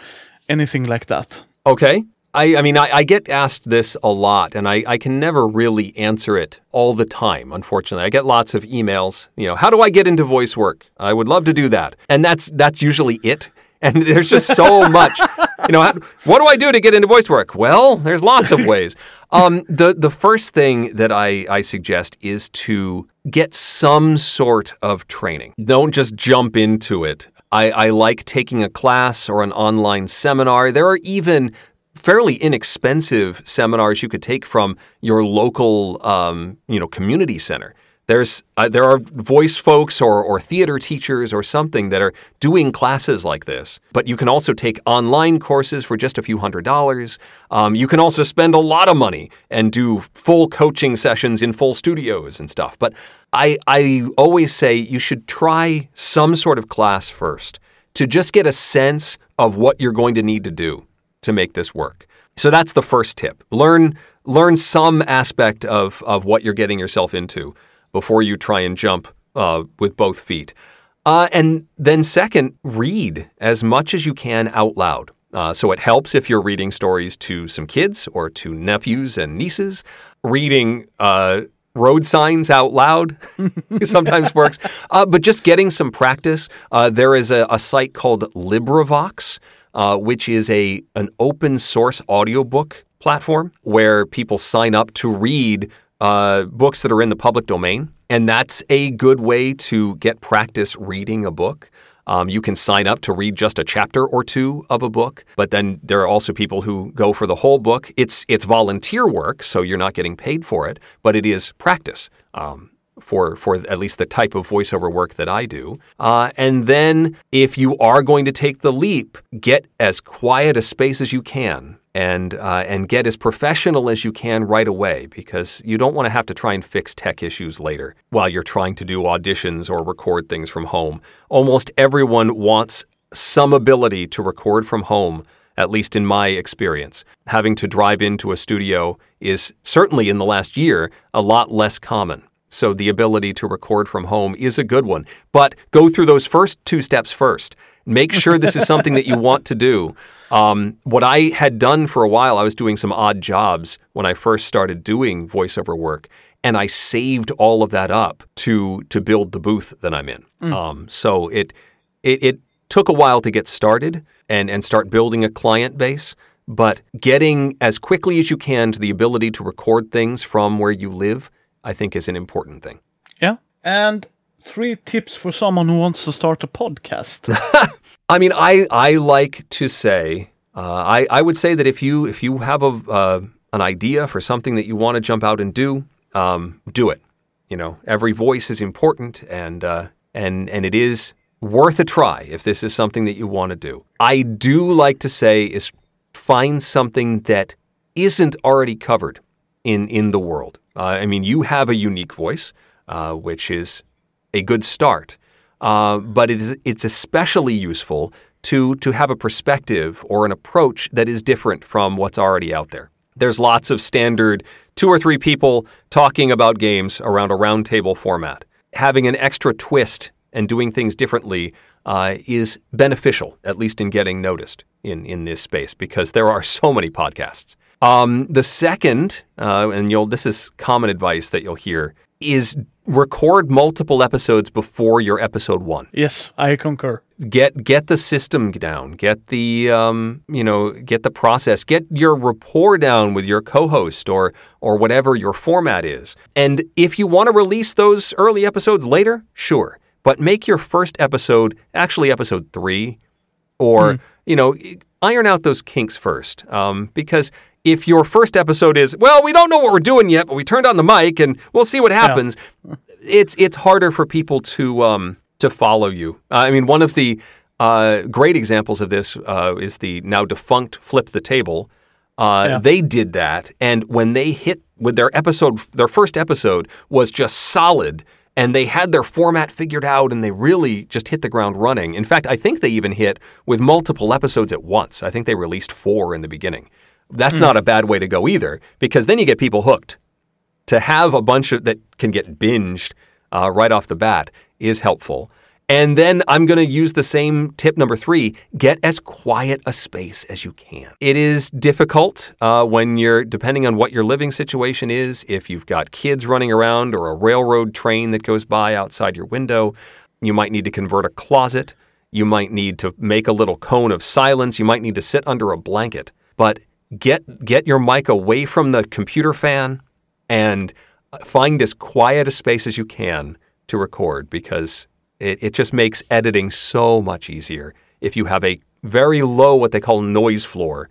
anything 0.48 0.84
like 0.84 1.06
that. 1.06 1.44
Okay. 1.66 2.04
I, 2.34 2.56
I 2.56 2.62
mean, 2.62 2.76
I, 2.76 2.90
I 2.92 3.04
get 3.04 3.28
asked 3.28 3.70
this 3.70 3.96
a 4.02 4.10
lot, 4.10 4.56
and 4.56 4.68
I, 4.68 4.82
I 4.86 4.98
can 4.98 5.20
never 5.20 5.46
really 5.46 5.96
answer 5.96 6.36
it 6.36 6.60
all 6.72 6.92
the 6.92 7.04
time, 7.04 7.52
unfortunately. 7.52 8.04
I 8.04 8.10
get 8.10 8.26
lots 8.26 8.54
of 8.54 8.64
emails, 8.64 9.28
you 9.36 9.46
know, 9.46 9.54
how 9.54 9.70
do 9.70 9.80
I 9.80 9.88
get 9.88 10.08
into 10.08 10.24
voice 10.24 10.56
work? 10.56 10.84
I 10.98 11.12
would 11.12 11.28
love 11.28 11.44
to 11.44 11.52
do 11.52 11.68
that. 11.68 11.94
And 12.08 12.24
that's 12.24 12.50
that's 12.50 12.82
usually 12.82 13.20
it. 13.22 13.50
And 13.82 14.00
there's 14.06 14.30
just 14.30 14.46
so 14.56 14.88
much. 14.88 15.20
You 15.68 15.72
know, 15.72 15.92
what 16.24 16.38
do 16.38 16.46
I 16.46 16.56
do 16.56 16.72
to 16.72 16.80
get 16.80 16.94
into 16.94 17.06
voice 17.06 17.28
work? 17.28 17.54
Well, 17.54 17.96
there's 17.96 18.22
lots 18.22 18.50
of 18.50 18.64
ways. 18.64 18.96
Um, 19.30 19.62
the 19.68 19.94
the 19.94 20.08
first 20.08 20.54
thing 20.54 20.94
that 20.96 21.12
I, 21.12 21.44
I 21.50 21.60
suggest 21.60 22.16
is 22.22 22.48
to 22.64 23.06
get 23.30 23.52
some 23.52 24.16
sort 24.16 24.72
of 24.80 25.06
training. 25.08 25.52
Don't 25.62 25.92
just 25.92 26.14
jump 26.14 26.56
into 26.56 27.04
it. 27.04 27.28
I, 27.54 27.70
I 27.70 27.90
like 27.90 28.24
taking 28.24 28.64
a 28.64 28.68
class 28.68 29.28
or 29.28 29.44
an 29.44 29.52
online 29.52 30.08
seminar. 30.08 30.72
There 30.72 30.88
are 30.88 30.98
even 31.04 31.52
fairly 31.94 32.34
inexpensive 32.34 33.42
seminars 33.44 34.02
you 34.02 34.08
could 34.08 34.22
take 34.22 34.44
from 34.44 34.76
your 35.00 35.24
local, 35.24 36.04
um, 36.04 36.58
you 36.66 36.80
know, 36.80 36.88
community 36.88 37.38
center. 37.38 37.76
There's 38.06 38.42
uh, 38.56 38.68
there 38.68 38.84
are 38.84 38.98
voice 38.98 39.56
folks 39.56 40.00
or, 40.00 40.22
or 40.22 40.38
theater 40.38 40.78
teachers 40.78 41.32
or 41.32 41.42
something 41.42 41.88
that 41.88 42.02
are 42.02 42.12
doing 42.38 42.70
classes 42.70 43.24
like 43.24 43.46
this. 43.46 43.80
But 43.92 44.06
you 44.06 44.16
can 44.16 44.28
also 44.28 44.52
take 44.52 44.78
online 44.84 45.38
courses 45.38 45.84
for 45.84 45.96
just 45.96 46.18
a 46.18 46.22
few 46.22 46.38
hundred 46.38 46.64
dollars. 46.64 47.18
Um, 47.50 47.74
you 47.74 47.86
can 47.86 48.00
also 48.00 48.22
spend 48.22 48.54
a 48.54 48.58
lot 48.58 48.88
of 48.88 48.96
money 48.96 49.30
and 49.50 49.72
do 49.72 50.00
full 50.14 50.48
coaching 50.48 50.96
sessions 50.96 51.42
in 51.42 51.52
full 51.54 51.72
studios 51.72 52.40
and 52.40 52.50
stuff. 52.50 52.78
But 52.78 52.92
I 53.32 53.58
I 53.66 54.06
always 54.18 54.54
say 54.54 54.74
you 54.74 54.98
should 54.98 55.26
try 55.26 55.88
some 55.94 56.36
sort 56.36 56.58
of 56.58 56.68
class 56.68 57.08
first 57.08 57.58
to 57.94 58.06
just 58.06 58.32
get 58.32 58.46
a 58.46 58.52
sense 58.52 59.18
of 59.38 59.56
what 59.56 59.80
you're 59.80 59.92
going 59.92 60.14
to 60.16 60.22
need 60.22 60.44
to 60.44 60.50
do 60.50 60.86
to 61.22 61.32
make 61.32 61.54
this 61.54 61.74
work. 61.74 62.06
So 62.36 62.50
that's 62.50 62.74
the 62.74 62.82
first 62.82 63.16
tip. 63.16 63.42
Learn 63.50 63.96
learn 64.24 64.56
some 64.56 65.02
aspect 65.02 65.64
of 65.64 66.02
of 66.02 66.26
what 66.26 66.42
you're 66.42 66.52
getting 66.52 66.78
yourself 66.78 67.14
into 67.14 67.54
before 67.94 68.22
you 68.22 68.36
try 68.36 68.60
and 68.60 68.76
jump 68.76 69.06
uh, 69.36 69.62
with 69.78 69.96
both 69.96 70.18
feet. 70.18 70.52
Uh, 71.06 71.28
and 71.32 71.66
then 71.78 72.02
second, 72.02 72.58
read 72.64 73.30
as 73.38 73.62
much 73.62 73.94
as 73.94 74.04
you 74.04 74.12
can 74.12 74.48
out 74.48 74.76
loud. 74.76 75.12
Uh, 75.32 75.54
so 75.54 75.70
it 75.70 75.78
helps 75.78 76.14
if 76.14 76.28
you're 76.28 76.42
reading 76.42 76.72
stories 76.72 77.16
to 77.16 77.46
some 77.46 77.66
kids 77.66 78.08
or 78.08 78.28
to 78.28 78.52
nephews 78.52 79.16
and 79.16 79.38
nieces. 79.38 79.84
Reading 80.24 80.86
uh, 80.98 81.42
road 81.76 82.04
signs 82.04 82.50
out 82.50 82.72
loud 82.72 83.16
sometimes 83.84 84.34
works. 84.40 84.58
Uh, 84.90 85.06
but 85.06 85.22
just 85.22 85.44
getting 85.44 85.70
some 85.70 85.92
practice. 85.92 86.48
Uh, 86.72 86.90
there 86.90 87.14
is 87.14 87.30
a, 87.30 87.46
a 87.48 87.60
site 87.60 87.94
called 87.94 88.22
LibriVox, 88.34 89.38
uh, 89.74 89.96
which 89.96 90.28
is 90.28 90.50
a 90.50 90.82
an 90.96 91.10
open 91.20 91.58
source 91.58 92.02
audiobook 92.08 92.84
platform 92.98 93.52
where 93.62 94.04
people 94.06 94.38
sign 94.38 94.74
up 94.74 94.92
to 94.94 95.12
read 95.12 95.70
uh, 96.04 96.44
books 96.44 96.82
that 96.82 96.92
are 96.92 97.00
in 97.00 97.08
the 97.08 97.16
public 97.16 97.46
domain. 97.46 97.88
And 98.10 98.28
that's 98.28 98.62
a 98.68 98.90
good 98.90 99.20
way 99.20 99.54
to 99.54 99.96
get 99.96 100.20
practice 100.20 100.76
reading 100.76 101.24
a 101.24 101.30
book. 101.30 101.70
Um, 102.06 102.28
you 102.28 102.42
can 102.42 102.54
sign 102.54 102.86
up 102.86 102.98
to 103.00 103.14
read 103.14 103.34
just 103.34 103.58
a 103.58 103.64
chapter 103.64 104.06
or 104.06 104.22
two 104.22 104.66
of 104.68 104.82
a 104.82 104.90
book, 104.90 105.24
but 105.36 105.50
then 105.50 105.80
there 105.82 106.02
are 106.02 106.06
also 106.06 106.34
people 106.34 106.60
who 106.60 106.92
go 106.92 107.14
for 107.14 107.26
the 107.26 107.36
whole 107.36 107.58
book. 107.58 107.90
It's 107.96 108.26
it's 108.28 108.44
volunteer 108.44 109.08
work, 109.08 109.42
so 109.42 109.62
you're 109.62 109.78
not 109.78 109.94
getting 109.94 110.14
paid 110.14 110.44
for 110.44 110.68
it, 110.68 110.78
but 111.02 111.16
it 111.16 111.24
is 111.24 111.52
practice 111.52 112.10
um, 112.34 112.70
for 113.00 113.36
for 113.36 113.54
at 113.54 113.78
least 113.78 113.96
the 113.96 114.04
type 114.04 114.34
of 114.34 114.46
voiceover 114.46 114.92
work 114.92 115.14
that 115.14 115.30
I 115.30 115.46
do. 115.46 115.78
Uh, 115.98 116.30
and 116.36 116.66
then 116.66 117.16
if 117.32 117.56
you 117.56 117.78
are 117.78 118.02
going 118.02 118.26
to 118.26 118.32
take 118.32 118.58
the 118.58 118.72
leap, 118.72 119.16
get 119.40 119.64
as 119.80 120.02
quiet 120.02 120.58
a 120.58 120.62
space 120.62 121.00
as 121.00 121.14
you 121.14 121.22
can. 121.22 121.78
And 121.96 122.34
uh, 122.34 122.64
and 122.66 122.88
get 122.88 123.06
as 123.06 123.16
professional 123.16 123.88
as 123.88 124.04
you 124.04 124.10
can 124.10 124.42
right 124.42 124.66
away 124.66 125.06
because 125.06 125.62
you 125.64 125.78
don't 125.78 125.94
want 125.94 126.06
to 126.06 126.10
have 126.10 126.26
to 126.26 126.34
try 126.34 126.52
and 126.52 126.64
fix 126.64 126.92
tech 126.92 127.22
issues 127.22 127.60
later 127.60 127.94
while 128.10 128.28
you're 128.28 128.42
trying 128.42 128.74
to 128.76 128.84
do 128.84 129.02
auditions 129.02 129.70
or 129.70 129.84
record 129.84 130.28
things 130.28 130.50
from 130.50 130.64
home. 130.64 131.00
Almost 131.28 131.70
everyone 131.78 132.34
wants 132.34 132.84
some 133.12 133.52
ability 133.52 134.08
to 134.08 134.22
record 134.22 134.66
from 134.66 134.82
home, 134.82 135.24
at 135.56 135.70
least 135.70 135.94
in 135.94 136.04
my 136.04 136.28
experience. 136.28 137.04
Having 137.28 137.54
to 137.56 137.68
drive 137.68 138.02
into 138.02 138.32
a 138.32 138.36
studio 138.36 138.98
is 139.20 139.54
certainly 139.62 140.08
in 140.08 140.18
the 140.18 140.24
last 140.24 140.56
year 140.56 140.90
a 141.12 141.22
lot 141.22 141.52
less 141.52 141.78
common. 141.78 142.24
So 142.48 142.72
the 142.72 142.88
ability 142.88 143.34
to 143.34 143.48
record 143.48 143.88
from 143.88 144.04
home 144.04 144.34
is 144.36 144.58
a 144.58 144.64
good 144.64 144.86
one. 144.86 145.06
But 145.32 145.56
go 145.70 145.88
through 145.88 146.06
those 146.06 146.26
first 146.26 146.64
two 146.64 146.82
steps 146.82 147.12
first. 147.12 147.56
Make 147.86 148.12
sure 148.12 148.38
this 148.38 148.56
is 148.56 148.66
something 148.66 148.94
that 148.94 149.06
you 149.06 149.18
want 149.18 149.44
to 149.46 149.54
do. 149.54 149.94
Um, 150.30 150.78
what 150.84 151.02
I 151.02 151.30
had 151.34 151.58
done 151.58 151.86
for 151.86 152.02
a 152.02 152.08
while, 152.08 152.38
I 152.38 152.42
was 152.42 152.54
doing 152.54 152.76
some 152.76 152.92
odd 152.92 153.20
jobs 153.20 153.78
when 153.92 154.06
I 154.06 154.14
first 154.14 154.46
started 154.46 154.82
doing 154.82 155.28
voiceover 155.28 155.76
work, 155.76 156.08
and 156.42 156.56
I 156.56 156.66
saved 156.66 157.30
all 157.32 157.62
of 157.62 157.70
that 157.70 157.90
up 157.90 158.22
to 158.36 158.82
to 158.88 159.00
build 159.00 159.32
the 159.32 159.40
booth 159.40 159.74
that 159.80 159.94
I'm 159.94 160.08
in. 160.08 160.24
Um, 160.40 160.88
so 160.88 161.28
it, 161.28 161.52
it 162.02 162.22
it 162.22 162.40
took 162.68 162.88
a 162.88 162.92
while 162.92 163.20
to 163.20 163.30
get 163.30 163.46
started 163.46 164.04
and 164.28 164.50
and 164.50 164.64
start 164.64 164.90
building 164.90 165.24
a 165.24 165.30
client 165.30 165.78
base. 165.78 166.16
But 166.46 166.82
getting 167.00 167.56
as 167.60 167.78
quickly 167.78 168.18
as 168.18 168.30
you 168.30 168.36
can 168.36 168.72
to 168.72 168.78
the 168.78 168.90
ability 168.90 169.30
to 169.32 169.44
record 169.44 169.90
things 169.90 170.22
from 170.22 170.58
where 170.58 170.72
you 170.72 170.90
live, 170.90 171.30
I 171.62 171.72
think, 171.72 171.96
is 171.96 172.08
an 172.08 172.16
important 172.16 172.62
thing. 172.62 172.80
Yeah. 173.20 173.36
And 173.62 174.06
three 174.44 174.76
tips 174.84 175.16
for 175.16 175.32
someone 175.32 175.68
who 175.68 175.78
wants 175.78 176.04
to 176.04 176.12
start 176.12 176.44
a 176.44 176.46
podcast. 176.46 177.34
I 178.08 178.18
mean, 178.18 178.32
I 178.32 178.66
I 178.70 178.96
like 178.96 179.48
to 179.50 179.68
say, 179.68 180.30
uh, 180.54 180.84
I 180.86 181.06
I 181.10 181.22
would 181.22 181.36
say 181.36 181.54
that 181.54 181.66
if 181.66 181.82
you 181.82 182.06
if 182.06 182.22
you 182.22 182.38
have 182.38 182.62
a 182.62 182.72
uh, 182.90 183.20
an 183.52 183.60
idea 183.60 184.06
for 184.06 184.20
something 184.20 184.56
that 184.56 184.66
you 184.66 184.76
want 184.76 184.96
to 184.96 185.00
jump 185.00 185.24
out 185.24 185.40
and 185.40 185.54
do, 185.54 185.84
um, 186.14 186.60
do 186.72 186.90
it. 186.90 187.00
You 187.48 187.56
know, 187.56 187.78
every 187.86 188.12
voice 188.12 188.50
is 188.50 188.60
important, 188.60 189.22
and 189.30 189.64
uh, 189.64 189.88
and 190.12 190.50
and 190.50 190.66
it 190.66 190.74
is 190.74 191.14
worth 191.40 191.80
a 191.80 191.84
try 191.84 192.26
if 192.30 192.42
this 192.42 192.62
is 192.62 192.74
something 192.74 193.04
that 193.06 193.14
you 193.14 193.26
want 193.26 193.50
to 193.50 193.56
do. 193.56 193.84
I 194.00 194.22
do 194.22 194.72
like 194.72 194.98
to 195.00 195.08
say 195.08 195.44
is 195.44 195.72
find 196.12 196.62
something 196.62 197.20
that 197.20 197.56
isn't 197.94 198.36
already 198.44 198.76
covered 198.76 199.20
in 199.62 199.88
in 199.88 200.10
the 200.10 200.20
world. 200.20 200.58
Uh, 200.76 201.00
I 201.02 201.06
mean, 201.06 201.22
you 201.22 201.42
have 201.42 201.68
a 201.68 201.74
unique 201.74 202.12
voice, 202.12 202.52
uh, 202.88 203.14
which 203.14 203.50
is 203.50 203.82
a 204.34 204.42
good 204.42 204.62
start. 204.62 205.16
Uh, 205.60 205.98
but 205.98 206.30
it 206.30 206.42
is, 206.42 206.56
it's 206.64 206.84
especially 206.84 207.54
useful 207.54 208.12
to, 208.42 208.74
to 208.76 208.90
have 208.90 209.10
a 209.10 209.16
perspective 209.16 210.04
or 210.10 210.26
an 210.26 210.32
approach 210.32 210.90
that 210.90 211.08
is 211.08 211.22
different 211.22 211.64
from 211.64 211.96
what's 211.96 212.18
already 212.18 212.52
out 212.52 212.70
there. 212.70 212.90
There's 213.16 213.38
lots 213.40 213.70
of 213.70 213.80
standard 213.80 214.44
two 214.74 214.88
or 214.88 214.98
three 214.98 215.18
people 215.18 215.66
talking 215.88 216.30
about 216.30 216.58
games 216.58 217.00
around 217.00 217.30
a 217.30 217.34
roundtable 217.34 217.96
format. 217.96 218.44
Having 218.74 219.06
an 219.06 219.16
extra 219.16 219.54
twist 219.54 220.10
and 220.32 220.48
doing 220.48 220.70
things 220.70 220.94
differently 220.94 221.54
uh, 221.86 222.16
is 222.26 222.58
beneficial, 222.72 223.38
at 223.44 223.56
least 223.56 223.80
in 223.80 223.88
getting 223.88 224.20
noticed 224.20 224.64
in, 224.82 225.06
in 225.06 225.24
this 225.24 225.40
space, 225.40 225.74
because 225.74 226.12
there 226.12 226.28
are 226.28 226.42
so 226.42 226.72
many 226.72 226.90
podcasts. 226.90 227.56
Um, 227.80 228.26
the 228.26 228.42
second, 228.42 229.22
uh, 229.38 229.70
and 229.72 229.90
you'll 229.90 230.06
this 230.06 230.26
is 230.26 230.50
common 230.56 230.90
advice 230.90 231.30
that 231.30 231.42
you'll 231.42 231.54
hear, 231.54 231.94
is 232.24 232.56
record 232.86 233.50
multiple 233.50 234.02
episodes 234.02 234.50
before 234.50 235.00
your 235.00 235.20
episode 235.20 235.62
one. 235.62 235.88
yes, 235.92 236.32
I 236.36 236.56
concur. 236.56 237.02
Get 237.28 237.62
get 237.62 237.86
the 237.86 237.96
system 237.96 238.50
down. 238.50 238.92
Get 238.92 239.26
the 239.26 239.70
um, 239.70 240.22
you 240.28 240.42
know 240.42 240.72
get 240.72 241.02
the 241.04 241.10
process. 241.10 241.62
Get 241.64 241.84
your 241.90 242.16
rapport 242.16 242.76
down 242.76 243.14
with 243.14 243.24
your 243.24 243.40
co-host 243.40 244.08
or 244.08 244.34
or 244.60 244.76
whatever 244.76 245.14
your 245.14 245.32
format 245.32 245.84
is. 245.84 246.16
And 246.34 246.64
if 246.76 246.98
you 246.98 247.06
want 247.06 247.28
to 247.28 247.32
release 247.32 247.74
those 247.74 248.14
early 248.18 248.44
episodes 248.44 248.84
later, 248.84 249.24
sure. 249.34 249.78
But 250.02 250.18
make 250.20 250.46
your 250.46 250.58
first 250.58 250.96
episode 250.98 251.56
actually 251.72 252.10
episode 252.10 252.48
three, 252.52 252.98
or 253.58 253.98
you 254.26 254.34
know 254.36 254.56
iron 255.00 255.26
out 255.26 255.44
those 255.44 255.62
kinks 255.62 255.96
first. 255.96 256.44
Um, 256.48 256.90
because 256.94 257.30
if 257.64 257.88
your 257.88 258.04
first 258.04 258.36
episode 258.36 258.76
is, 258.76 258.94
well, 258.98 259.22
we 259.22 259.32
don't 259.32 259.48
know 259.48 259.58
what 259.58 259.72
we're 259.72 259.80
doing 259.80 260.10
yet, 260.10 260.26
but 260.26 260.34
we 260.34 260.44
turned 260.44 260.66
on 260.66 260.76
the 260.76 260.84
mic 260.84 261.18
and 261.18 261.38
we'll 261.52 261.64
see 261.64 261.80
what 261.80 261.92
happens, 261.92 262.36
it's 263.00 263.34
it's 263.38 263.56
harder 263.56 263.90
for 263.90 264.06
people 264.06 264.40
to 264.40 264.82
um, 264.82 265.16
to 265.38 265.50
follow 265.50 265.88
you. 265.88 266.20
I 266.30 266.50
mean, 266.50 266.66
one 266.66 266.82
of 266.82 266.94
the 266.94 267.20
uh, 267.60 268.02
great 268.02 268.36
examples 268.36 268.80
of 268.80 268.90
this 268.90 269.16
uh, 269.16 269.54
is 269.60 269.78
the 269.78 270.00
now 270.02 270.24
defunct 270.24 270.76
Flip 270.76 271.06
the 271.06 271.20
Table. 271.20 271.70
Uh, 272.18 272.46
Yeah. 272.48 272.58
They 272.60 272.80
did 272.80 273.12
that, 273.14 273.50
and 273.60 273.84
when 273.84 274.12
they 274.12 274.32
hit 274.32 274.60
with 274.78 274.96
their 274.96 275.10
episode, 275.16 275.58
their 275.72 275.88
first 275.88 276.16
episode 276.16 276.68
was 276.88 277.10
just 277.10 277.36
solid, 277.36 278.04
and 278.36 278.54
they 278.54 278.66
had 278.66 278.92
their 278.92 279.02
format 279.02 279.50
figured 279.50 279.84
out, 279.84 280.12
and 280.12 280.22
they 280.22 280.30
really 280.30 280.84
just 280.84 281.08
hit 281.08 281.22
the 281.22 281.28
ground 281.28 281.56
running. 281.56 281.94
In 281.94 282.04
fact, 282.04 282.26
I 282.26 282.36
think 282.36 282.60
they 282.60 282.68
even 282.68 282.92
hit 282.92 283.18
with 283.46 283.60
multiple 283.60 284.12
episodes 284.12 284.52
at 284.52 284.62
once. 284.62 285.02
I 285.02 285.10
think 285.10 285.26
they 285.26 285.34
released 285.34 285.72
four 285.72 286.14
in 286.14 286.20
the 286.20 286.28
beginning. 286.28 286.68
That's 287.10 287.40
not 287.40 287.56
a 287.56 287.62
bad 287.62 287.84
way 287.84 287.98
to 287.98 288.08
go 288.08 288.26
either, 288.26 288.60
because 288.78 289.06
then 289.06 289.18
you 289.18 289.24
get 289.24 289.38
people 289.38 289.62
hooked 289.62 289.98
to 290.66 290.80
have 290.80 291.14
a 291.14 291.22
bunch 291.22 291.52
of 291.52 291.64
that 291.64 291.78
can 291.98 292.10
get 292.10 292.38
binged 292.38 292.94
uh, 293.32 293.50
right 293.50 293.70
off 293.70 293.86
the 293.86 293.96
bat 293.96 294.30
is 294.58 294.80
helpful. 294.80 295.30
And 295.68 295.96
then 295.96 296.22
I'm 296.28 296.44
going 296.44 296.58
to 296.58 296.66
use 296.66 296.92
the 296.92 297.02
same 297.02 297.50
tip 297.52 297.78
number 297.78 297.96
three 297.96 298.36
get 298.56 298.78
as 298.82 299.00
quiet 299.00 299.62
a 299.64 299.72
space 299.72 300.24
as 300.24 300.44
you 300.44 300.52
can. 300.52 300.92
It 301.00 301.16
is 301.16 301.50
difficult 301.50 302.34
uh, 302.42 302.64
when 302.64 302.98
you're, 302.98 303.24
depending 303.24 303.66
on 303.66 303.76
what 303.76 303.90
your 303.90 304.04
living 304.04 304.30
situation 304.30 304.90
is, 304.90 305.24
if 305.26 305.48
you've 305.48 305.64
got 305.66 305.90
kids 305.90 306.26
running 306.26 306.52
around 306.52 306.94
or 306.94 307.08
a 307.08 307.14
railroad 307.14 307.74
train 307.74 308.10
that 308.10 308.22
goes 308.22 308.44
by 308.44 308.74
outside 308.74 309.16
your 309.16 309.26
window, 309.26 309.74
you 310.20 310.34
might 310.34 310.52
need 310.52 310.66
to 310.66 310.70
convert 310.70 311.06
a 311.06 311.10
closet. 311.10 311.74
You 312.10 312.26
might 312.26 312.52
need 312.52 312.78
to 312.80 312.94
make 312.98 313.26
a 313.26 313.32
little 313.32 313.56
cone 313.56 313.90
of 313.90 314.02
silence. 314.02 314.58
You 314.58 314.64
might 314.66 314.82
need 314.82 314.94
to 314.96 315.02
sit 315.02 315.26
under 315.26 315.50
a 315.50 315.56
blanket. 315.56 316.12
But 316.36 316.58
get, 316.98 317.44
get 317.44 317.66
your 317.66 317.78
mic 317.78 318.08
away 318.08 318.44
from 318.44 318.72
the 318.72 318.84
computer 318.84 319.32
fan 319.32 319.80
and 320.28 320.72
find 321.24 321.60
as 321.62 321.74
quiet 321.74 322.28
a 322.28 322.30
space 322.30 322.66
as 322.66 322.76
you 322.76 322.84
can 322.84 323.36
to 323.66 323.78
record 323.78 324.28
because 324.30 324.86
it, 325.20 325.42
it 325.42 325.54
just 325.54 325.72
makes 325.72 326.02
editing 326.10 326.50
so 326.50 327.00
much 327.00 327.30
easier. 327.30 327.74
If 328.00 328.16
you 328.16 328.26
have 328.26 328.44
a 328.44 328.60
very 328.82 329.22
low 329.22 329.54
what 329.54 329.72
they 329.72 329.80
call 329.80 330.02
noise 330.02 330.44
floor 330.44 330.88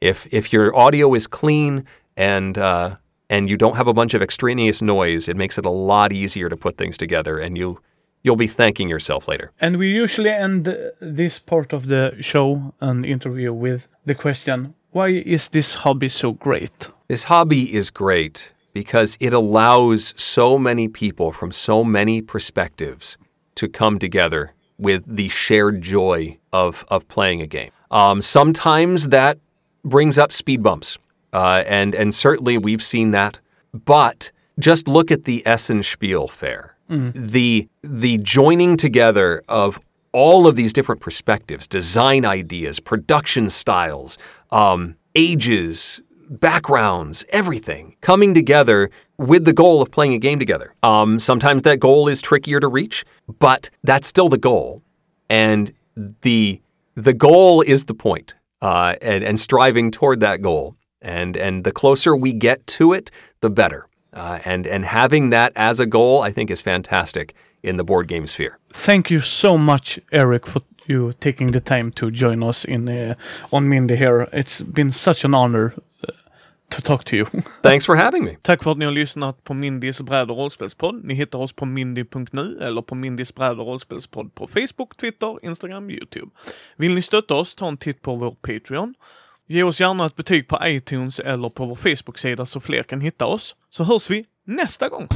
if 0.00 0.26
if 0.30 0.52
your 0.52 0.74
audio 0.76 1.14
is 1.14 1.26
clean 1.26 1.84
and 2.16 2.58
uh, 2.58 2.96
and 3.30 3.48
you 3.48 3.56
don't 3.56 3.76
have 3.76 3.88
a 3.88 3.92
bunch 3.92 4.14
of 4.14 4.22
extraneous 4.22 4.82
noise 4.82 5.28
it 5.28 5.36
makes 5.36 5.58
it 5.58 5.66
a 5.66 5.70
lot 5.70 6.12
easier 6.12 6.48
to 6.48 6.56
put 6.56 6.76
things 6.76 6.96
together 6.96 7.38
and 7.38 7.56
you 7.58 7.78
you'll 8.22 8.36
be 8.36 8.46
thanking 8.46 8.88
yourself 8.88 9.28
later. 9.28 9.52
And 9.60 9.76
we 9.76 9.88
usually 9.90 10.30
end 10.30 10.64
this 10.98 11.38
part 11.38 11.74
of 11.74 11.88
the 11.88 12.16
show 12.20 12.72
and 12.80 13.04
interview 13.04 13.52
with 13.52 13.86
the 14.06 14.14
question 14.14 14.74
Why 14.94 15.08
is 15.08 15.48
this 15.48 15.74
hobby 15.74 16.08
so 16.08 16.30
great? 16.30 16.88
This 17.08 17.24
hobby 17.24 17.74
is 17.74 17.90
great 17.90 18.52
because 18.72 19.18
it 19.18 19.32
allows 19.32 20.14
so 20.16 20.56
many 20.56 20.86
people 20.86 21.32
from 21.32 21.50
so 21.50 21.82
many 21.82 22.22
perspectives 22.22 23.18
to 23.56 23.66
come 23.66 23.98
together 23.98 24.52
with 24.78 25.02
the 25.04 25.28
shared 25.28 25.82
joy 25.82 26.38
of, 26.52 26.84
of 26.86 27.08
playing 27.08 27.40
a 27.40 27.48
game. 27.48 27.72
Um, 27.90 28.22
sometimes 28.22 29.08
that 29.08 29.38
brings 29.84 30.16
up 30.16 30.30
speed 30.30 30.62
bumps, 30.62 30.96
uh, 31.32 31.64
and, 31.66 31.96
and 31.96 32.14
certainly 32.14 32.56
we've 32.56 32.80
seen 32.80 33.10
that. 33.10 33.40
But 33.72 34.30
just 34.60 34.86
look 34.86 35.10
at 35.10 35.24
the 35.24 35.44
Essen 35.44 35.82
Spiel 35.82 36.28
Fair. 36.28 36.76
The, 36.88 37.68
the 37.82 38.18
joining 38.18 38.76
together 38.76 39.42
of 39.48 39.80
all 40.12 40.46
of 40.46 40.54
these 40.54 40.72
different 40.72 41.00
perspectives, 41.00 41.66
design 41.66 42.24
ideas, 42.24 42.78
production 42.78 43.50
styles, 43.50 44.16
um, 44.54 44.96
ages, 45.14 46.00
backgrounds, 46.30 47.24
everything 47.30 47.96
coming 48.00 48.32
together 48.32 48.90
with 49.18 49.44
the 49.44 49.52
goal 49.52 49.82
of 49.82 49.90
playing 49.90 50.14
a 50.14 50.18
game 50.18 50.38
together. 50.38 50.74
Um, 50.82 51.18
sometimes 51.18 51.62
that 51.62 51.80
goal 51.80 52.08
is 52.08 52.22
trickier 52.22 52.60
to 52.60 52.68
reach, 52.68 53.04
but 53.38 53.68
that's 53.82 54.06
still 54.06 54.28
the 54.28 54.38
goal, 54.38 54.82
and 55.28 55.72
the 56.22 56.60
the 56.94 57.12
goal 57.12 57.60
is 57.60 57.84
the 57.84 57.94
point, 57.94 58.34
uh, 58.62 58.94
and 59.02 59.24
and 59.24 59.38
striving 59.38 59.90
toward 59.90 60.20
that 60.20 60.40
goal, 60.40 60.76
and 61.02 61.36
and 61.36 61.64
the 61.64 61.72
closer 61.72 62.14
we 62.16 62.32
get 62.32 62.66
to 62.68 62.92
it, 62.92 63.10
the 63.40 63.50
better. 63.50 63.88
Uh, 64.12 64.38
and 64.44 64.64
and 64.68 64.84
having 64.84 65.30
that 65.30 65.52
as 65.56 65.80
a 65.80 65.86
goal, 65.86 66.22
I 66.22 66.30
think, 66.30 66.48
is 66.48 66.60
fantastic 66.60 67.34
in 67.64 67.76
the 67.76 67.84
board 67.84 68.06
game 68.06 68.28
sphere. 68.28 68.58
Thank 68.72 69.10
you 69.10 69.18
so 69.18 69.58
much, 69.58 69.98
Eric, 70.12 70.46
for 70.46 70.60
you 70.86 71.12
taking 71.12 71.52
the 71.52 71.60
time 71.60 71.90
to 71.92 72.10
join 72.10 72.42
us 72.42 72.64
in 72.64 72.88
uh, 72.88 73.14
on 73.50 73.68
Mindy 73.68 73.96
here. 73.96 74.28
It's 74.32 74.60
been 74.60 74.92
such 74.92 75.24
an 75.24 75.34
honor 75.34 75.74
uh, 76.08 76.12
to 76.70 76.82
talk 76.82 77.04
to 77.04 77.16
you. 77.16 77.26
Thanks 77.62 77.86
for 77.86 77.96
having 77.96 78.24
me. 78.24 78.36
Tack 78.42 78.62
för 78.62 78.72
att 78.72 78.78
ni 78.78 78.84
har 78.84 78.92
lyssnat 78.92 79.44
på 79.44 79.54
Mindys 79.54 80.00
bräd 80.00 80.30
och 80.30 80.36
rollspelspodd. 80.36 81.04
Ni 81.04 81.14
hittar 81.14 81.38
oss 81.38 81.52
på 81.52 81.66
mindy.nu 81.66 82.58
eller 82.60 82.82
på 82.82 82.94
Mindys 82.94 83.34
bräd 83.34 83.60
och 83.60 83.66
rollspelspodd 83.66 84.34
på 84.34 84.46
Facebook, 84.46 84.96
Twitter, 84.96 85.38
Instagram, 85.42 85.90
Youtube. 85.90 86.30
Vill 86.76 86.94
ni 86.94 87.02
stötta 87.02 87.34
oss, 87.34 87.54
ta 87.54 87.68
en 87.68 87.76
titt 87.76 88.02
på 88.02 88.16
vår 88.16 88.30
Patreon. 88.30 88.94
Ge 89.46 89.62
oss 89.62 89.80
gärna 89.80 90.06
ett 90.06 90.16
betyg 90.16 90.48
på 90.48 90.58
iTunes 90.62 91.20
eller 91.20 91.48
på 91.48 91.64
vår 91.64 91.76
Facebook-sida 91.76 92.46
så 92.46 92.60
fler 92.60 92.82
kan 92.82 93.00
hitta 93.00 93.26
oss. 93.26 93.56
Så 93.70 93.84
hörs 93.84 94.10
vi 94.10 94.24
nästa 94.44 94.88
gång! 94.88 95.08